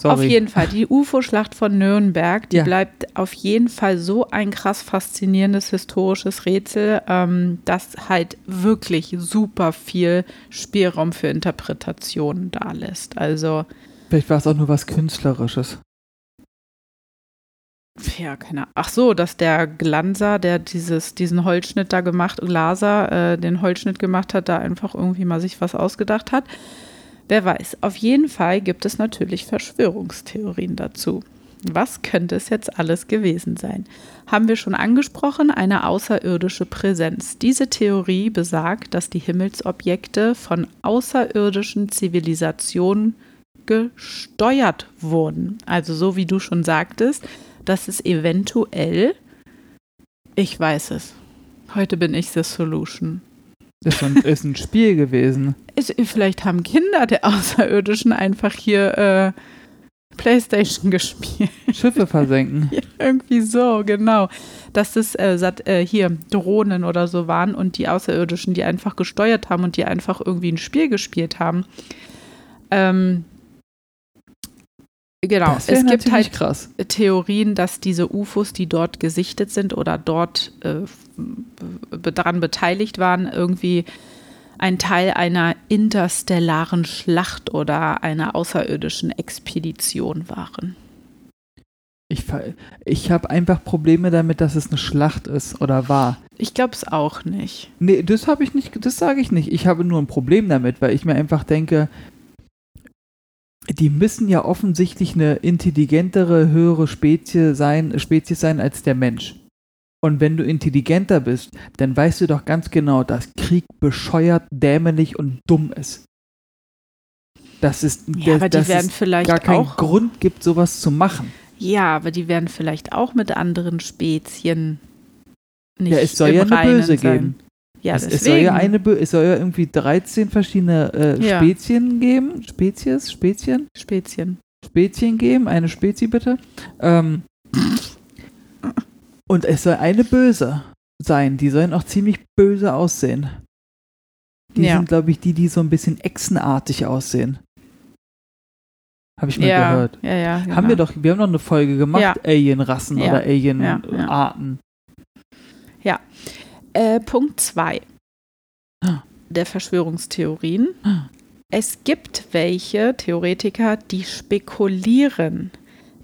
Sorry. 0.09 0.25
auf 0.27 0.31
jeden 0.31 0.49
Fall. 0.49 0.67
Die 0.69 0.87
UFO-Schlacht 0.87 1.55
von 1.55 1.77
Nürnberg, 1.79 2.49
die 2.51 2.57
Ja. 2.57 2.65
bleibt 2.65 3.17
auf 3.17 3.33
jeden 3.33 3.69
Fall 3.69 3.99
so 3.99 4.29
ein 4.31 4.51
krass 4.51 4.83
faszinierendes 4.83 5.71
historisches 5.71 6.47
Rätsel, 6.47 7.03
ähm, 7.09 7.59
dass 7.65 8.09
halt 8.09 8.37
wirklich 8.47 9.15
super 9.19 9.73
viel 9.73 10.25
Spielraum 10.51 11.13
für 11.13 11.29
Interpretationen 11.29 12.51
da 12.51 12.73
lässt. 12.73 13.19
Also, 13.19 13.65
Vielleicht 14.09 14.31
war 14.31 14.39
es 14.39 14.47
auch 14.47 14.55
nur 14.55 14.69
was 14.69 14.87
Künstlerisches. 14.87 15.79
ja, 18.19 18.37
keine 18.37 18.63
Ahnung. 18.63 18.73
Ach 18.75 18.89
so, 18.91 19.15
dass 19.15 19.37
der 19.39 19.67
Glanser, 19.67 20.39
der 20.39 20.59
dieses, 20.59 21.15
diesen 21.15 21.45
Holzschnitt 21.45 21.93
da 21.93 22.03
gemacht, 22.03 22.41
Glaser, 22.43 23.33
äh, 23.33 23.39
den 23.39 23.63
Holzschnitt 23.63 23.99
gemacht 23.99 24.35
hat, 24.35 24.49
da 24.51 24.59
einfach 24.59 24.95
irgendwie 24.95 25.25
mal 25.25 25.41
sich 25.41 25.61
was 25.61 25.75
ausgedacht 25.75 26.31
hat. 26.33 26.45
Wer 27.29 27.45
weiß. 27.45 27.79
Auf 27.81 27.97
jeden 27.97 28.29
Fall 28.29 28.61
gibt 28.61 28.85
es 28.85 28.99
natürlich 28.99 29.47
Verschwörungstheorien 29.47 30.77
dazu. 30.77 31.23
Was 31.63 32.03
könnte 32.03 32.37
es 32.37 32.49
jetzt 32.49 32.79
alles 32.79 33.09
gewesen 33.09 33.57
sein? 33.57 33.87
Haben 34.27 34.47
wir 34.47 34.57
schon 34.57 34.75
angesprochen, 34.75 35.51
eine 35.51 35.87
außerirdische 35.87 36.67
Präsenz. 36.67 37.39
Diese 37.39 37.69
Theorie 37.69 38.31
besagt, 38.31 38.95
dass 38.95 39.11
die 39.11 39.19
Himmelsobjekte 39.19 40.35
von 40.35 40.69
außerirdischen 40.83 41.91
Zivilisationen 41.91 43.15
gesteuert 43.65 44.87
wurden. 45.01 45.59
Also 45.67 45.95
so 45.95 46.15
wie 46.15 46.27
du 46.27 46.39
schon 46.39 46.63
sagtest, 46.63 47.25
dass 47.65 47.89
es 47.89 48.05
eventuell, 48.05 49.17
ich 50.37 50.61
weiß 50.61 50.93
es, 50.93 51.15
heute 51.75 51.97
bin 51.97 52.15
ich 52.15 52.31
the 52.31 52.45
solution. 52.45 53.23
Das 53.83 53.97
ist 53.97 54.03
ein, 54.03 54.17
ist 54.17 54.45
ein 54.45 54.57
Spiel 54.57 54.97
gewesen. 54.97 55.55
Ist, 55.75 55.95
vielleicht 56.05 56.45
haben 56.45 56.63
Kinder 56.63 57.07
der 57.07 57.25
Außerirdischen 57.25 58.13
einfach 58.13 58.55
hier 58.55 58.99
äh, 58.99 59.41
Playstation 60.17 60.91
gespielt. 60.91 61.51
Schiffe 61.73 62.07
versenken. 62.07 62.71
Ja, 62.77 62.81
irgendwie 62.99 63.41
so, 63.43 63.83
genau. 63.85 64.29
Dass 64.73 64.97
es 64.97 65.15
äh, 65.19 65.37
Sat 65.39 65.67
äh, 65.69 65.87
hier 65.87 66.17
Drohnen 66.31 66.85
oder 66.85 67.07
so 67.07 67.27
waren 67.27 67.55
und 67.55 67.79
die 67.79 67.89
Außerirdischen, 67.89 68.55
die 68.55 68.65
einfach 68.65 68.97
gesteuert 68.97 69.51
haben 69.51 69.65
und 69.65 69.77
die 69.77 69.85
einfach 69.85 70.21
irgendwie 70.25 70.53
ein 70.53 70.59
Spiel 70.59 70.89
gespielt 70.89 71.39
haben. 71.39 71.65
Ähm, 72.71 73.25
genau, 75.21 75.57
es 75.59 75.67
gibt 75.67 76.11
halt 76.11 76.33
krass. 76.33 76.71
Theorien, 76.89 77.55
dass 77.55 77.81
diese 77.81 78.13
UFOs, 78.13 78.53
die 78.53 78.67
dort 78.67 78.99
gesichtet 79.01 79.51
sind 79.51 79.77
oder 79.77 79.99
dort 79.99 80.53
äh, 80.63 80.87
daran 81.91 82.41
beteiligt 82.41 82.99
waren, 82.99 83.27
irgendwie 83.27 83.85
ein 84.59 84.79
Teil 84.79 85.11
einer 85.11 85.55
interstellaren 85.69 86.85
Schlacht 86.85 87.53
oder 87.53 88.03
einer 88.03 88.35
außerirdischen 88.35 89.11
Expedition 89.11 90.29
waren. 90.29 90.77
Ich, 92.09 92.25
ich 92.85 93.11
habe 93.11 93.31
einfach 93.31 93.65
Probleme 93.65 94.11
damit, 94.11 94.41
dass 94.41 94.55
es 94.55 94.69
eine 94.69 94.79
Schlacht 94.79 95.27
ist 95.27 95.61
oder 95.61 95.89
war. 95.89 96.19
Ich 96.39 96.55
glaube 96.55 96.73
es 96.73 96.87
auch 96.87 97.25
nicht. 97.25 97.71
Nee, 97.81 98.03
das 98.05 98.29
habe 98.29 98.45
ich 98.45 98.55
nicht, 98.55 98.73
das 98.85 98.97
sage 98.97 99.21
ich 99.21 99.33
nicht. 99.33 99.53
Ich 99.53 99.67
habe 99.67 99.85
nur 99.85 100.01
ein 100.01 100.07
Problem 100.07 100.49
damit, 100.49 100.81
weil 100.81 100.95
ich 100.95 101.05
mir 101.05 101.17
einfach 101.17 101.43
denke, 101.43 101.89
die 103.69 103.91
müssen 103.91 104.29
ja 104.29 104.45
offensichtlich 104.45 105.15
eine 105.15 105.35
intelligentere, 105.35 106.49
höhere 106.49 106.87
Spezie 106.87 107.57
sein, 107.57 107.99
Spezies 107.99 108.39
sein 108.39 108.61
als 108.61 108.85
der 108.85 108.95
Mensch. 108.95 109.35
Und 110.05 110.21
wenn 110.21 110.37
du 110.37 110.45
intelligenter 110.45 111.21
bist, 111.21 111.51
dann 111.79 111.97
weißt 111.97 112.21
du 112.21 112.27
doch 112.27 112.45
ganz 112.45 112.71
genau, 112.71 113.03
dass 113.03 113.31
Krieg 113.39 113.65
bescheuert, 113.81 114.45
dämlich 114.53 115.19
und 115.19 115.41
dumm 115.49 115.73
ist. 115.73 116.05
Dass 117.61 117.83
es, 117.83 118.05
Ja, 118.17 118.35
aber 118.37 118.49
die 118.49 118.59
dass 118.59 118.69
werden 118.69 118.87
es 118.89 118.95
vielleicht 118.95 119.29
gar 119.29 119.39
keinen 119.41 119.67
auch. 119.67 119.77
Grund 119.77 120.21
gibt, 120.21 120.43
sowas 120.43 120.81
zu 120.81 120.91
machen. 120.91 121.33
Ja, 121.59 121.97
aber 121.97 122.11
die 122.11 122.29
werden 122.29 122.49
vielleicht 122.49 122.93
auch 122.93 123.15
mit 123.15 123.35
anderen 123.35 123.81
Spezien 123.81 124.79
nicht 125.79 125.93
Ja, 125.93 125.99
es 125.99 126.13
soll 126.17 126.31
ja 126.31 126.43
eine 126.43 126.51
Reinen 126.51 126.73
Böse 126.81 126.99
sein. 126.99 127.13
geben. 127.19 127.35
Ja, 127.83 127.95
es, 127.95 128.07
es 128.07 128.25
soll 128.25 128.39
ja 128.39 128.53
eine, 128.53 128.77
es 128.91 129.11
soll 129.13 129.25
ja 129.25 129.37
irgendwie 129.37 129.67
13 129.67 130.29
verschiedene 130.29 130.93
äh, 130.93 131.25
Ja. 131.27 131.39
Spezien 131.39 131.99
geben. 132.01 132.43
Spezies? 132.43 133.11
Spezien? 133.11 133.69
Spezien. 133.77 134.39
Spezien 134.65 135.17
geben. 135.19 135.49
Eine 135.49 135.69
Spezie 135.69 136.09
bitte. 136.09 136.39
Ähm, 136.81 137.23
und 139.29 139.45
es 139.45 139.63
soll 139.65 139.75
eine 139.75 140.05
böse 140.05 140.63
sein. 141.03 141.37
Die 141.37 141.51
sollen 141.51 141.73
auch 141.73 141.85
ziemlich 141.85 142.21
böse 142.37 142.73
aussehen. 142.75 143.29
Die 144.55 144.63
Ja. 144.63 144.77
sind, 144.77 144.89
glaube 144.89 145.11
ich, 145.11 145.21
die, 145.21 145.33
die 145.35 145.49
so 145.49 145.61
ein 145.61 145.69
bisschen 145.71 146.01
echsenartig 146.01 146.87
aussehen. 146.87 147.39
Habe 149.21 149.31
ich 149.31 149.39
mal 149.39 149.47
Ja, 149.49 149.73
gehört. 149.73 149.99
ja, 150.03 150.15
ja. 150.15 150.39
Genau. 150.41 150.57
Haben 150.57 150.69
wir 150.69 150.77
doch, 150.77 150.93
wir 150.95 151.11
haben 151.13 151.19
doch 151.19 151.29
eine 151.29 151.39
Folge 151.39 151.77
gemacht, 151.79 152.03
Ja. 152.03 152.15
Alien-Rassen 152.25 152.97
oder 152.99 153.27
Ja, 153.27 153.53
ja. 153.53 153.81
Alien-Arten. 153.81 154.59
Äh, 156.73 157.01
Punkt 157.01 157.41
2 157.41 157.81
Ah. 158.85 159.03
der 159.31 159.47
Verschwörungstheorien. 159.47 160.69
Ah. 160.83 161.09
Es 161.51 161.79
gibt 161.85 162.27
welche 162.33 162.95
Theoretiker, 162.95 163.79
die 163.79 164.05
spekulieren, 164.05 165.53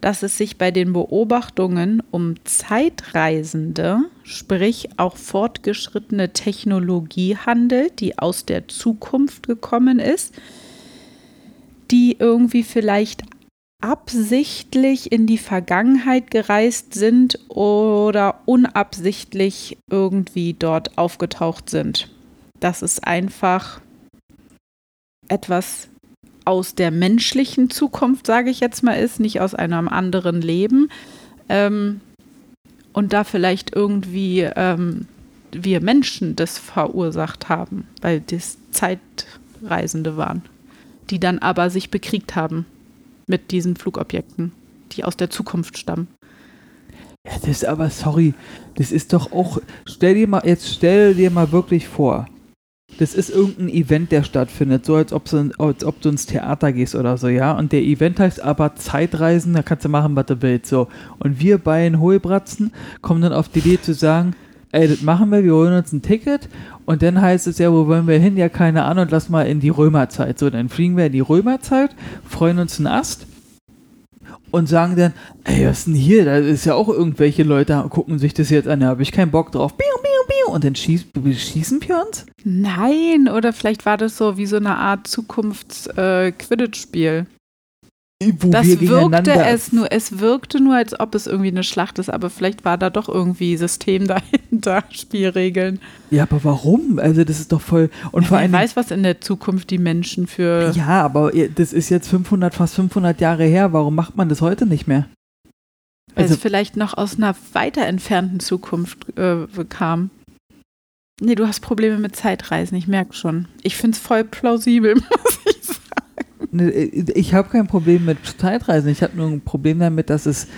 dass 0.03 0.25
es 0.25 0.37
sich 0.37 0.59
bei 0.59 0.73
den 0.73 0.93
Beobachtungen 0.93 2.03
um 2.11 2.35
Zeitreisende, 2.45 4.01
sprich 4.25 4.91
auch 4.99 5.17
fortgeschrittene 5.17 6.33
Technologie 6.33 7.37
handelt, 7.37 8.01
die 8.01 8.19
aus 8.19 8.45
der 8.45 8.67
Zukunft 8.67 9.47
gekommen 9.47 10.01
ist, 10.01 10.35
die 11.93 12.17
irgendwie 12.19 12.65
vielleicht 12.65 13.23
absichtlich 13.81 15.13
in 15.13 15.29
die 15.29 15.39
Vergangenheit 15.39 16.33
gereist 16.33 16.95
sind 16.95 17.39
oder 17.49 18.41
unabsichtlich 18.45 19.79
irgendwie 19.89 20.55
dort 20.55 20.99
aufgetaucht 20.99 21.71
sind. 21.71 22.09
Das 22.59 22.83
ist 22.83 23.07
einfach 23.07 23.81
etwas 25.29 25.89
aus 26.45 26.75
der 26.75 26.91
menschlichen 26.91 27.71
Zukunft, 27.71 28.27
sage 28.27 28.51
ich 28.51 28.61
jetzt 28.61 28.83
mal, 28.83 28.95
ist, 28.95 29.21
nicht 29.21 29.41
aus 29.41 29.55
einem 29.55 29.89
anderen 29.89 30.41
Leben. 30.41 30.89
Ähm, 31.49 32.01
und 32.93 33.13
da 33.13 33.25
vielleicht 33.25 33.75
irgendwie 33.75 34.41
ähm, 34.41 35.07
wir 35.53 35.81
Menschen 35.81 36.37
das 36.37 36.59
verursacht 36.59 37.49
haben, 37.49 37.87
weil 38.01 38.21
das 38.21 38.57
Zeitreisende 38.71 40.17
waren, 40.17 40.43
die 41.11 41.21
dann 41.21 41.39
aber 41.39 41.71
sich 41.71 41.91
bekriegt 41.91 42.35
haben 42.35 42.67
mit 43.27 43.51
diesen 43.51 43.77
Flugobjekten, 43.77 44.53
die 44.93 45.05
aus 45.05 45.17
der 45.17 45.31
Zukunft 45.31 45.79
stammen. 45.79 46.09
Ja, 47.27 47.35
das 47.39 47.49
ist 47.49 47.65
aber, 47.65 47.89
sorry, 47.91 48.35
das 48.75 48.91
ist 48.91 49.13
doch 49.13 49.31
auch, 49.33 49.61
stell 49.87 50.15
dir 50.15 50.27
mal, 50.27 50.43
jetzt 50.45 50.69
stell 50.69 51.15
dir 51.15 51.31
mal 51.31 51.53
wirklich 51.53 51.87
vor, 51.87 52.27
das 52.99 53.15
ist 53.15 53.31
irgendein 53.31 53.69
Event, 53.69 54.13
der 54.13 54.23
stattfindet, 54.23 54.85
so 54.85 54.97
als 54.97 55.13
ob, 55.13 55.29
so, 55.29 55.45
als 55.59 55.85
ob 55.85 56.01
du 56.01 56.11
ins 56.11 56.27
Theater 56.27 56.73
gehst 56.73 56.95
oder 56.95 57.17
so, 57.17 57.29
ja. 57.29 57.53
Und 57.53 57.73
der 57.73 57.83
Event 57.83 58.21
heißt 58.21 58.41
aber 58.41 58.77
Zeitreisen, 58.77 59.55
da 59.55 59.63
kannst 59.63 59.85
du 59.85 59.89
machen, 59.89 60.15
was 60.17 60.27
du 60.27 60.43
willst, 60.43 60.67
so. 60.67 60.89
Und 61.19 61.41
wir 61.41 61.59
beiden 61.59 62.01
Hohlbratzen 62.01 62.73
kommen 63.01 63.23
dann 63.23 63.33
auf 63.33 63.49
die 63.49 63.61
Idee 63.61 63.81
zu 63.81 63.95
sagen, 63.95 64.35
ey, 64.73 64.89
das 64.89 65.03
machen 65.03 65.31
wir, 65.31 65.45
wir 65.45 65.55
holen 65.55 65.75
uns 65.75 65.93
ein 65.93 66.03
Ticket 66.03 66.49
und 66.87 67.03
dann 67.03 67.21
heißt 67.21 67.47
es 67.47 67.59
ja, 67.59 67.73
wo 67.73 67.87
wollen 67.87 68.07
wir 68.07 68.19
hin? 68.19 68.37
Ja, 68.37 68.49
keine 68.49 68.85
Ahnung, 68.85 69.07
lass 69.11 69.29
mal 69.29 69.47
in 69.47 69.61
die 69.61 69.69
Römerzeit. 69.69 70.39
So, 70.39 70.51
dann 70.51 70.69
fliegen 70.69 70.97
wir 70.97 71.07
in 71.07 71.13
die 71.13 71.21
Römerzeit, 71.21 71.91
freuen 72.29 72.59
uns 72.59 72.79
einen 72.79 72.89
Ast 72.89 73.27
und 74.51 74.69
sagen 74.69 74.97
dann, 74.97 75.13
ey, 75.45 75.67
was 75.67 75.81
ist 75.81 75.87
denn 75.89 75.95
hier? 75.95 76.25
Da 76.25 76.37
ist 76.37 76.65
ja 76.65 76.75
auch 76.75 76.89
irgendwelche 76.89 77.43
Leute, 77.43 77.85
gucken 77.91 78.19
sich 78.19 78.35
das 78.35 78.51
jetzt 78.51 78.69
an, 78.69 78.81
da 78.81 78.87
habe 78.87 79.03
ich 79.03 79.13
keinen 79.13 79.31
Bock 79.31 79.53
drauf. 79.53 79.77
Biu, 79.77 79.87
biu. 80.03 80.32
Und 80.49 80.65
dann 80.65 80.75
schieß, 80.75 81.07
schießen 81.37 81.81
wir 81.87 82.05
uns? 82.07 82.27
Nein, 82.45 83.29
oder 83.29 83.53
vielleicht 83.53 83.87
war 83.87 83.97
das 83.97 84.17
so 84.17 84.37
wie 84.37 84.47
so 84.47 84.57
eine 84.57 84.77
Art 84.77 85.07
Zukunfts-Quidditch-Spiel. 85.07 87.27
Äh, 88.23 88.33
das 88.45 88.81
wirkte 88.81 89.33
es 89.33 89.73
nur, 89.73 89.91
es 89.91 90.21
wirkte 90.21 90.63
nur, 90.63 90.77
als 90.77 90.99
ob 90.99 91.15
es 91.15 91.27
irgendwie 91.27 91.51
eine 91.51 91.65
Schlacht 91.65 91.99
ist, 91.99 92.11
aber 92.11 92.31
vielleicht 92.31 92.65
war 92.65 92.79
da 92.79 92.91
doch 92.91 93.09
irgendwie 93.09 93.57
System 93.57 94.07
dahinter, 94.07 94.85
Spielregeln. 94.91 95.81
Ja, 96.11 96.25
aber 96.25 96.43
warum? 96.45 96.99
Also 96.99 97.25
das 97.25 97.41
ist 97.41 97.53
doch 97.53 97.61
voll 97.61 97.91
und 98.13 98.23
ja, 98.23 98.29
vor 98.29 98.39
allem 98.39 98.53
weiß, 98.53 98.77
was 98.77 98.91
in 98.91 99.03
der 99.03 99.21
Zukunft 99.21 99.71
die 99.71 99.79
Menschen 99.79 100.27
für 100.27 100.73
Ja, 100.75 101.03
aber 101.03 101.33
das 101.55 101.73
ist 101.73 101.89
jetzt 101.89 102.09
500 102.09 102.55
fast 102.55 102.75
500 102.77 103.21
Jahre 103.21 103.45
her, 103.45 103.73
warum 103.73 103.95
macht 103.95 104.17
man 104.17 104.29
das 104.29 104.41
heute 104.41 104.67
nicht 104.67 104.87
mehr? 104.87 105.07
Weil 106.15 106.25
also, 106.25 106.35
es 106.35 106.41
vielleicht 106.41 106.77
noch 106.77 106.97
aus 106.97 107.17
einer 107.17 107.35
weiter 107.55 107.87
entfernten 107.87 108.41
Zukunft 108.41 109.19
äh, 109.19 109.47
kam. 109.69 110.11
Nee, 111.21 111.35
du 111.35 111.47
hast 111.47 111.61
Probleme 111.61 111.99
mit 111.99 112.17
Zeitreisen, 112.17 112.77
ich 112.77 112.89
merke 112.89 113.15
schon. 113.15 113.47
Ich 113.63 113.77
finde 113.77 113.97
es 113.97 114.03
voll 114.03 114.25
plausibel, 114.25 114.95
muss 114.95 115.39
ich 115.45 115.63
sagen. 115.63 117.11
ich 117.15 117.35
habe 117.35 117.49
kein 117.49 117.67
Problem 117.67 118.05
mit 118.05 118.19
Zeitreisen. 118.39 118.91
Ich 118.91 119.03
habe 119.03 119.17
nur 119.17 119.29
ein 119.29 119.41
Problem 119.41 119.79
damit, 119.79 120.11
dass 120.11 120.27
es 120.27 120.49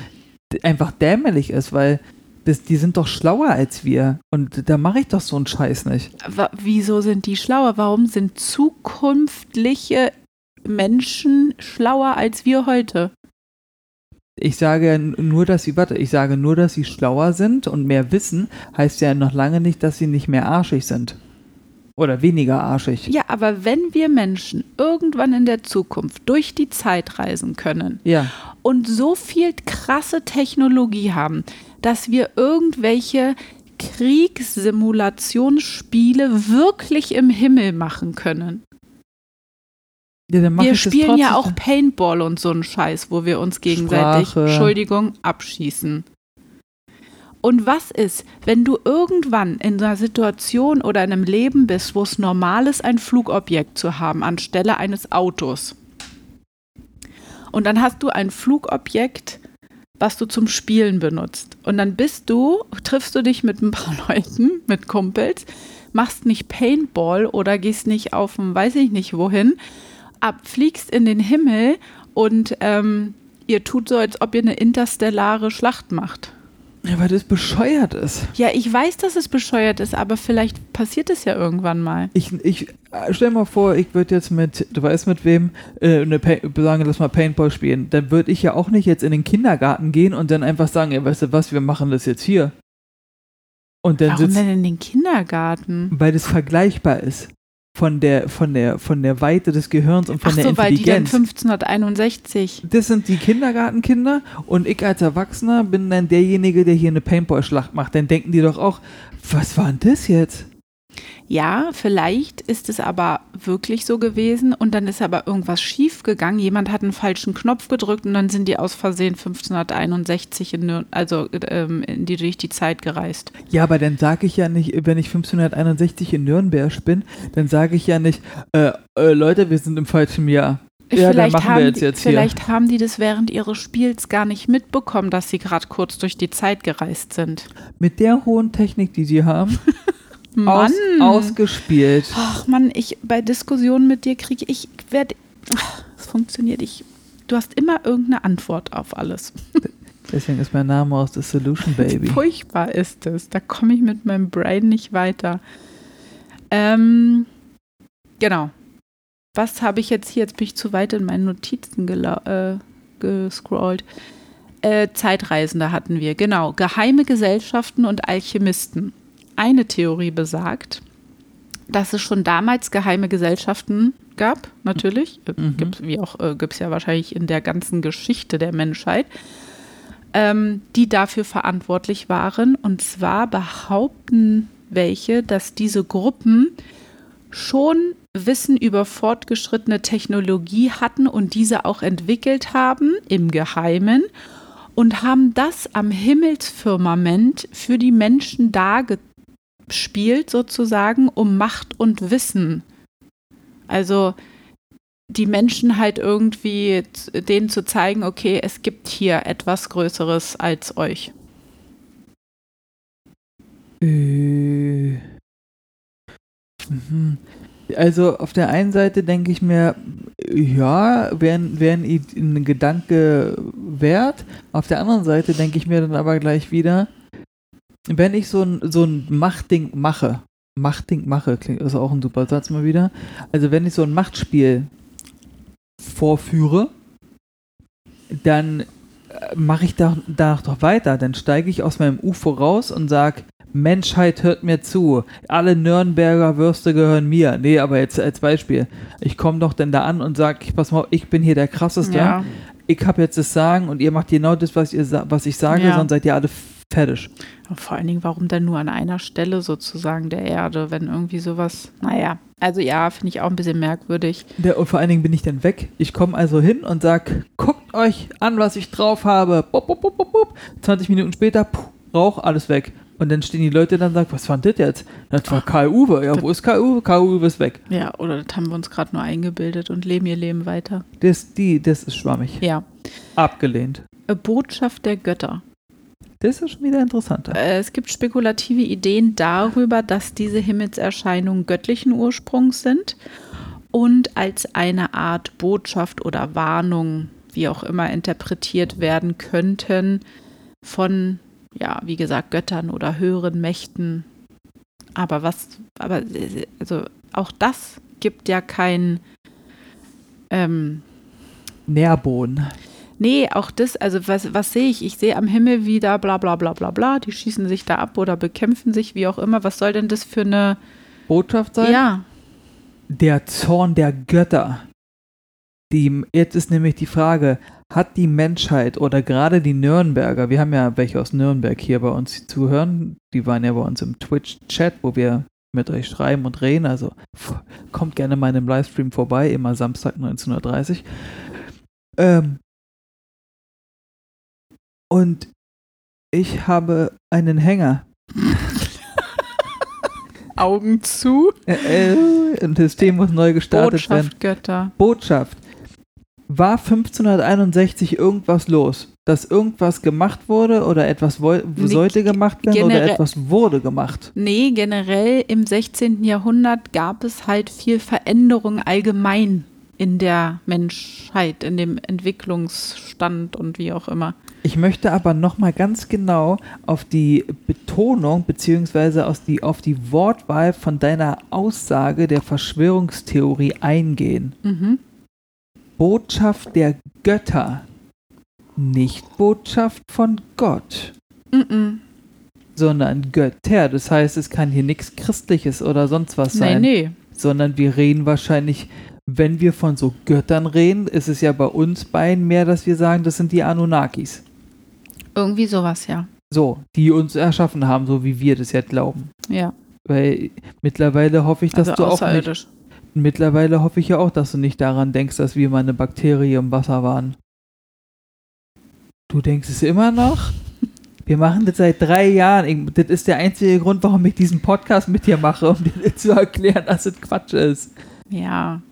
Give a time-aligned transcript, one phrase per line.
[0.62, 2.00] einfach dämlich ist, weil
[2.44, 4.20] das, die sind doch schlauer als wir.
[4.30, 6.24] Und da mache ich doch so einen Scheiß nicht.
[6.24, 7.76] Aber wieso sind die schlauer?
[7.76, 10.12] Warum sind zukünftige
[10.66, 13.10] Menschen schlauer als wir heute?
[14.36, 18.10] Ich sage nur, dass sie, warte, ich sage nur, dass sie schlauer sind und mehr
[18.10, 21.16] wissen, heißt ja noch lange nicht, dass sie nicht mehr arschig sind.
[21.96, 23.06] Oder weniger arschig.
[23.06, 28.32] Ja, aber wenn wir Menschen irgendwann in der Zukunft durch die Zeit reisen können ja.
[28.62, 31.44] und so viel krasse Technologie haben,
[31.82, 33.36] dass wir irgendwelche
[33.78, 38.64] Kriegssimulationsspiele wirklich im Himmel machen können,
[40.32, 44.46] ja, wir spielen ja auch Paintball und so einen Scheiß, wo wir uns gegenseitig, Sprache.
[44.46, 46.04] Entschuldigung, abschießen.
[47.40, 52.02] Und was ist, wenn du irgendwann in einer Situation oder in einem Leben bist, wo
[52.02, 55.76] es normal ist, ein Flugobjekt zu haben anstelle eines Autos?
[57.52, 59.40] Und dann hast du ein Flugobjekt,
[59.98, 61.58] was du zum Spielen benutzt.
[61.64, 65.44] Und dann bist du, triffst du dich mit ein paar Leuten, mit Kumpels,
[65.92, 69.54] machst nicht Paintball oder gehst nicht auf ein, weiß ich nicht wohin,
[70.24, 71.76] ab, fliegst in den Himmel
[72.14, 73.14] und ähm,
[73.46, 76.32] ihr tut so, als ob ihr eine interstellare Schlacht macht.
[76.86, 78.26] Ja, weil das bescheuert ist.
[78.34, 82.10] Ja, ich weiß, dass es bescheuert ist, aber vielleicht passiert es ja irgendwann mal.
[82.12, 82.66] Ich, ich
[83.10, 86.20] stell mal vor, ich würde jetzt mit, du weißt mit wem, äh, eine
[86.56, 87.88] sagen, lass mal Paintball spielen.
[87.88, 90.92] Dann würde ich ja auch nicht jetzt in den Kindergarten gehen und dann einfach sagen,
[90.92, 92.52] ja, weißt du was, wir machen das jetzt hier.
[93.82, 95.88] Und dann Warum denn in den Kindergarten?
[95.90, 97.30] Weil das vergleichbar ist
[97.76, 100.78] von der, von der, von der Weite des Gehirns und von Ach der so, Intelligenz.
[100.78, 102.62] Weil die dann 1561.
[102.70, 107.74] Das sind die Kindergartenkinder und ich als Erwachsener bin dann derjenige, der hier eine Paintball-Schlacht
[107.74, 107.96] macht.
[107.96, 108.80] Dann denken die doch auch,
[109.28, 110.46] was war denn das jetzt?
[111.26, 116.38] Ja, vielleicht ist es aber wirklich so gewesen und dann ist aber irgendwas schief gegangen.
[116.38, 121.28] Jemand hat einen falschen Knopf gedrückt und dann sind die aus Versehen 1561 in, also
[121.48, 123.32] ähm, in die durch die Zeit gereist.
[123.50, 127.76] Ja, aber dann sage ich ja nicht, wenn ich 1561 in Nürnberg bin, dann sage
[127.76, 128.20] ich ja nicht,
[128.52, 130.60] äh, äh, Leute, wir sind im falschen Jahr.
[130.92, 134.48] Ja, vielleicht haben, wir jetzt, jetzt Vielleicht haben die das während ihres Spiels gar nicht
[134.48, 137.46] mitbekommen, dass sie gerade kurz durch die Zeit gereist sind.
[137.78, 139.58] Mit der hohen Technik, die sie haben.
[140.36, 140.72] Mann.
[141.00, 142.06] Aus, ausgespielt.
[142.14, 145.14] Ach Mann, ich bei Diskussionen mit dir kriege ich werde
[145.96, 146.84] es funktioniert ich
[147.26, 149.32] du hast immer irgendeine Antwort auf alles.
[150.12, 152.08] Deswegen ist mein Name aus The Solution Baby.
[152.08, 153.28] Furchtbar ist es.
[153.28, 155.40] Da komme ich mit meinem Brain nicht weiter.
[156.50, 157.26] Ähm,
[158.20, 158.50] genau.
[159.34, 160.22] Was habe ich jetzt hier?
[160.22, 162.58] Jetzt bin ich zu weit in meinen Notizen äh,
[163.00, 163.82] gescrollt.
[164.60, 166.52] Äh, Zeitreisende hatten wir, genau.
[166.52, 168.92] Geheime Gesellschaften und Alchemisten.
[169.36, 170.82] Eine Theorie besagt,
[171.68, 175.20] dass es schon damals geheime Gesellschaften gab, natürlich.
[175.26, 175.56] Äh, Mhm.
[175.56, 179.06] Gibt's, wie auch äh, gibt es ja wahrscheinlich in der ganzen Geschichte der Menschheit,
[180.12, 182.54] ähm, die dafür verantwortlich waren.
[182.54, 186.52] Und zwar behaupten welche, dass diese Gruppen
[187.30, 187.76] schon
[188.16, 194.04] Wissen über fortgeschrittene Technologie hatten und diese auch entwickelt haben im Geheimen
[194.76, 198.52] und haben das am Himmelsfirmament für die Menschen
[199.66, 202.62] dargespielt, sozusagen, um Macht und Wissen.
[203.66, 204.14] Also
[205.08, 211.12] die Menschen halt irgendwie denen zu zeigen, okay, es gibt hier etwas Größeres als euch.
[213.82, 214.98] Äh.
[216.68, 217.18] Mhm.
[217.76, 219.74] Also auf der einen Seite denke ich mir,
[220.32, 224.24] ja, wäre wär ein Gedanke wert.
[224.52, 226.88] Auf der anderen Seite denke ich mir dann aber gleich wieder,
[227.88, 230.20] wenn ich so ein, so ein Machtding mache,
[230.58, 232.90] Machtding mache, klingt ist auch ein super Satz mal wieder.
[233.32, 234.66] Also wenn ich so ein Machtspiel
[235.82, 236.68] vorführe,
[238.22, 238.64] dann äh,
[239.34, 240.96] mache ich da, da doch weiter.
[240.98, 243.22] Dann steige ich aus meinem UFO raus und sage,
[243.52, 245.04] Menschheit hört mir zu.
[245.28, 247.38] Alle Nürnberger Würste gehören mir.
[247.38, 248.66] Nee, aber jetzt als Beispiel.
[249.00, 251.48] Ich komme doch dann da an und sage, pass mal, auf, ich bin hier der
[251.48, 251.96] krasseste.
[251.96, 252.24] Ja,
[252.66, 255.62] Ich habe jetzt das Sagen und ihr macht genau das, was, ihr, was ich sage,
[255.64, 255.76] Ja.
[255.76, 256.28] sonst seid ihr alle
[256.74, 257.10] fertig.
[257.54, 261.72] vor allen Dingen, warum denn nur an einer Stelle sozusagen der Erde, wenn irgendwie sowas,
[261.80, 264.26] naja, also ja, finde ich auch ein bisschen merkwürdig.
[264.38, 265.70] Der, und vor allen Dingen bin ich dann weg.
[265.78, 269.44] Ich komme also hin und sag, guckt euch an, was ich drauf habe.
[269.50, 270.34] Bup, bup, bup, bup.
[270.60, 271.62] 20 Minuten später, puh,
[271.94, 272.72] Rauch, alles weg.
[272.98, 274.84] Und dann stehen die Leute dann und sagen, was war das jetzt?
[275.10, 276.04] Das war Karl Uwe.
[276.04, 276.82] Ja, wo ist Karl Uwe?
[276.82, 277.60] Karl Uwe ist weg.
[277.68, 280.84] Ja, oder das haben wir uns gerade nur eingebildet und leben ihr Leben weiter.
[281.00, 282.38] Das, die, das ist schwammig.
[282.40, 282.62] Ja.
[283.16, 283.82] Abgelehnt.
[284.22, 285.42] Botschaft der Götter.
[286.24, 287.36] Das ist schon wieder interessanter.
[287.36, 292.96] Äh, Es gibt spekulative Ideen darüber, dass diese Himmelserscheinungen göttlichen Ursprungs sind
[293.70, 300.00] und als eine Art Botschaft oder Warnung, wie auch immer, interpretiert werden könnten
[300.64, 301.18] von,
[301.60, 304.06] ja, wie gesagt, Göttern oder höheren Mächten.
[304.94, 305.48] Aber was,
[305.78, 306.00] aber
[306.58, 309.00] also auch das gibt ja kein,
[310.30, 310.80] ähm,
[311.66, 312.46] Nährboden.
[312.98, 314.84] Nee, auch das, also was, was sehe ich?
[314.84, 317.98] Ich sehe am Himmel wieder bla bla bla bla bla, die schießen sich da ab
[317.98, 319.42] oder bekämpfen sich, wie auch immer.
[319.44, 320.56] Was soll denn das für eine.
[321.08, 321.72] Botschaft sein?
[321.72, 322.04] Ja,
[322.88, 324.60] Der Zorn der Götter.
[325.72, 327.38] Die, jetzt ist nämlich die Frage,
[327.72, 331.88] hat die Menschheit oder gerade die Nürnberger, wir haben ja welche aus Nürnberg hier bei
[331.88, 336.42] uns zuhören, die waren ja bei uns im Twitch-Chat, wo wir mit euch schreiben und
[336.42, 336.92] reden, also
[337.72, 340.76] kommt gerne mal in einem Livestream vorbei, immer Samstag 19.30 Uhr.
[341.96, 342.38] Ähm,
[344.90, 345.28] und
[346.10, 347.86] ich habe einen Hänger.
[350.36, 351.32] Augen zu.
[351.46, 354.04] Äh, äh, und das System muss neu gestartet werden.
[354.04, 354.72] Botschaft Götter.
[354.78, 355.38] Botschaft.
[356.28, 358.92] War 1561 irgendwas los?
[359.04, 364.10] Dass irgendwas gemacht wurde oder etwas Nee, sollte gemacht werden oder etwas wurde gemacht?
[364.14, 366.02] Nee, generell im 16.
[366.02, 369.44] Jahrhundert gab es halt viel Veränderung allgemein
[369.76, 374.14] in der Menschheit, in dem Entwicklungsstand und wie auch immer.
[374.46, 376.36] Ich möchte aber nochmal ganz genau
[376.66, 384.34] auf die Betonung beziehungsweise aus die, auf die Wortwahl von deiner Aussage der Verschwörungstheorie eingehen.
[384.42, 384.78] Mhm.
[385.78, 387.62] Botschaft der Götter,
[388.54, 390.92] nicht Botschaft von Gott.
[391.32, 391.80] Mhm.
[392.54, 393.70] sondern Götter.
[393.70, 396.90] Das heißt, es kann hier nichts Christliches oder sonst was Nee, sein, nee.
[397.12, 398.68] sondern wir reden wahrscheinlich,
[399.06, 402.76] wenn wir von so Göttern reden, ist es ja bei uns beiden mehr, dass wir
[402.76, 404.22] sagen, das sind die Anunnakis.
[405.14, 406.06] Irgendwie sowas, ja.
[406.32, 409.10] So, die uns erschaffen haben, so wie wir das jetzt glauben.
[409.28, 409.52] Ja.
[409.86, 410.30] Weil
[410.62, 412.48] mittlerweile hoffe ich, dass Also du auch nicht,
[412.94, 416.34] mittlerweile hoffe ich ja auch, dass du nicht daran denkst, dass wir mal eine Bakterie
[416.34, 417.16] im Wasser waren.
[419.08, 420.32] Du denkst es immer noch?
[421.06, 422.70] Wir machen das seit drei Jahren.
[422.72, 426.12] Das ist der einzige Grund, warum ich diesen Podcast mit dir mache, um dir zu
[426.12, 427.72] erklären, dass es Quatsch ist.
[428.08, 428.62] Ja.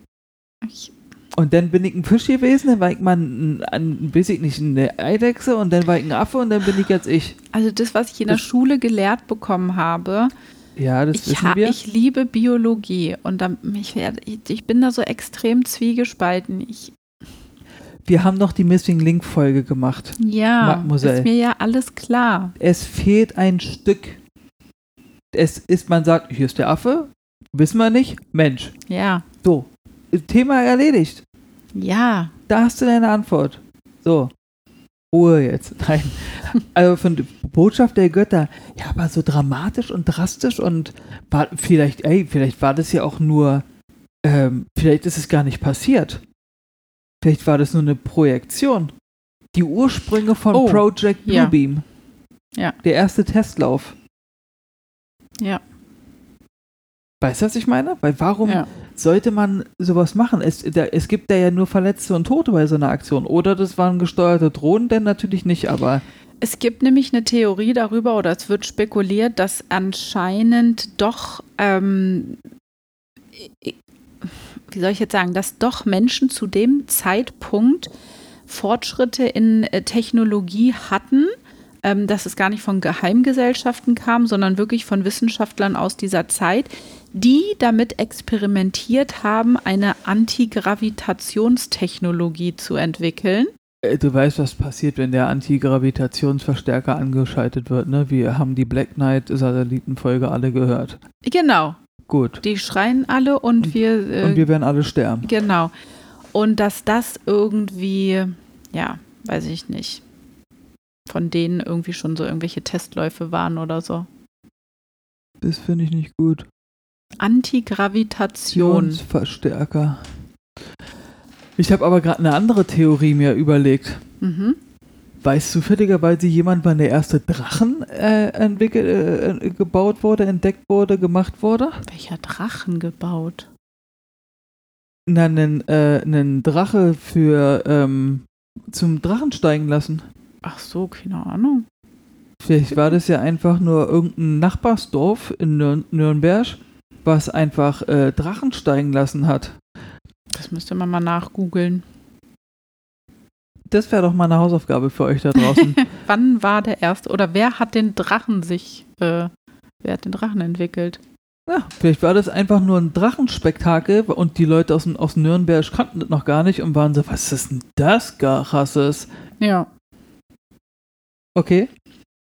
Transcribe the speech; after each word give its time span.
Ich, 0.67 0.91
Und 1.35 1.51
dann 1.53 1.69
bin 1.69 1.83
ich 1.83 1.95
ein 1.95 2.03
Fisch 2.03 2.27
gewesen, 2.27 2.67
dann 2.67 2.79
war 2.79 2.91
ich 2.91 2.99
mal 2.99 3.17
ein, 3.17 3.63
ein, 3.71 4.13
weiß 4.13 4.29
ich 4.29 4.39
nicht, 4.39 4.59
eine 4.59 4.97
Eidechse 4.99 5.55
und 5.57 5.73
dann 5.73 5.87
war 5.87 5.97
ich 5.97 6.03
ein 6.05 6.11
Affe 6.11 6.37
und 6.37 6.51
dann 6.51 6.63
bin 6.63 6.79
ich 6.79 6.89
jetzt 6.89 7.07
ich. 7.07 7.35
also 7.51 7.71
das, 7.71 7.93
was 7.95 8.11
ich 8.11 8.21
in 8.21 8.27
der 8.27 8.35
Das- 8.37 8.45
Schule 8.45 8.77
gelehrt 8.77 9.25
bekommen 9.25 9.75
habe, 9.75 10.27
Ja, 10.77 11.05
das 11.05 11.25
ich, 11.27 11.31
wissen 11.31 11.55
wir. 11.55 11.69
ich 11.69 11.91
liebe 11.91 12.25
Biologie 12.25 13.15
und 13.23 13.41
dann, 13.41 13.57
ich, 13.73 13.95
werd- 13.95 14.21
ich, 14.25 14.41
ich 14.47 14.65
bin 14.65 14.79
da 14.81 14.91
so 14.91 15.01
extrem 15.01 15.65
zwiegespalten. 15.65 16.61
Ich, 16.69 16.93
wir 18.05 18.23
haben 18.23 18.37
doch 18.37 18.51
die 18.51 18.63
Missing 18.63 18.99
Link 18.99 19.23
Folge 19.23 19.63
gemacht. 19.63 20.11
ja, 20.19 20.67
Mademoiselle. 20.67 21.17
ist 21.17 21.23
mir 21.23 21.33
ja 21.35 21.55
alles 21.57 21.95
klar. 21.95 22.53
Es 22.59 22.83
fehlt 22.85 23.39
ein 23.39 23.59
Stück. 23.59 24.07
Es 25.35 25.57
ist, 25.57 25.89
man 25.89 26.03
sagt, 26.05 26.31
hier 26.31 26.45
ist 26.45 26.59
der 26.59 26.69
Affe, 26.69 27.09
wissen 27.53 27.79
wir 27.79 27.89
nicht, 27.89 28.17
Mensch. 28.33 28.71
Ja, 28.87 29.23
So, 29.43 29.65
Thema 30.21 30.63
erledigt. 30.63 31.23
ja. 31.73 32.29
Da 32.49 32.61
hast 32.65 32.81
du 32.81 32.85
deine 32.85 33.09
Antwort. 33.09 33.59
So. 34.03 34.29
Ruhe 35.15 35.41
jetzt. 35.43 35.73
Nein. 35.87 36.03
Also 36.75 36.97
von 36.97 37.15
der 37.15 37.25
Botschaft 37.51 37.97
der 37.97 38.09
Götter. 38.09 38.47
Ja, 38.77 38.87
aber 38.89 39.07
so 39.09 39.21
dramatisch 39.23 39.89
und 39.89 40.05
drastisch 40.05 40.59
und 40.59 40.93
war 41.31 41.47
vielleicht, 41.55 42.01
ey, 42.05 42.25
vielleicht 42.29 42.61
war 42.61 42.73
das 42.75 42.91
ja 42.91 43.03
auch 43.03 43.19
nur 43.19 43.63
ähm, 44.25 44.67
vielleicht 44.77 45.05
ist 45.05 45.17
es 45.17 45.27
gar 45.29 45.43
nicht 45.43 45.61
passiert. 45.61 46.21
Vielleicht 47.23 47.47
war 47.47 47.57
das 47.57 47.73
nur 47.73 47.81
eine 47.81 47.95
Projektion. 47.95 48.91
Die 49.55 49.63
Ursprünge 49.63 50.35
von 50.35 50.53
Oh, 50.55 50.65
Project 50.67 51.25
ja. 51.25 51.45
Bluebeam. 51.45 51.81
Ja. 52.55 52.73
Der 52.83 52.93
erste 52.93 53.23
Testlauf. 53.25 53.95
Ja. 55.39 55.59
Weißt 57.23 57.41
du, 57.41 57.45
was 57.45 57.55
ich 57.55 57.67
meine? 57.67 57.95
Weil 58.01 58.19
warum 58.19 58.49
Ja. 58.49 58.67
sollte 58.95 59.31
man 59.31 59.63
sowas 59.79 60.13
machen? 60.13 60.41
Es, 60.41 60.61
da, 60.61 60.83
es 60.83 61.07
gibt 61.07 61.31
da 61.31 61.35
ja 61.35 61.51
nur 61.51 61.67
Verletzte 61.67 62.15
und 62.15 62.27
Tote 62.27 62.51
bei 62.51 62.67
so 62.67 62.75
einer 62.75 62.89
Aktion. 62.89 63.25
Oder 63.25 63.55
das 63.55 63.77
waren 63.77 63.97
gesteuerte 63.97 64.51
Drohnen, 64.51 64.89
denn 64.89 65.03
natürlich 65.03 65.45
nicht, 65.45 65.69
aber 65.69 66.01
Es 66.41 66.59
gibt 66.59 66.83
nämlich 66.83 67.13
eine 67.13 67.23
Theorie 67.23 67.71
darüber, 67.71 68.17
oder 68.17 68.31
es 68.35 68.49
wird 68.49 68.65
spekuliert, 68.65 69.39
dass 69.39 69.63
anscheinend 69.69 70.99
doch, 71.01 71.41
ähm, 71.57 72.37
wie 73.61 74.79
soll 74.81 74.91
ich 74.91 74.99
jetzt 74.99 75.13
sagen, 75.13 75.33
dass 75.33 75.57
doch 75.57 75.85
Menschen 75.85 76.29
zu 76.29 76.45
dem 76.45 76.83
Zeitpunkt 76.87 77.89
Fortschritte 78.45 79.23
in 79.23 79.63
äh, 79.63 79.83
Technologie 79.83 80.73
hatten, 80.73 81.27
ähm, 81.83 82.07
dass 82.07 82.25
es 82.25 82.35
gar 82.35 82.49
nicht 82.49 82.61
von 82.61 82.81
Geheimgesellschaften 82.81 83.95
kam, 83.95 84.27
sondern 84.27 84.57
wirklich 84.57 84.83
von 84.83 85.05
Wissenschaftlern 85.05 85.77
aus 85.77 85.95
dieser 85.95 86.27
Zeit, 86.27 86.65
die 87.13 87.41
damit 87.59 87.99
experimentiert 87.99 89.23
haben, 89.23 89.57
eine 89.57 89.95
Antigravitationstechnologie 90.05 92.55
zu 92.55 92.75
entwickeln. 92.75 93.47
äh, 93.85 93.97
du 93.97 94.13
weißt, 94.13 94.39
was 94.39 94.55
passiert, 94.55 94.97
wenn 94.97 95.11
der 95.11 95.27
Antigravitationsverstärker 95.27 96.95
angeschaltet 96.95 97.69
wird, 97.69 97.87
ne? 97.87 98.09
Wir 98.09 98.37
haben 98.37 98.55
die 98.55 98.65
Black 98.65 98.95
Knight 98.95 99.27
Satellitenfolge 99.27 100.31
alle 100.31 100.51
gehört. 100.51 100.99
Genau, 101.29 101.75
Gut. 102.07 102.41
Die 102.43 102.57
schreien 102.57 103.07
alle 103.07 103.39
und 103.39 103.67
Und- 103.67 103.73
wir, 103.73 104.09
äh, 104.09 104.23
Und 104.25 104.35
wir 104.35 104.47
werden 104.49 104.63
alle 104.63 104.83
sterben. 104.83 105.25
genau. 105.27 105.71
Und 106.33 106.59
dass 106.59 106.83
das 106.83 107.17
irgendwie, 107.25 108.25
ja, 108.73 108.99
weiß 109.25 109.45
ich 109.45 109.69
nicht, 109.69 110.01
von 111.09 111.29
denen 111.29 111.61
irgendwie 111.61 111.93
schon 111.93 112.15
so 112.17 112.25
irgendwelche 112.25 112.61
Testläufe 112.61 113.31
waren 113.31 113.57
oder 113.57 113.79
so. 113.81 114.05
Das 115.39 115.57
finde 115.57 115.85
ich 115.85 115.91
nicht 115.91 116.11
gut. 116.17 116.45
Antigravitation. 117.19 118.91
Verstärker. 118.91 119.99
Ich 121.57 121.71
habe 121.71 121.85
aber 121.85 122.01
gerade 122.01 122.19
eine 122.19 122.33
andere 122.33 122.65
Theorie 122.65 123.13
mir 123.13 123.33
überlegt. 123.33 123.99
Mhm. 124.19 124.55
Weiß 125.23 125.51
zufälligerweise 125.51 126.27
jemand, 126.27 126.65
wann 126.65 126.79
der 126.79 126.89
erste 126.89 127.19
Drachen 127.19 127.83
äh, 127.83 128.29
entwickelt, 128.29 129.41
äh, 129.41 129.49
gebaut 129.51 130.03
wurde, 130.03 130.25
entdeckt 130.25 130.63
wurde, 130.67 130.97
gemacht 130.97 131.41
wurde? 131.41 131.71
Welcher 131.89 132.17
Drachen 132.17 132.79
gebaut? 132.79 133.47
Na, 135.05 135.25
einen, 135.25 135.67
äh, 135.67 136.01
einen 136.03 136.43
Drache 136.43 136.93
für 136.93 137.63
ähm, 137.65 138.23
zum 138.71 139.01
Drachen 139.01 139.31
steigen 139.31 139.67
lassen. 139.67 140.01
Ach 140.41 140.59
so, 140.59 140.87
keine 140.87 141.25
Ahnung. 141.25 141.65
Vielleicht 142.41 142.75
war 142.75 142.91
das 142.91 143.07
ja 143.07 143.21
einfach 143.21 143.59
nur 143.59 143.87
irgendein 143.87 144.39
Nachbarsdorf 144.39 145.33
in 145.39 145.55
Nür 145.57 145.83
Nürnberg, 145.91 146.57
was 147.05 147.29
einfach 147.29 147.87
äh, 147.87 148.11
Drachen 148.11 148.51
steigen 148.51 148.93
lassen 148.93 149.27
hat. 149.27 149.51
Das 150.31 150.51
müsste 150.51 150.75
man 150.75 150.89
mal 150.89 150.99
nachgoogeln. 150.99 151.83
Das 153.69 153.91
wäre 153.91 154.03
doch 154.03 154.13
mal 154.13 154.25
eine 154.25 154.37
Hausaufgabe 154.37 154.89
für 154.89 155.05
euch 155.05 155.21
da 155.21 155.31
draußen. 155.31 155.75
Wann 156.07 156.43
war 156.43 156.61
der 156.61 156.81
erste 156.81 157.09
oder 157.09 157.33
wer 157.33 157.59
hat 157.59 157.75
den 157.75 157.95
Drachen 157.95 158.43
sich, 158.43 158.85
äh, 158.99 159.29
wer 159.81 159.93
hat 159.93 160.05
den 160.05 160.11
Drachen 160.11 160.41
entwickelt? 160.41 160.99
ja, 161.49 161.67
vielleicht 161.77 162.01
war 162.01 162.13
das 162.13 162.29
einfach 162.29 162.61
nur 162.61 162.77
ein 162.77 162.93
Drachenspektakel 162.93 164.01
und 164.01 164.37
die 164.37 164.45
Leute 164.45 164.73
aus, 164.73 164.87
aus 164.95 165.15
Nürnberg 165.17 165.71
kannten 165.71 165.99
das 165.99 166.09
noch 166.09 166.25
gar 166.25 166.43
nicht 166.43 166.61
und 166.61 166.75
waren 166.75 166.93
so, 166.93 167.05
was 167.07 167.31
ist 167.31 167.51
denn 167.51 167.63
das 167.75 168.17
gar 168.17 168.45
krasses? 168.45 169.07
Ja. 169.39 169.67
Okay, 171.35 171.67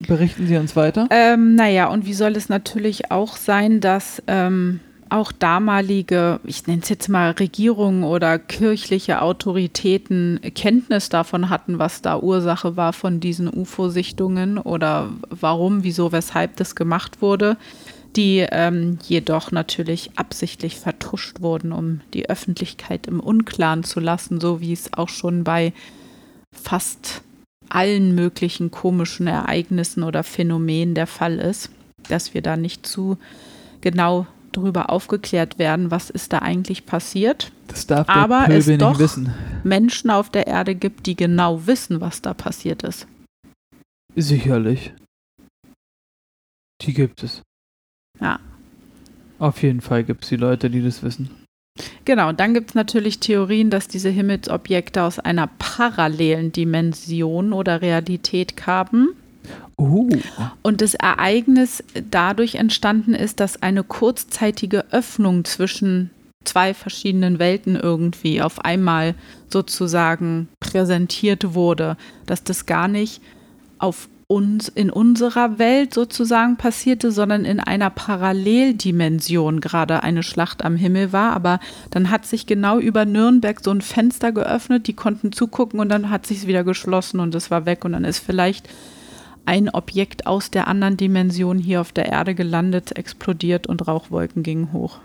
berichten 0.00 0.46
Sie 0.46 0.56
uns 0.56 0.76
weiter. 0.76 1.06
Ähm, 1.10 1.54
naja, 1.54 1.88
und 1.88 2.06
wie 2.06 2.14
soll 2.14 2.36
es 2.36 2.48
natürlich 2.48 3.10
auch 3.10 3.36
sein, 3.36 3.80
dass 3.80 4.22
ähm, 4.26 4.80
auch 5.08 5.32
damalige, 5.32 6.40
ich 6.44 6.66
nenne 6.66 6.82
es 6.82 6.88
jetzt 6.88 7.08
mal 7.08 7.30
Regierungen 7.32 8.04
oder 8.04 8.38
kirchliche 8.38 9.22
Autoritäten 9.22 10.40
Kenntnis 10.54 11.08
davon 11.08 11.50
hatten, 11.50 11.78
was 11.78 12.02
da 12.02 12.18
Ursache 12.18 12.76
war 12.76 12.92
von 12.92 13.20
diesen 13.20 13.48
UFO-Sichtungen 13.48 14.58
oder 14.58 15.10
warum, 15.30 15.84
wieso, 15.84 16.10
weshalb 16.12 16.56
das 16.56 16.74
gemacht 16.74 17.22
wurde, 17.22 17.56
die 18.16 18.46
ähm, 18.50 18.98
jedoch 19.06 19.52
natürlich 19.52 20.10
absichtlich 20.16 20.78
vertuscht 20.80 21.40
wurden, 21.40 21.72
um 21.72 22.00
die 22.12 22.28
Öffentlichkeit 22.28 23.06
im 23.06 23.20
Unklaren 23.20 23.84
zu 23.84 24.00
lassen, 24.00 24.40
so 24.40 24.60
wie 24.60 24.72
es 24.72 24.92
auch 24.94 25.08
schon 25.08 25.44
bei 25.44 25.72
fast 26.52 27.22
allen 27.68 28.14
möglichen 28.14 28.70
komischen 28.70 29.26
Ereignissen 29.26 30.02
oder 30.02 30.22
Phänomenen 30.22 30.94
der 30.94 31.06
Fall 31.06 31.38
ist, 31.38 31.70
dass 32.08 32.34
wir 32.34 32.42
da 32.42 32.56
nicht 32.56 32.86
zu 32.86 33.18
genau 33.80 34.26
darüber 34.52 34.90
aufgeklärt 34.90 35.58
werden, 35.58 35.90
was 35.90 36.10
ist 36.10 36.32
da 36.32 36.38
eigentlich 36.38 36.86
passiert. 36.86 37.50
Das 37.66 37.86
darf 37.86 38.06
der 38.06 38.14
aber 38.16 38.42
Pöbel 38.44 38.56
es 38.56 38.66
nicht 38.68 38.82
doch- 38.82 38.98
wissen. 38.98 39.32
Menschen 39.64 40.10
auf 40.10 40.30
der 40.30 40.46
Erde 40.46 40.74
gibt, 40.74 41.06
die 41.06 41.16
genau 41.16 41.66
wissen, 41.66 42.00
was 42.00 42.22
da 42.22 42.34
passiert 42.34 42.82
ist. 42.84 43.06
Sicherlich. 44.14 44.92
Die 46.82 46.94
gibt 46.94 47.22
es. 47.24 47.42
Ja. 48.20 48.38
Auf 49.40 49.62
jeden 49.62 49.80
Fall 49.80 50.04
gibt 50.04 50.22
es 50.22 50.28
die 50.28 50.36
Leute, 50.36 50.70
die 50.70 50.82
das 50.82 51.02
wissen. 51.02 51.30
Genau, 52.04 52.28
und 52.28 52.38
dann 52.38 52.54
gibt 52.54 52.70
es 52.70 52.74
natürlich 52.74 53.18
Theorien, 53.18 53.70
dass 53.70 53.88
diese 53.88 54.10
Himmelsobjekte 54.10 55.02
aus 55.02 55.18
einer 55.18 55.48
parallelen 55.58 56.52
Dimension 56.52 57.52
oder 57.52 57.82
Realität 57.82 58.56
kamen. 58.56 59.08
Uh, 59.76 60.08
Und 60.62 60.80
das 60.80 60.94
Ereignis 60.94 61.82
dadurch 62.10 62.54
entstanden 62.54 63.14
ist, 63.14 63.40
dass 63.40 63.60
eine 63.62 63.82
kurzzeitige 63.82 64.84
Öffnung 64.92 65.44
zwischen 65.44 66.10
zwei 66.44 66.74
verschiedenen 66.74 67.38
Welten 67.38 67.74
irgendwie 67.74 68.40
auf 68.40 68.64
einmal 68.64 69.14
sozusagen 69.48 70.48
präsentiert 70.60 71.54
wurde, 71.54 71.96
dass 72.26 72.44
das 72.44 72.66
gar 72.66 72.86
nicht 72.86 73.20
auf 73.78 74.08
uns 74.26 74.68
in 74.68 74.90
unserer 74.90 75.58
Welt 75.58 75.92
sozusagen 75.92 76.56
passierte, 76.56 77.12
sondern 77.12 77.44
in 77.44 77.60
einer 77.60 77.90
Paralleldimension 77.90 79.60
gerade 79.60 80.02
eine 80.02 80.22
Schlacht 80.22 80.64
am 80.64 80.76
Himmel 80.76 81.12
war. 81.12 81.32
Aber 81.32 81.60
dann 81.90 82.10
hat 82.10 82.26
sich 82.26 82.46
genau 82.46 82.78
über 82.78 83.04
Nürnberg 83.04 83.62
so 83.62 83.70
ein 83.70 83.80
Fenster 83.80 84.32
geöffnet, 84.32 84.86
die 84.86 84.94
konnten 84.94 85.32
zugucken 85.32 85.80
und 85.80 85.88
dann 85.88 86.10
hat 86.10 86.26
sich 86.26 86.38
es 86.38 86.46
wieder 86.46 86.64
geschlossen 86.64 87.20
und 87.20 87.34
es 87.34 87.50
war 87.50 87.66
weg 87.66 87.84
und 87.84 87.92
dann 87.92 88.04
ist 88.04 88.18
vielleicht 88.18 88.68
ein 89.46 89.68
Objekt 89.68 90.26
aus 90.26 90.50
der 90.50 90.68
anderen 90.68 90.96
Dimension 90.96 91.58
hier 91.58 91.80
auf 91.80 91.92
der 91.92 92.06
Erde 92.06 92.34
gelandet, 92.34 92.96
explodiert 92.96 93.66
und 93.66 93.86
Rauchwolken 93.86 94.42
gingen 94.42 94.72
hoch. 94.72 95.00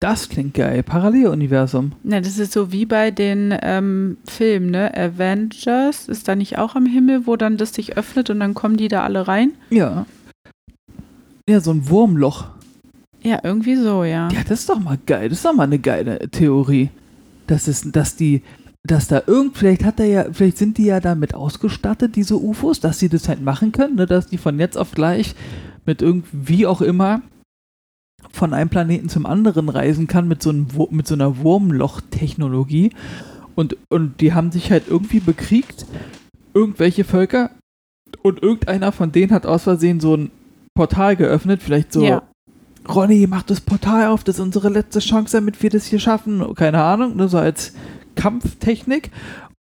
Das 0.00 0.30
klingt 0.30 0.54
geil. 0.54 0.82
Paralleluniversum. 0.82 1.92
Na, 2.02 2.20
das 2.20 2.38
ist 2.38 2.52
so 2.52 2.72
wie 2.72 2.86
bei 2.86 3.10
den 3.10 3.54
ähm, 3.60 4.16
Filmen, 4.24 4.70
ne? 4.70 4.96
Avengers 4.96 6.08
ist 6.08 6.26
da 6.26 6.34
nicht 6.34 6.56
auch 6.56 6.74
am 6.74 6.86
Himmel, 6.86 7.26
wo 7.26 7.36
dann 7.36 7.58
das 7.58 7.74
sich 7.74 7.98
öffnet 7.98 8.30
und 8.30 8.40
dann 8.40 8.54
kommen 8.54 8.78
die 8.78 8.88
da 8.88 9.04
alle 9.04 9.28
rein? 9.28 9.52
Ja. 9.68 10.06
Ja, 11.46 11.60
so 11.60 11.70
ein 11.72 11.88
Wurmloch. 11.90 12.46
Ja, 13.22 13.40
irgendwie 13.42 13.76
so, 13.76 14.04
ja. 14.04 14.30
Ja, 14.30 14.40
das 14.48 14.60
ist 14.60 14.70
doch 14.70 14.80
mal 14.80 14.98
geil. 15.04 15.28
Das 15.28 15.38
ist 15.38 15.44
doch 15.44 15.52
mal 15.52 15.64
eine 15.64 15.78
geile 15.78 16.18
Theorie. 16.30 16.88
Das 17.46 17.68
ist, 17.68 17.94
dass 17.94 18.16
die, 18.16 18.42
dass 18.82 19.08
da 19.08 19.22
irgend, 19.26 19.58
vielleicht 19.58 19.84
hat 19.84 20.00
er 20.00 20.06
ja, 20.06 20.24
vielleicht 20.32 20.56
sind 20.56 20.78
die 20.78 20.86
ja 20.86 21.00
damit 21.00 21.34
ausgestattet, 21.34 22.16
diese 22.16 22.36
UFOs, 22.36 22.80
dass 22.80 22.98
sie 22.98 23.10
das 23.10 23.28
halt 23.28 23.42
machen 23.42 23.72
können, 23.72 23.96
ne? 23.96 24.06
dass 24.06 24.28
die 24.28 24.38
von 24.38 24.58
jetzt 24.58 24.78
auf 24.78 24.92
gleich 24.92 25.34
mit 25.84 26.00
irgendwie 26.00 26.66
auch 26.66 26.80
immer 26.80 27.20
von 28.32 28.54
einem 28.54 28.70
Planeten 28.70 29.08
zum 29.08 29.26
anderen 29.26 29.68
reisen 29.68 30.06
kann 30.06 30.28
mit 30.28 30.42
so, 30.42 30.50
einem, 30.50 30.68
mit 30.90 31.06
so 31.06 31.14
einer 31.14 31.38
Wurmloch-Technologie. 31.38 32.90
Und, 33.54 33.76
und 33.90 34.20
die 34.20 34.32
haben 34.32 34.52
sich 34.52 34.70
halt 34.70 34.84
irgendwie 34.88 35.20
bekriegt, 35.20 35.84
irgendwelche 36.54 37.04
Völker, 37.04 37.50
und 38.22 38.42
irgendeiner 38.42 38.92
von 38.92 39.12
denen 39.12 39.32
hat 39.32 39.46
aus 39.46 39.62
Versehen 39.64 40.00
so 40.00 40.16
ein 40.16 40.30
Portal 40.74 41.16
geöffnet, 41.16 41.62
vielleicht 41.62 41.92
so, 41.92 42.04
Ja. 42.04 42.22
Ronny, 42.88 43.26
mach 43.28 43.42
das 43.42 43.60
Portal 43.60 44.08
auf, 44.08 44.24
das 44.24 44.36
ist 44.36 44.40
unsere 44.40 44.68
letzte 44.70 45.00
Chance, 45.00 45.36
damit 45.36 45.62
wir 45.62 45.68
das 45.70 45.84
hier 45.86 45.98
schaffen. 45.98 46.54
Keine 46.54 46.82
Ahnung, 46.82 47.14
nur 47.16 47.28
so 47.28 47.36
als 47.38 47.74
Kampftechnik. 48.14 49.10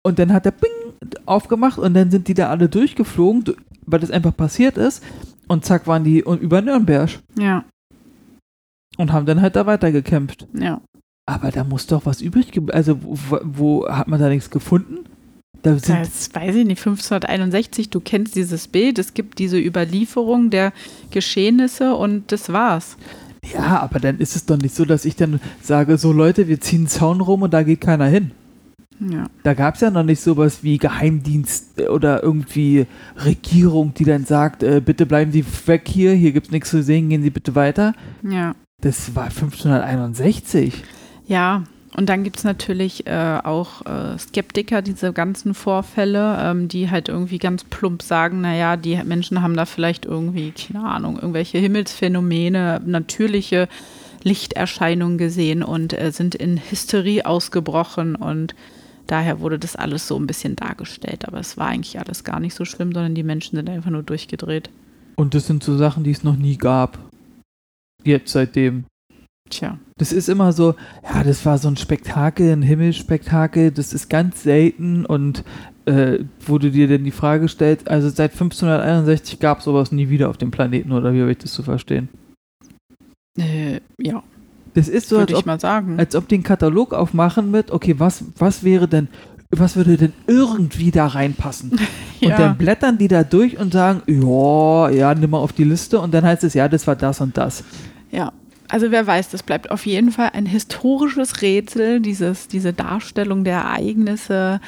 Und 0.05 0.19
dann 0.19 0.33
hat 0.33 0.45
er 0.47 0.53
Bing 0.53 0.71
aufgemacht 1.25 1.79
und 1.79 1.95
dann 1.95 2.11
sind 2.11 2.29
die 2.29 2.35
da 2.35 2.49
alle 2.51 2.69
durchgeflogen, 2.69 3.45
du- 3.45 3.55
weil 3.87 4.01
das 4.01 4.11
einfach 4.11 4.37
passiert 4.37 4.77
ist. 4.77 5.03
Und 5.49 5.65
zack 5.65 5.87
waren 5.87 6.05
die 6.05 6.19
über 6.21 6.61
Nürnberg 6.61 7.09
Ja, 7.39 7.65
und 8.97 9.13
haben 9.13 9.27
dann 9.27 9.41
halt 9.41 9.57
da 9.57 9.67
weitergekämpft. 9.67 10.47
ja. 10.55 10.81
Aber 11.29 11.51
da 11.51 11.65
muss 11.65 11.89
doch 11.89 12.07
was 12.07 12.21
übrig 12.21 12.53
geblieben. 12.53 12.71
Also, 12.71 12.99
wo, 13.03 13.41
wo 13.43 13.89
hat 13.89 14.07
man 14.07 14.21
da 14.21 14.29
nichts 14.29 14.49
gefunden? 14.49 15.07
Da 15.63 15.77
sind, 15.77 15.99
Das 15.99 16.33
weiß 16.33 16.55
ich 16.55 16.65
nicht, 16.65 16.79
1561, 16.79 17.91
du 17.91 17.99
kennst 17.99 18.37
dieses 18.37 18.69
Bild, 18.69 19.01
es 19.01 19.13
gibt 19.13 19.41
diese 19.41 19.59
Überlieferung 19.59 20.51
der 20.51 20.73
Geschehnisse 21.11 21.97
und 21.97 22.31
das 22.31 22.53
war's. 22.53 22.97
Ja, 23.53 23.81
aber 23.81 23.99
dann 23.99 24.19
ist 24.19 24.37
es 24.37 24.47
doch 24.47 24.57
nicht 24.57 24.75
so, 24.77 24.85
dass 24.85 25.05
ich 25.05 25.17
dann 25.17 25.41
sage, 25.61 25.99
so 25.99 26.13
Leute, 26.13 26.47
wir 26.47 26.61
ziehen 26.61 26.83
einen 26.83 26.89
Zaun 26.89 27.21
rum 27.21 27.43
und 27.43 27.53
da 27.53 27.65
geht 27.65 27.81
keiner 27.81 28.07
hin. 28.07 28.31
Ja. 29.01 29.27
Da 29.43 29.55
gab 29.55 29.75
es 29.75 29.81
ja 29.81 29.91
noch 29.91 30.05
nicht 30.05 30.21
sowas 30.21 30.63
wie 30.63 30.79
Geheimdienst 30.79 31.81
oder 31.83 32.23
irgendwie 32.23 32.87
Regierung, 33.17 33.93
die 33.95 34.05
dann 34.05 34.25
sagt, 34.25 34.63
äh, 34.63 34.81
bitte 34.81 35.07
bleiben 35.07 35.33
Sie 35.33 35.45
weg 35.67 35.83
hier, 35.87 36.13
hier 36.13 36.33
gibt 36.33 36.47
es 36.47 36.53
nichts 36.53 36.71
zu 36.71 36.83
sehen, 36.83 37.09
gehen 37.09 37.23
Sie 37.23 37.31
bitte 37.31 37.55
weiter. 37.55 37.95
Ja. 38.23 38.55
Das 38.81 39.15
war 39.15 39.25
1561. 39.25 40.83
Ja, 41.27 41.65
und 41.97 42.09
dann 42.11 42.25
gibt 42.25 42.37
es 42.37 42.45
natürlich 42.45 43.07
äh, 43.07 43.41
auch 43.43 43.87
äh, 43.87 44.19
Skeptiker, 44.19 44.83
diese 44.83 45.15
ganzen 45.15 45.55
Vorfälle, 45.55 46.37
ähm, 46.41 46.69
die 46.69 46.91
halt 46.91 47.09
irgendwie 47.09 47.39
ganz 47.39 47.65
plump 47.65 48.03
sagen, 48.03 48.43
naja, 48.43 48.77
die 48.77 48.97
Menschen 49.03 49.41
haben 49.41 49.57
da 49.57 49.65
vielleicht 49.65 50.05
irgendwie, 50.05 50.53
keine 50.53 50.87
Ahnung, 50.87 51.17
irgendwelche 51.17 51.59
Himmelsphänomene, 51.59 52.83
natürliche 52.85 53.69
Lichterscheinungen 54.25 55.17
gesehen 55.17 55.63
und 55.63 55.99
äh, 55.99 56.13
sind 56.13 56.35
in 56.35 56.61
Hysterie 56.71 57.25
ausgebrochen 57.25 58.15
und 58.15 58.55
daher 59.07 59.41
wurde 59.41 59.59
das 59.59 59.75
alles 59.75 60.07
so 60.07 60.19
ein 60.19 60.27
bisschen 60.27 60.55
dargestellt. 60.55 61.27
Aber 61.27 61.39
es 61.39 61.57
war 61.57 61.69
eigentlich 61.69 61.99
alles 61.99 62.25
gar 62.25 62.41
nicht 62.41 62.55
so 62.55 62.67
schlimm, 62.67 62.93
sondern 62.93 63.15
die 63.15 63.23
Menschen 63.23 63.57
sind 63.57 63.71
einfach 63.71 63.91
nur 63.91 64.03
durchgedreht. 64.03 64.69
Und 65.15 65.35
das 65.35 65.47
sind 65.47 65.63
so 65.63 65.79
Sachen, 65.79 66.05
die 66.05 66.11
es 66.11 66.25
noch 66.25 66.37
nie 66.37 66.59
gab. 66.59 66.99
Jetzt 68.05 68.33
seitdem. 68.33 68.85
Tja. 69.49 69.79
Das 69.99 70.13
ist 70.13 70.29
immer 70.29 70.53
so, 70.53 70.75
ja, 71.05 71.23
das 71.23 71.47
war 71.47 71.59
so 71.59 71.69
ein 71.69 71.77
Spektakel, 71.77 72.53
ein 72.53 72.63
Himmelsspektakel, 72.63 73.71
das 73.71 73.93
ist 73.93 74.11
ganz 74.11 74.43
selten 74.43 75.07
und 75.07 75.45
äh, 75.87 76.19
wo 76.45 76.59
du 76.59 76.71
dir 76.71 76.89
denn 76.89 77.05
die 77.05 77.13
Frage 77.13 77.49
stellst, 77.49 77.89
also 77.89 78.09
seit 78.09 78.33
1561 78.33 79.39
gab 79.39 79.59
es 79.59 79.65
sowas 79.65 79.93
nie 79.93 80.09
wieder 80.09 80.29
auf 80.29 80.37
dem 80.37 80.51
Planeten, 80.51 80.91
oder 80.93 81.15
wie 81.15 81.21
habe 81.21 81.31
ich 81.31 81.39
das 81.39 81.53
zu 81.53 81.63
verstehen? 81.63 82.09
Äh, 83.39 83.81
ja, 84.01 84.23
Das 84.75 84.89
ist 84.89 85.09
so, 85.09 85.17
als 85.17 85.23
würde 85.23 85.33
ich 85.35 85.39
ob, 85.39 85.47
mal 85.47 85.61
sagen. 85.61 85.99
als 85.99 86.17
ob 86.17 86.27
die 86.29 86.37
einen 86.37 86.45
Katalog 86.45 86.93
aufmachen 86.93 87.51
mit, 87.51 87.71
okay, 87.71 87.95
was, 87.99 88.25
was 88.39 88.65
wäre 88.65 88.89
denn, 88.89 89.09
was 89.59 89.77
würde 89.77 89.97
denn 89.97 90.13
irgendwie 90.27 90.91
da 90.91 91.07
reinpassen? 91.07 91.71
Und 92.21 92.31
Ja. 92.31 92.39
dann 92.39 92.57
blättern 92.57 92.97
die 92.99 93.09
da 93.09 93.25
durch 93.25 93.59
und 93.59 93.75
sagen, 93.75 94.01
ja, 94.07 94.89
ja, 94.91 95.15
nimm 95.15 95.31
mal 95.31 95.39
auf 95.39 95.53
die 95.53 95.65
Liste 95.65 96.01
und 96.01 96.15
dann 96.15 96.25
heißt 96.25 96.45
es, 96.45 96.55
ja, 96.55 96.67
das 96.67 96.87
war 96.87 96.97
das 96.97 97.21
und 97.21 97.37
das. 97.37 97.63
Ja, 98.11 98.33
also 98.69 98.91
wer 98.91 99.07
weiß, 99.07 99.29
das 99.29 99.43
bleibt 99.43 99.71
auf 99.71 99.85
jeden 99.85 100.11
Fall 100.11 100.31
ein 100.33 100.47
historisches 100.47 101.43
Rätsel, 101.43 102.01
dieses, 102.01 102.49
diese 102.49 102.73
Darstellung 102.73 103.45
der 103.45 103.59
Ereignisse. 103.59 104.61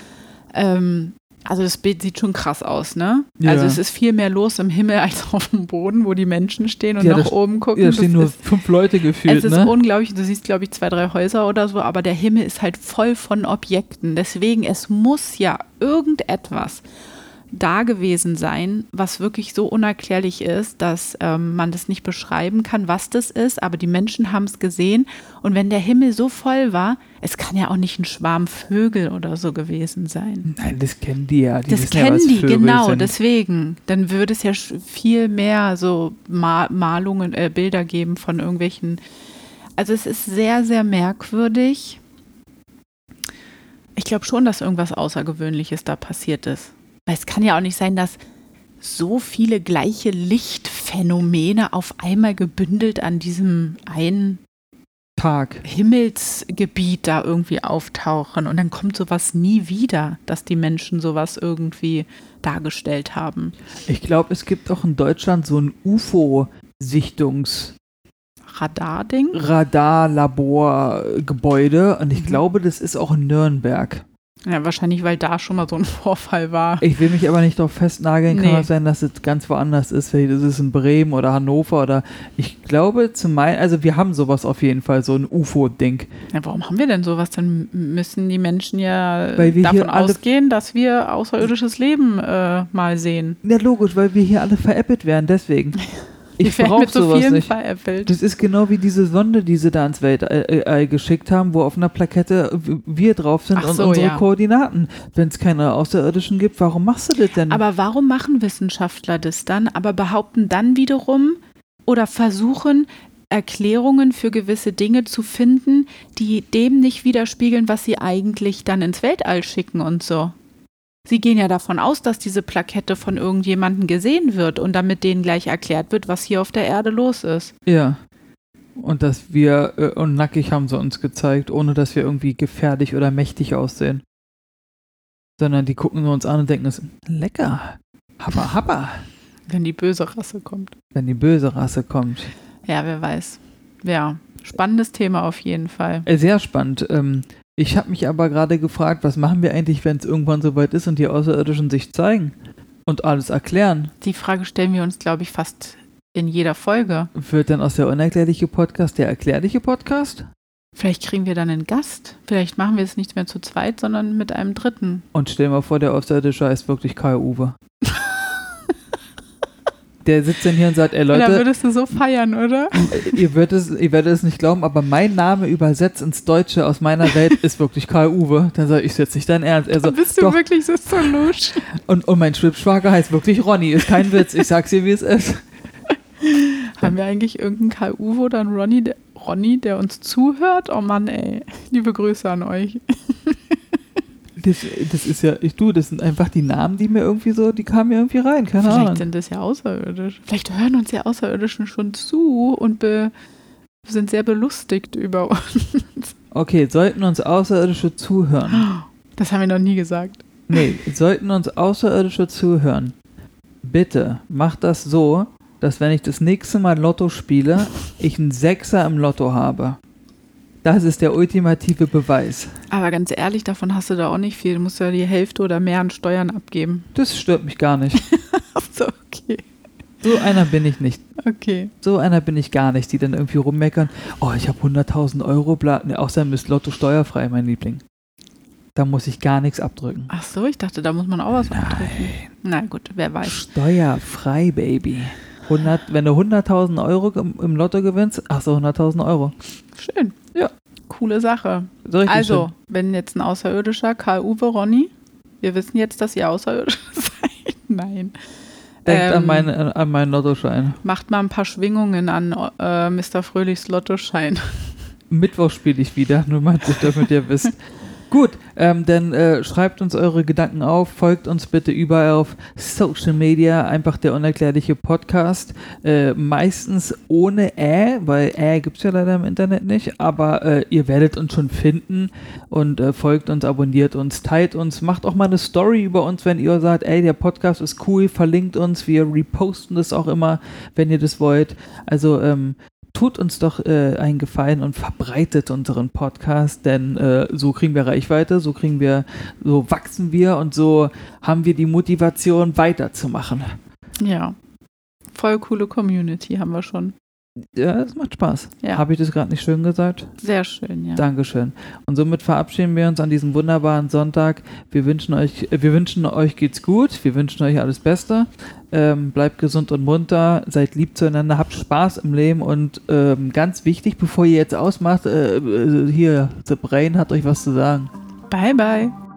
Ähm, 0.53 1.15
also 1.49 1.63
das 1.63 1.79
Bild 1.79 2.03
sieht 2.03 2.19
schon 2.19 2.33
krass 2.35 2.63
aus, 2.63 2.95
ne? 2.95 3.25
Ja. 3.39 3.53
Also 3.53 3.65
es 3.65 3.79
ist 3.79 3.91
viel 3.91 4.13
mehr 4.13 4.29
los 4.29 4.59
im 4.59 4.69
Himmel 4.69 4.99
als 5.01 5.33
auf 5.33 5.49
dem 5.49 5.67
Boden, 5.67 6.05
wo 6.05 6.13
die 6.15 6.27
Menschen 6.27 6.69
stehen 6.69 6.99
und 6.99 7.05
Ja, 7.07 7.17
nach 7.17 7.25
das- 7.25 7.33
oben 7.33 7.59
gucken. 7.59 7.83
Ja, 7.83 7.89
da 7.91 7.93
stehen 7.95 8.13
Das 8.13 8.15
nur 8.15 8.25
ist, 8.25 8.37
fünf 8.43 8.69
Leute 8.69 8.99
gefühlt, 9.01 9.39
es 9.39 9.45
ist 9.45 9.53
ne? 9.53 9.67
unglaublich, 9.69 10.13
du 10.15 10.23
siehst, 10.25 10.45
glaube 10.45 10.65
ich, 10.65 10.71
zwei, 10.73 10.89
drei 10.91 11.09
Häuser 11.13 11.49
oder 11.49 11.67
so, 11.69 11.81
aber 11.81 12.03
der 12.03 12.13
Himmel 12.15 12.43
ist 12.45 12.61
halt 12.63 12.77
voll 12.77 13.15
von 13.17 13.45
Objekten. 13.47 14.15
Deswegen, 14.15 14.63
es 14.65 14.89
muss 14.91 15.39
ja 15.39 15.59
irgendetwas 15.81 16.83
da 17.51 17.83
gewesen 17.83 18.37
sein, 18.37 18.85
was 18.93 19.21
wirklich 19.21 19.55
so 19.55 19.67
unerklärlich 19.67 20.43
ist, 20.43 20.83
dass 20.83 21.17
ähm, 21.21 21.57
man 21.57 21.71
das 21.71 21.89
nicht 21.89 22.03
beschreiben 22.03 22.63
kann, 22.63 22.89
was 22.89 23.11
das 23.11 23.31
ist, 23.31 23.63
aber 23.63 23.77
die 23.77 23.87
Menschen 23.87 24.33
haben 24.33 24.45
es 24.45 24.59
gesehen. 24.59 25.07
Und 25.43 25.55
wenn 25.55 25.71
der 25.71 25.79
Himmel 25.79 26.13
so 26.13 26.29
voll 26.29 26.73
war, 26.73 26.99
es 27.21 27.37
kann 27.37 27.57
ja 27.57 27.71
auch 27.71 27.77
nicht 27.77 27.99
ein 27.99 28.05
Schwarm 28.05 28.47
Vögel 28.47 29.11
oder 29.11 29.37
so 29.37 29.53
gewesen 29.53 30.07
sein. 30.07 30.55
Nein, 30.59 30.79
das 30.79 31.01
kennen 31.01 31.27
die 31.27 31.41
ja. 31.41 31.61
Die 31.61 31.71
Das 31.71 31.83
ja, 31.85 32.03
kennen 32.03 32.17
was 32.17 32.27
die, 32.27 32.41
genau, 32.43 32.89
sind. 32.89 33.01
deswegen. 33.01 33.77
Dann 33.87 34.11
würde 34.11 34.33
es 34.33 34.43
ja 34.43 34.53
viel 34.53 35.29
mehr 35.29 35.77
so 35.77 36.13
Ma 36.29 36.69
Malungen, 36.71 37.33
äh, 37.35 37.51
Bilder 37.53 37.85
geben 37.85 38.17
von 38.17 38.41
irgendwelchen. 38.41 39.01
Also 39.77 39.93
es 39.93 40.07
ist 40.07 40.27
sehr, 40.27 40.65
sehr 40.65 40.85
merkwürdig. 40.85 42.01
Ich 43.95 44.05
glaube 44.05 44.25
schon, 44.25 44.45
dass 44.45 44.61
irgendwas 44.61 44.93
Außergewöhnliches 44.93 45.83
da 45.83 45.97
passiert 45.97 46.47
ist. 46.47 46.73
Weil 47.09 47.15
es 47.15 47.25
kann 47.25 47.43
ja 47.43 47.57
auch 47.57 47.63
nicht 47.63 47.79
sein, 47.79 47.97
dass 47.97 48.19
so 48.81 49.19
viele 49.19 49.63
gleiche 49.63 50.11
Lichtphänomene 50.11 51.73
auf 51.73 51.95
einmal 51.97 52.35
gebündelt 52.35 53.03
an 53.03 53.19
diesem 53.19 53.79
einen 53.87 54.41
Tag. 55.17 55.59
Himmelsgebiet 55.67 57.07
da 57.07 57.25
irgendwie 57.25 57.65
auftauchen 57.65 58.47
und 58.47 58.59
dann 58.59 58.69
kommt 58.69 58.95
sowas 58.95 59.33
nie 59.33 59.71
wieder, 59.71 60.19
dass 60.27 60.45
die 60.45 60.55
Menschen 60.55 61.01
sowas 61.01 61.39
irgendwie 61.39 62.05
dargestellt 62.43 63.17
haben. 63.17 63.55
Ich 63.87 64.03
glaube, 64.03 64.35
es 64.35 64.45
gibt 64.45 64.71
auch 64.71 64.85
in 64.85 64.95
Deutschland 64.95 65.47
so 65.47 65.59
ein 65.59 65.73
UFO-Sichtungs- 65.87 67.73
Radar-Ding? 68.59 69.31
Radarlaborgebäude 69.33 71.97
und 72.01 72.13
ich 72.13 72.21
Mhm. 72.25 72.27
glaube, 72.27 72.61
das 72.61 72.83
ist 72.83 72.97
auch 72.97 73.13
in 73.13 73.27
Nürnberg. 73.27 74.05
Ja, 74.47 74.65
wahrscheinlich, 74.65 75.03
weil 75.03 75.17
da 75.17 75.39
schon 75.39 75.57
mal 75.57 75.69
so 75.69 75.77
ein 75.77 75.85
Vorfall 76.03 76.53
war. 76.53 76.79
Ich 76.83 77.01
will 77.01 77.11
mich 77.11 77.29
aber 77.29 77.41
nicht 77.41 77.59
darauf 77.59 77.73
festnageln, 77.73 78.37
kann 78.37 78.47
Nee. 78.53 78.59
auch 78.59 78.65
sein, 78.65 78.85
dass 78.85 79.03
es 79.03 79.23
ganz 79.23 79.51
woanders 79.51 79.91
ist. 79.93 80.11
Vielleicht 80.11 80.31
ist 80.31 80.43
es 80.43 80.59
in 80.61 80.71
Bremen 80.71 81.13
oder 81.13 81.33
Hannover 81.33 81.83
oder 81.83 82.03
ich 82.37 82.63
glaube 82.63 83.13
zu 83.13 83.29
meinen, 83.29 83.59
also 83.59 83.83
wir 83.83 83.97
haben 83.97 84.15
sowas 84.15 84.45
auf 84.45 84.63
jeden 84.63 84.81
Fall, 84.83 85.03
so 85.03 85.17
ein 85.17 85.27
UFO-Ding. 85.29 86.05
Ja, 86.33 86.41
warum 86.45 86.65
haben 86.65 86.79
wir 86.79 86.87
denn 86.87 87.03
sowas? 87.03 87.31
Dann 87.31 87.69
müssen 87.73 88.29
die 88.29 88.39
Menschen 88.39 88.79
ja 88.79 89.31
Weil 89.37 89.55
wir 89.55 89.71
hier 89.71 89.85
davon 89.85 89.91
ausgehen, 89.91 90.51
dass 90.51 90.75
wir 90.75 91.13
außerirdisches 91.15 91.79
Leben 91.79 92.19
äh, 92.19 92.65
mal 92.73 92.97
sehen. 92.97 93.37
Ja, 93.43 93.57
logisch, 93.59 93.97
weil 93.97 94.15
wir 94.15 94.23
hier 94.23 94.41
alle 94.43 94.57
veräppelt 94.57 95.05
werden, 95.05 95.27
deswegen. 95.27 95.73
Ich 96.39 96.57
brauche 96.57 96.89
sowas 96.89 97.31
nicht. 97.31 97.47
veräppelt. 97.47 98.09
Das 98.09 98.23
ist 98.23 98.39
genau 98.39 98.71
wie 98.71 98.79
diese 98.79 99.07
Sonde, 99.07 99.43
die 99.43 99.57
sie 99.57 99.71
da 99.71 99.85
ins 99.85 100.01
Weltall 100.03 100.87
geschickt 100.87 101.31
haben, 101.31 101.53
wo 101.53 101.63
auf 101.63 101.77
einer 101.77 101.89
Plakette 101.89 102.59
wir 102.87 103.15
drauf 103.15 103.47
sind 103.47 103.59
Ach 103.59 103.71
und 103.71 103.77
so, 103.77 103.89
unsere 103.89 104.07
ja. 104.07 104.17
Koordinaten. 104.17 104.89
Wenn 105.15 105.29
es 105.29 105.39
keine 105.39 105.73
Außerirdischen 105.73 106.39
gibt, 106.39 106.61
warum 106.61 106.85
machst 106.85 107.13
du 107.13 107.21
das 107.21 107.33
denn? 107.33 107.53
Aber 107.53 107.77
warum 107.77 108.09
machen 108.09 108.41
Wissenschaftler 108.41 109.19
das 109.19 109.45
dann, 109.45 109.69
aber 109.69 109.93
behaupten 109.93 110.49
dann 110.49 110.77
wiederum 110.77 111.37
oder 111.87 112.07
versuchen, 112.07 112.87
Erklärungen 113.31 114.13
für 114.13 114.31
gewisse 114.31 114.73
Dinge 114.73 115.05
zu 115.05 115.23
finden, 115.23 115.87
die 116.19 116.41
dem 116.41 116.81
nicht 116.81 117.05
widerspiegeln, 117.05 117.69
was 117.69 117.85
sie 117.85 117.99
eigentlich 117.99 118.65
dann 118.65 118.81
ins 118.81 119.03
Weltall 119.03 119.43
schicken 119.43 119.81
und 119.81 120.03
so? 120.03 120.33
Sie 121.09 121.21
gehen 121.23 121.39
ja 121.39 121.49
davon 121.49 121.79
aus, 121.79 122.03
dass 122.03 122.19
diese 122.19 122.43
Plakette 122.43 122.95
von 122.95 123.17
irgendjemandem 123.17 123.87
gesehen 123.87 124.35
wird 124.35 124.59
und 124.59 124.75
damit 124.75 125.05
denen 125.05 125.23
gleich 125.23 125.47
erklärt 125.47 125.91
wird, 125.91 126.07
was 126.07 126.23
hier 126.23 126.43
auf 126.43 126.53
der 126.53 126.67
Erde 126.67 126.91
los 126.91 127.25
ist. 127.25 127.55
ja. 127.65 127.97
Und 128.81 129.03
dass 129.03 129.33
wir, 129.33 129.73
äh, 129.77 129.89
und 129.89 130.15
nackig 130.15 130.53
haben 130.53 130.69
sie 130.69 130.79
uns 130.79 131.01
gezeigt, 131.01 131.51
ohne 131.51 131.75
dass 131.75 131.97
wir 131.97 132.05
irgendwie 132.05 132.35
gefährlich 132.37 132.95
oder 132.95 133.11
mächtig 133.11 133.57
aussehen. 133.57 134.05
Sondern 135.41 135.65
die 135.65 135.75
gucken 135.75 136.03
nur 136.05 136.15
uns 136.15 136.25
an 136.25 136.39
und 136.39 136.49
denken, 136.49 136.67
es 136.67 136.81
lecker. 137.09 137.79
Habba, 138.21 138.55
habba. 138.55 138.89
Wenn 139.49 139.65
die 139.65 139.73
böse 139.73 140.17
Rasse 140.17 140.41
kommt. 140.41 140.77
Wenn 140.95 141.09
die 141.09 141.15
böse 141.15 141.57
Rasse 141.57 141.83
kommt. 141.83 142.25
Ja, 142.69 142.85
wer 142.85 143.01
weiß. 143.03 143.41
Ja, 143.83 144.17
spannendes 144.45 144.93
Thema 144.93 145.23
auf 145.23 145.41
jeden 145.41 145.67
Fall. 145.69 146.03
Äh, 146.05 146.17
Sehr 146.17 146.39
spannend. 146.39 146.87
Ähm, 146.89 147.23
ich 147.59 147.77
habe 147.77 147.91
mich 147.91 148.07
aber 148.07 148.29
gerade 148.29 148.61
gefragt, 148.61 149.03
was 149.03 149.17
machen 149.17 149.43
wir 149.43 149.53
eigentlich, 149.53 149.85
wenn 149.85 149.97
es 149.97 150.05
irgendwann 150.05 150.43
soweit 150.43 150.75
ist 150.75 150.87
und 150.87 150.99
die 150.99 151.09
Außerirdischen 151.09 151.71
sich 151.71 151.93
zeigen 151.93 152.33
und 152.87 153.05
alles 153.05 153.31
erklären? 153.31 153.91
Die 154.05 154.13
Frage 154.13 154.45
stellen 154.45 154.73
wir 154.73 154.85
uns, 154.85 155.01
glaube 155.01 155.25
ich, 155.25 155.33
fast 155.33 155.77
in 156.13 156.29
jeder 156.29 156.55
Folge. 156.55 157.09
Wird 157.15 157.51
dann 157.51 157.61
aus 157.61 157.75
der 157.75 157.89
unerklärliche 157.89 158.47
Podcast 158.47 158.99
der 158.99 159.09
erklärliche 159.09 159.59
Podcast? 159.59 160.25
Vielleicht 160.77 161.03
kriegen 161.03 161.27
wir 161.27 161.35
dann 161.35 161.51
einen 161.51 161.65
Gast. 161.65 162.17
Vielleicht 162.29 162.59
machen 162.59 162.77
wir 162.77 162.85
es 162.85 162.97
nicht 162.97 163.17
mehr 163.17 163.27
zu 163.27 163.41
zweit, 163.41 163.81
sondern 163.81 164.17
mit 164.17 164.31
einem 164.31 164.55
Dritten. 164.55 165.03
Und 165.13 165.29
stell 165.29 165.49
mal 165.49 165.63
vor, 165.63 165.81
der 165.81 165.95
Außerirdische 165.95 166.47
heißt 166.47 166.69
wirklich 166.69 166.95
Kai 166.95 167.17
Uwe. 167.17 167.55
Der 170.09 170.25
sitzt 170.25 170.47
dann 170.47 170.55
hier 170.55 170.69
und 170.69 170.75
sagt, 170.75 170.95
ey 170.95 171.03
Leute, 171.03 171.29
würdest 171.29 171.63
du 171.63 171.71
so 171.71 171.85
feiern, 171.85 172.33
oder? 172.33 172.71
ihr 173.13 173.35
werdet, 173.35 173.53
es, 173.61 173.71
ihr 173.71 173.93
werdet 173.93 174.15
es 174.15 174.23
nicht 174.23 174.39
glauben, 174.39 174.65
aber 174.65 174.81
mein 174.81 175.15
Name 175.15 175.47
übersetzt 175.47 176.01
ins 176.01 176.25
Deutsche 176.25 176.67
aus 176.67 176.81
meiner 176.81 177.15
Welt 177.15 177.35
ist 177.43 177.61
wirklich 177.61 177.87
Kai 177.87 178.09
Uwe. 178.09 178.51
Dann 178.55 178.69
sage 178.69 178.81
ich, 178.81 178.93
ist 178.93 178.99
jetzt 178.99 179.15
nicht 179.15 179.29
dein 179.29 179.43
Ernst. 179.43 179.69
Er 179.69 179.81
so, 179.81 179.93
Bist 179.93 180.17
du 180.17 180.23
doch. 180.23 180.33
wirklich 180.33 180.65
so 180.65 180.73
lusch? 181.13 181.53
Und, 181.87 182.09
und 182.09 182.19
mein 182.19 182.35
Schwibschwager 182.35 182.91
heißt 182.91 183.13
wirklich 183.13 183.45
Ronny. 183.45 183.73
Ist 183.73 183.87
kein 183.87 184.11
Witz. 184.11 184.33
Ich 184.33 184.47
sag's 184.47 184.71
dir, 184.71 184.83
wie 184.87 184.93
es 184.93 185.03
ist. 185.03 185.35
Haben 186.81 186.97
wir 186.97 187.05
eigentlich 187.05 187.39
irgendeinen 187.39 187.71
Karl 187.71 187.95
Uwe 187.99 188.23
oder 188.23 188.41
einen 188.41 188.55
Ronny, 188.55 188.83
der, 188.83 188.97
Ronny, 189.15 189.61
der 189.61 189.77
uns 189.77 190.01
zuhört? 190.01 190.71
Oh 190.75 190.81
Mann, 190.81 191.07
ey. 191.09 191.43
Liebe 191.71 191.93
Grüße 191.93 192.31
an 192.31 192.43
euch. 192.43 192.81
Das, 194.43 194.59
das 194.93 195.07
ist 195.07 195.23
ja, 195.23 195.37
ich 195.41 195.55
du, 195.55 195.73
das 195.73 195.89
sind 195.89 196.03
einfach 196.03 196.29
die 196.29 196.43
Namen, 196.43 196.77
die 196.77 196.89
mir 196.89 197.01
irgendwie 197.01 197.33
so, 197.33 197.53
die 197.53 197.65
kamen 197.65 197.89
mir 197.89 197.97
irgendwie 197.97 198.19
rein. 198.19 198.47
Keine 198.47 198.65
Vielleicht 198.65 198.81
Ahnung. 198.81 198.97
sind 198.97 199.15
das 199.15 199.31
ja 199.31 199.41
außerirdisch. 199.41 200.21
Vielleicht 200.25 200.57
hören 200.57 200.77
uns 200.77 200.91
ja 200.91 201.07
Außerirdischen 201.07 201.67
schon 201.67 201.95
zu 201.95 202.55
und 202.55 202.79
be, 202.79 203.11
sind 203.87 204.11
sehr 204.11 204.23
belustigt 204.23 204.97
über 204.97 205.31
uns. 205.31 206.15
Okay, 206.31 206.69
sollten 206.71 207.03
uns 207.03 207.21
Außerirdische 207.21 207.97
zuhören. 207.97 208.85
Das 209.17 209.33
haben 209.33 209.41
wir 209.41 209.47
noch 209.47 209.59
nie 209.59 209.75
gesagt. 209.75 210.19
Nee, 210.47 210.79
sollten 210.95 211.31
uns 211.31 211.49
Außerirdische 211.49 212.29
zuhören. 212.29 212.93
Bitte 213.63 214.21
macht 214.29 214.63
das 214.63 214.85
so, 214.85 215.27
dass 215.61 215.81
wenn 215.81 215.91
ich 215.91 216.03
das 216.03 216.21
nächste 216.21 216.59
Mal 216.59 216.79
Lotto 216.79 217.09
spiele, 217.09 217.67
ich 217.99 218.19
einen 218.19 218.31
Sechser 218.31 218.85
im 218.87 218.99
Lotto 218.99 219.33
habe. 219.33 219.79
Das 220.69 220.85
ist 220.85 221.01
der 221.01 221.15
ultimative 221.15 221.87
Beweis. 221.87 222.47
Aber 222.69 222.91
ganz 222.91 223.11
ehrlich, 223.11 223.43
davon 223.43 223.75
hast 223.75 223.89
du 223.89 223.95
da 223.97 224.09
auch 224.09 224.19
nicht 224.19 224.37
viel. 224.37 224.53
Du 224.53 224.61
musst 224.61 224.79
ja 224.81 224.91
die 224.91 225.07
Hälfte 225.07 225.43
oder 225.43 225.61
mehr 225.61 225.81
an 225.81 225.89
Steuern 225.89 226.29
abgeben. 226.29 226.85
Das 226.93 227.19
stört 227.19 227.43
mich 227.43 227.57
gar 227.57 227.79
nicht. 227.79 227.97
So, 228.73 228.85
okay. 228.87 229.39
So 230.03 230.19
einer 230.19 230.45
bin 230.45 230.67
ich 230.67 230.79
nicht. 230.79 231.01
Okay. 231.25 231.71
So 231.81 231.97
einer 231.97 232.21
bin 232.21 232.37
ich 232.37 232.51
gar 232.51 232.73
nicht, 232.73 232.93
die 232.93 232.99
dann 232.99 233.15
irgendwie 233.15 233.39
rummeckern. 233.39 233.89
Oh, 234.21 234.33
ich 234.37 234.47
habe 234.47 234.59
100.000 234.59 235.25
Euro. 235.25 235.57
Bla. 235.57 235.81
Nee, 235.85 235.95
außerdem 235.95 236.33
ist 236.35 236.49
Lotto 236.49 236.71
steuerfrei, 236.71 237.29
mein 237.31 237.47
Liebling. 237.47 237.79
Da 238.75 238.85
muss 238.85 239.07
ich 239.07 239.21
gar 239.21 239.41
nichts 239.41 239.61
abdrücken. 239.61 240.05
Ach 240.09 240.23
so, 240.23 240.45
ich 240.45 240.59
dachte, 240.59 240.83
da 240.83 240.93
muss 240.93 241.07
man 241.07 241.23
auch 241.23 241.33
was 241.33 241.49
Nein. 241.49 241.63
abdrücken. 241.63 242.09
Na 242.43 242.61
gut, 242.61 242.91
wer 242.95 243.15
weiß. 243.15 243.33
Steuerfrei, 243.33 244.51
Baby. 244.51 245.03
100, 245.45 245.93
wenn 245.95 246.05
du 246.05 246.13
100.000 246.13 246.85
Euro 246.85 247.09
im, 247.19 247.35
im 247.41 247.57
Lotto 247.57 247.81
gewinnst, 247.81 248.23
ach 248.29 248.43
so, 248.43 248.57
100.000 248.57 249.07
Euro. 249.07 249.33
Schön. 249.79 250.13
Coole 250.89 251.21
Sache. 251.21 251.65
So 251.89 251.99
Also, 252.01 252.47
schön. 252.49 252.55
wenn 252.69 252.95
jetzt 252.95 253.17
ein 253.17 253.21
Außerirdischer, 253.21 253.95
Karl-Uwe, 253.95 254.47
Ronny, 254.47 254.91
wir 255.41 255.55
wissen 255.55 255.77
jetzt, 255.77 256.01
dass 256.01 256.17
ihr 256.17 256.29
Außerirdische 256.29 256.79
seid. 256.93 257.57
Nein. 257.69 258.13
Denkt 258.87 259.15
an, 259.15 259.23
ähm, 259.23 259.27
meinen, 259.27 259.51
an 259.73 259.91
meinen 259.91 260.11
Lottoschein. 260.11 260.75
Macht 260.83 261.11
mal 261.11 261.19
ein 261.21 261.29
paar 261.29 261.45
Schwingungen 261.45 262.09
an 262.09 262.33
äh, 262.59 262.89
Mr. 262.91 263.23
Fröhlichs 263.23 263.69
Lottoschein. 263.69 264.39
Mittwoch 265.11 265.51
spiele 265.51 265.81
ich 265.83 265.95
wieder, 265.97 266.25
nur 266.27 266.41
mal, 266.41 266.59
damit 266.83 267.11
ihr 267.11 267.29
wisst. 267.29 267.53
Gut, 268.11 268.31
ähm, 268.57 268.87
dann 268.87 269.13
äh, 269.13 269.45
schreibt 269.45 269.83
uns 269.83 269.95
eure 269.95 270.25
Gedanken 270.25 270.63
auf, 270.63 270.89
folgt 270.89 271.29
uns 271.29 271.47
bitte 271.47 271.73
überall 271.73 272.13
auf 272.13 272.37
Social 272.57 273.13
Media, 273.13 273.67
einfach 273.67 273.99
der 273.99 274.15
unerklärliche 274.15 274.75
Podcast. 274.75 275.53
Äh, 275.85 276.15
meistens 276.15 276.95
ohne 277.09 277.59
Ä, 277.59 277.99
weil 278.07 278.33
Ä 278.35 278.61
gibt 278.61 278.79
es 278.79 278.83
ja 278.83 278.93
leider 278.93 279.15
im 279.15 279.25
Internet 279.25 279.65
nicht, 279.65 280.01
aber 280.01 280.43
äh, 280.43 280.65
ihr 280.71 280.89
werdet 280.89 281.19
uns 281.19 281.35
schon 281.35 281.51
finden 281.51 282.11
und 282.49 282.81
äh, 282.81 282.95
folgt 282.95 283.29
uns, 283.29 283.45
abonniert 283.45 283.95
uns, 283.95 284.23
teilt 284.23 284.55
uns, 284.55 284.81
macht 284.81 285.05
auch 285.05 285.15
mal 285.15 285.27
eine 285.27 285.37
Story 285.37 285.83
über 285.85 286.03
uns, 286.05 286.25
wenn 286.25 286.39
ihr 286.39 286.61
sagt, 286.61 286.85
ey, 286.85 287.03
der 287.03 287.13
Podcast 287.13 287.61
ist 287.61 287.87
cool, 287.87 288.09
verlinkt 288.09 288.57
uns, 288.57 288.87
wir 288.87 289.07
reposten 289.13 289.77
das 289.77 289.93
auch 289.93 290.09
immer, 290.09 290.41
wenn 290.75 290.91
ihr 290.91 290.99
das 290.99 291.21
wollt. 291.21 291.57
Also 291.85 292.23
ähm, 292.23 292.55
tut 292.93 293.19
uns 293.19 293.39
doch 293.39 293.65
äh, 293.65 293.97
einen 293.97 294.19
Gefallen 294.19 294.63
und 294.63 294.75
verbreitet 294.75 295.51
unseren 295.51 295.91
Podcast, 295.91 296.67
denn 296.67 296.97
äh, 296.97 297.29
so 297.31 297.53
kriegen 297.53 297.75
wir 297.75 297.87
Reichweite, 297.87 298.41
so 298.41 298.53
kriegen 298.53 298.81
wir, 298.81 299.05
so 299.43 299.71
wachsen 299.71 300.13
wir 300.13 300.37
und 300.37 300.55
so 300.55 300.91
haben 301.23 301.45
wir 301.45 301.55
die 301.55 301.67
Motivation 301.67 302.57
weiterzumachen. 302.57 303.45
Ja. 304.03 304.35
Voll 305.15 305.39
coole 305.39 305.67
Community 305.67 306.37
haben 306.37 306.53
wir 306.53 306.63
schon. 306.63 306.95
Ja, 307.57 307.81
es 307.81 307.95
macht 307.95 308.15
Spaß. 308.15 308.49
Ja. 308.63 308.79
Habe 308.79 308.93
ich 308.93 308.99
das 308.99 309.13
gerade 309.13 309.31
nicht 309.31 309.43
schön 309.43 309.63
gesagt? 309.63 310.07
Sehr 310.21 310.45
schön, 310.45 310.85
ja. 310.85 310.95
Dankeschön. 310.95 311.53
Und 311.87 311.97
somit 311.97 312.23
verabschieden 312.23 312.75
wir 312.77 312.89
uns 312.89 313.01
an 313.01 313.11
diesem 313.11 313.35
wunderbaren 313.35 313.89
Sonntag. 313.89 314.43
Wir 314.71 314.85
wünschen 314.85 315.15
euch, 315.15 315.49
äh, 315.51 315.63
wir 315.63 315.73
wünschen 315.73 316.07
euch 316.07 316.37
geht's 316.37 316.63
gut. 316.63 317.05
Wir 317.05 317.15
wünschen 317.15 317.43
euch 317.45 317.61
alles 317.61 317.79
Beste. 317.79 318.27
Ähm, 318.71 319.11
bleibt 319.13 319.39
gesund 319.39 319.73
und 319.73 319.85
munter. 319.85 320.45
Seid 320.47 320.75
lieb 320.75 320.97
zueinander. 320.97 321.39
Habt 321.39 321.53
Spaß 321.53 321.99
im 321.99 322.15
Leben. 322.15 322.43
Und 322.43 322.81
ähm, 322.89 323.33
ganz 323.33 323.65
wichtig, 323.65 323.97
bevor 323.97 324.25
ihr 324.25 324.37
jetzt 324.37 324.55
ausmacht, 324.55 325.07
äh, 325.07 325.37
äh, 325.37 325.91
hier, 325.91 326.29
The 326.45 326.57
Brain 326.57 326.97
hat 326.97 327.13
euch 327.13 327.25
was 327.25 327.45
zu 327.45 327.53
sagen. 327.53 327.91
Bye, 328.31 328.55
bye. 328.55 329.08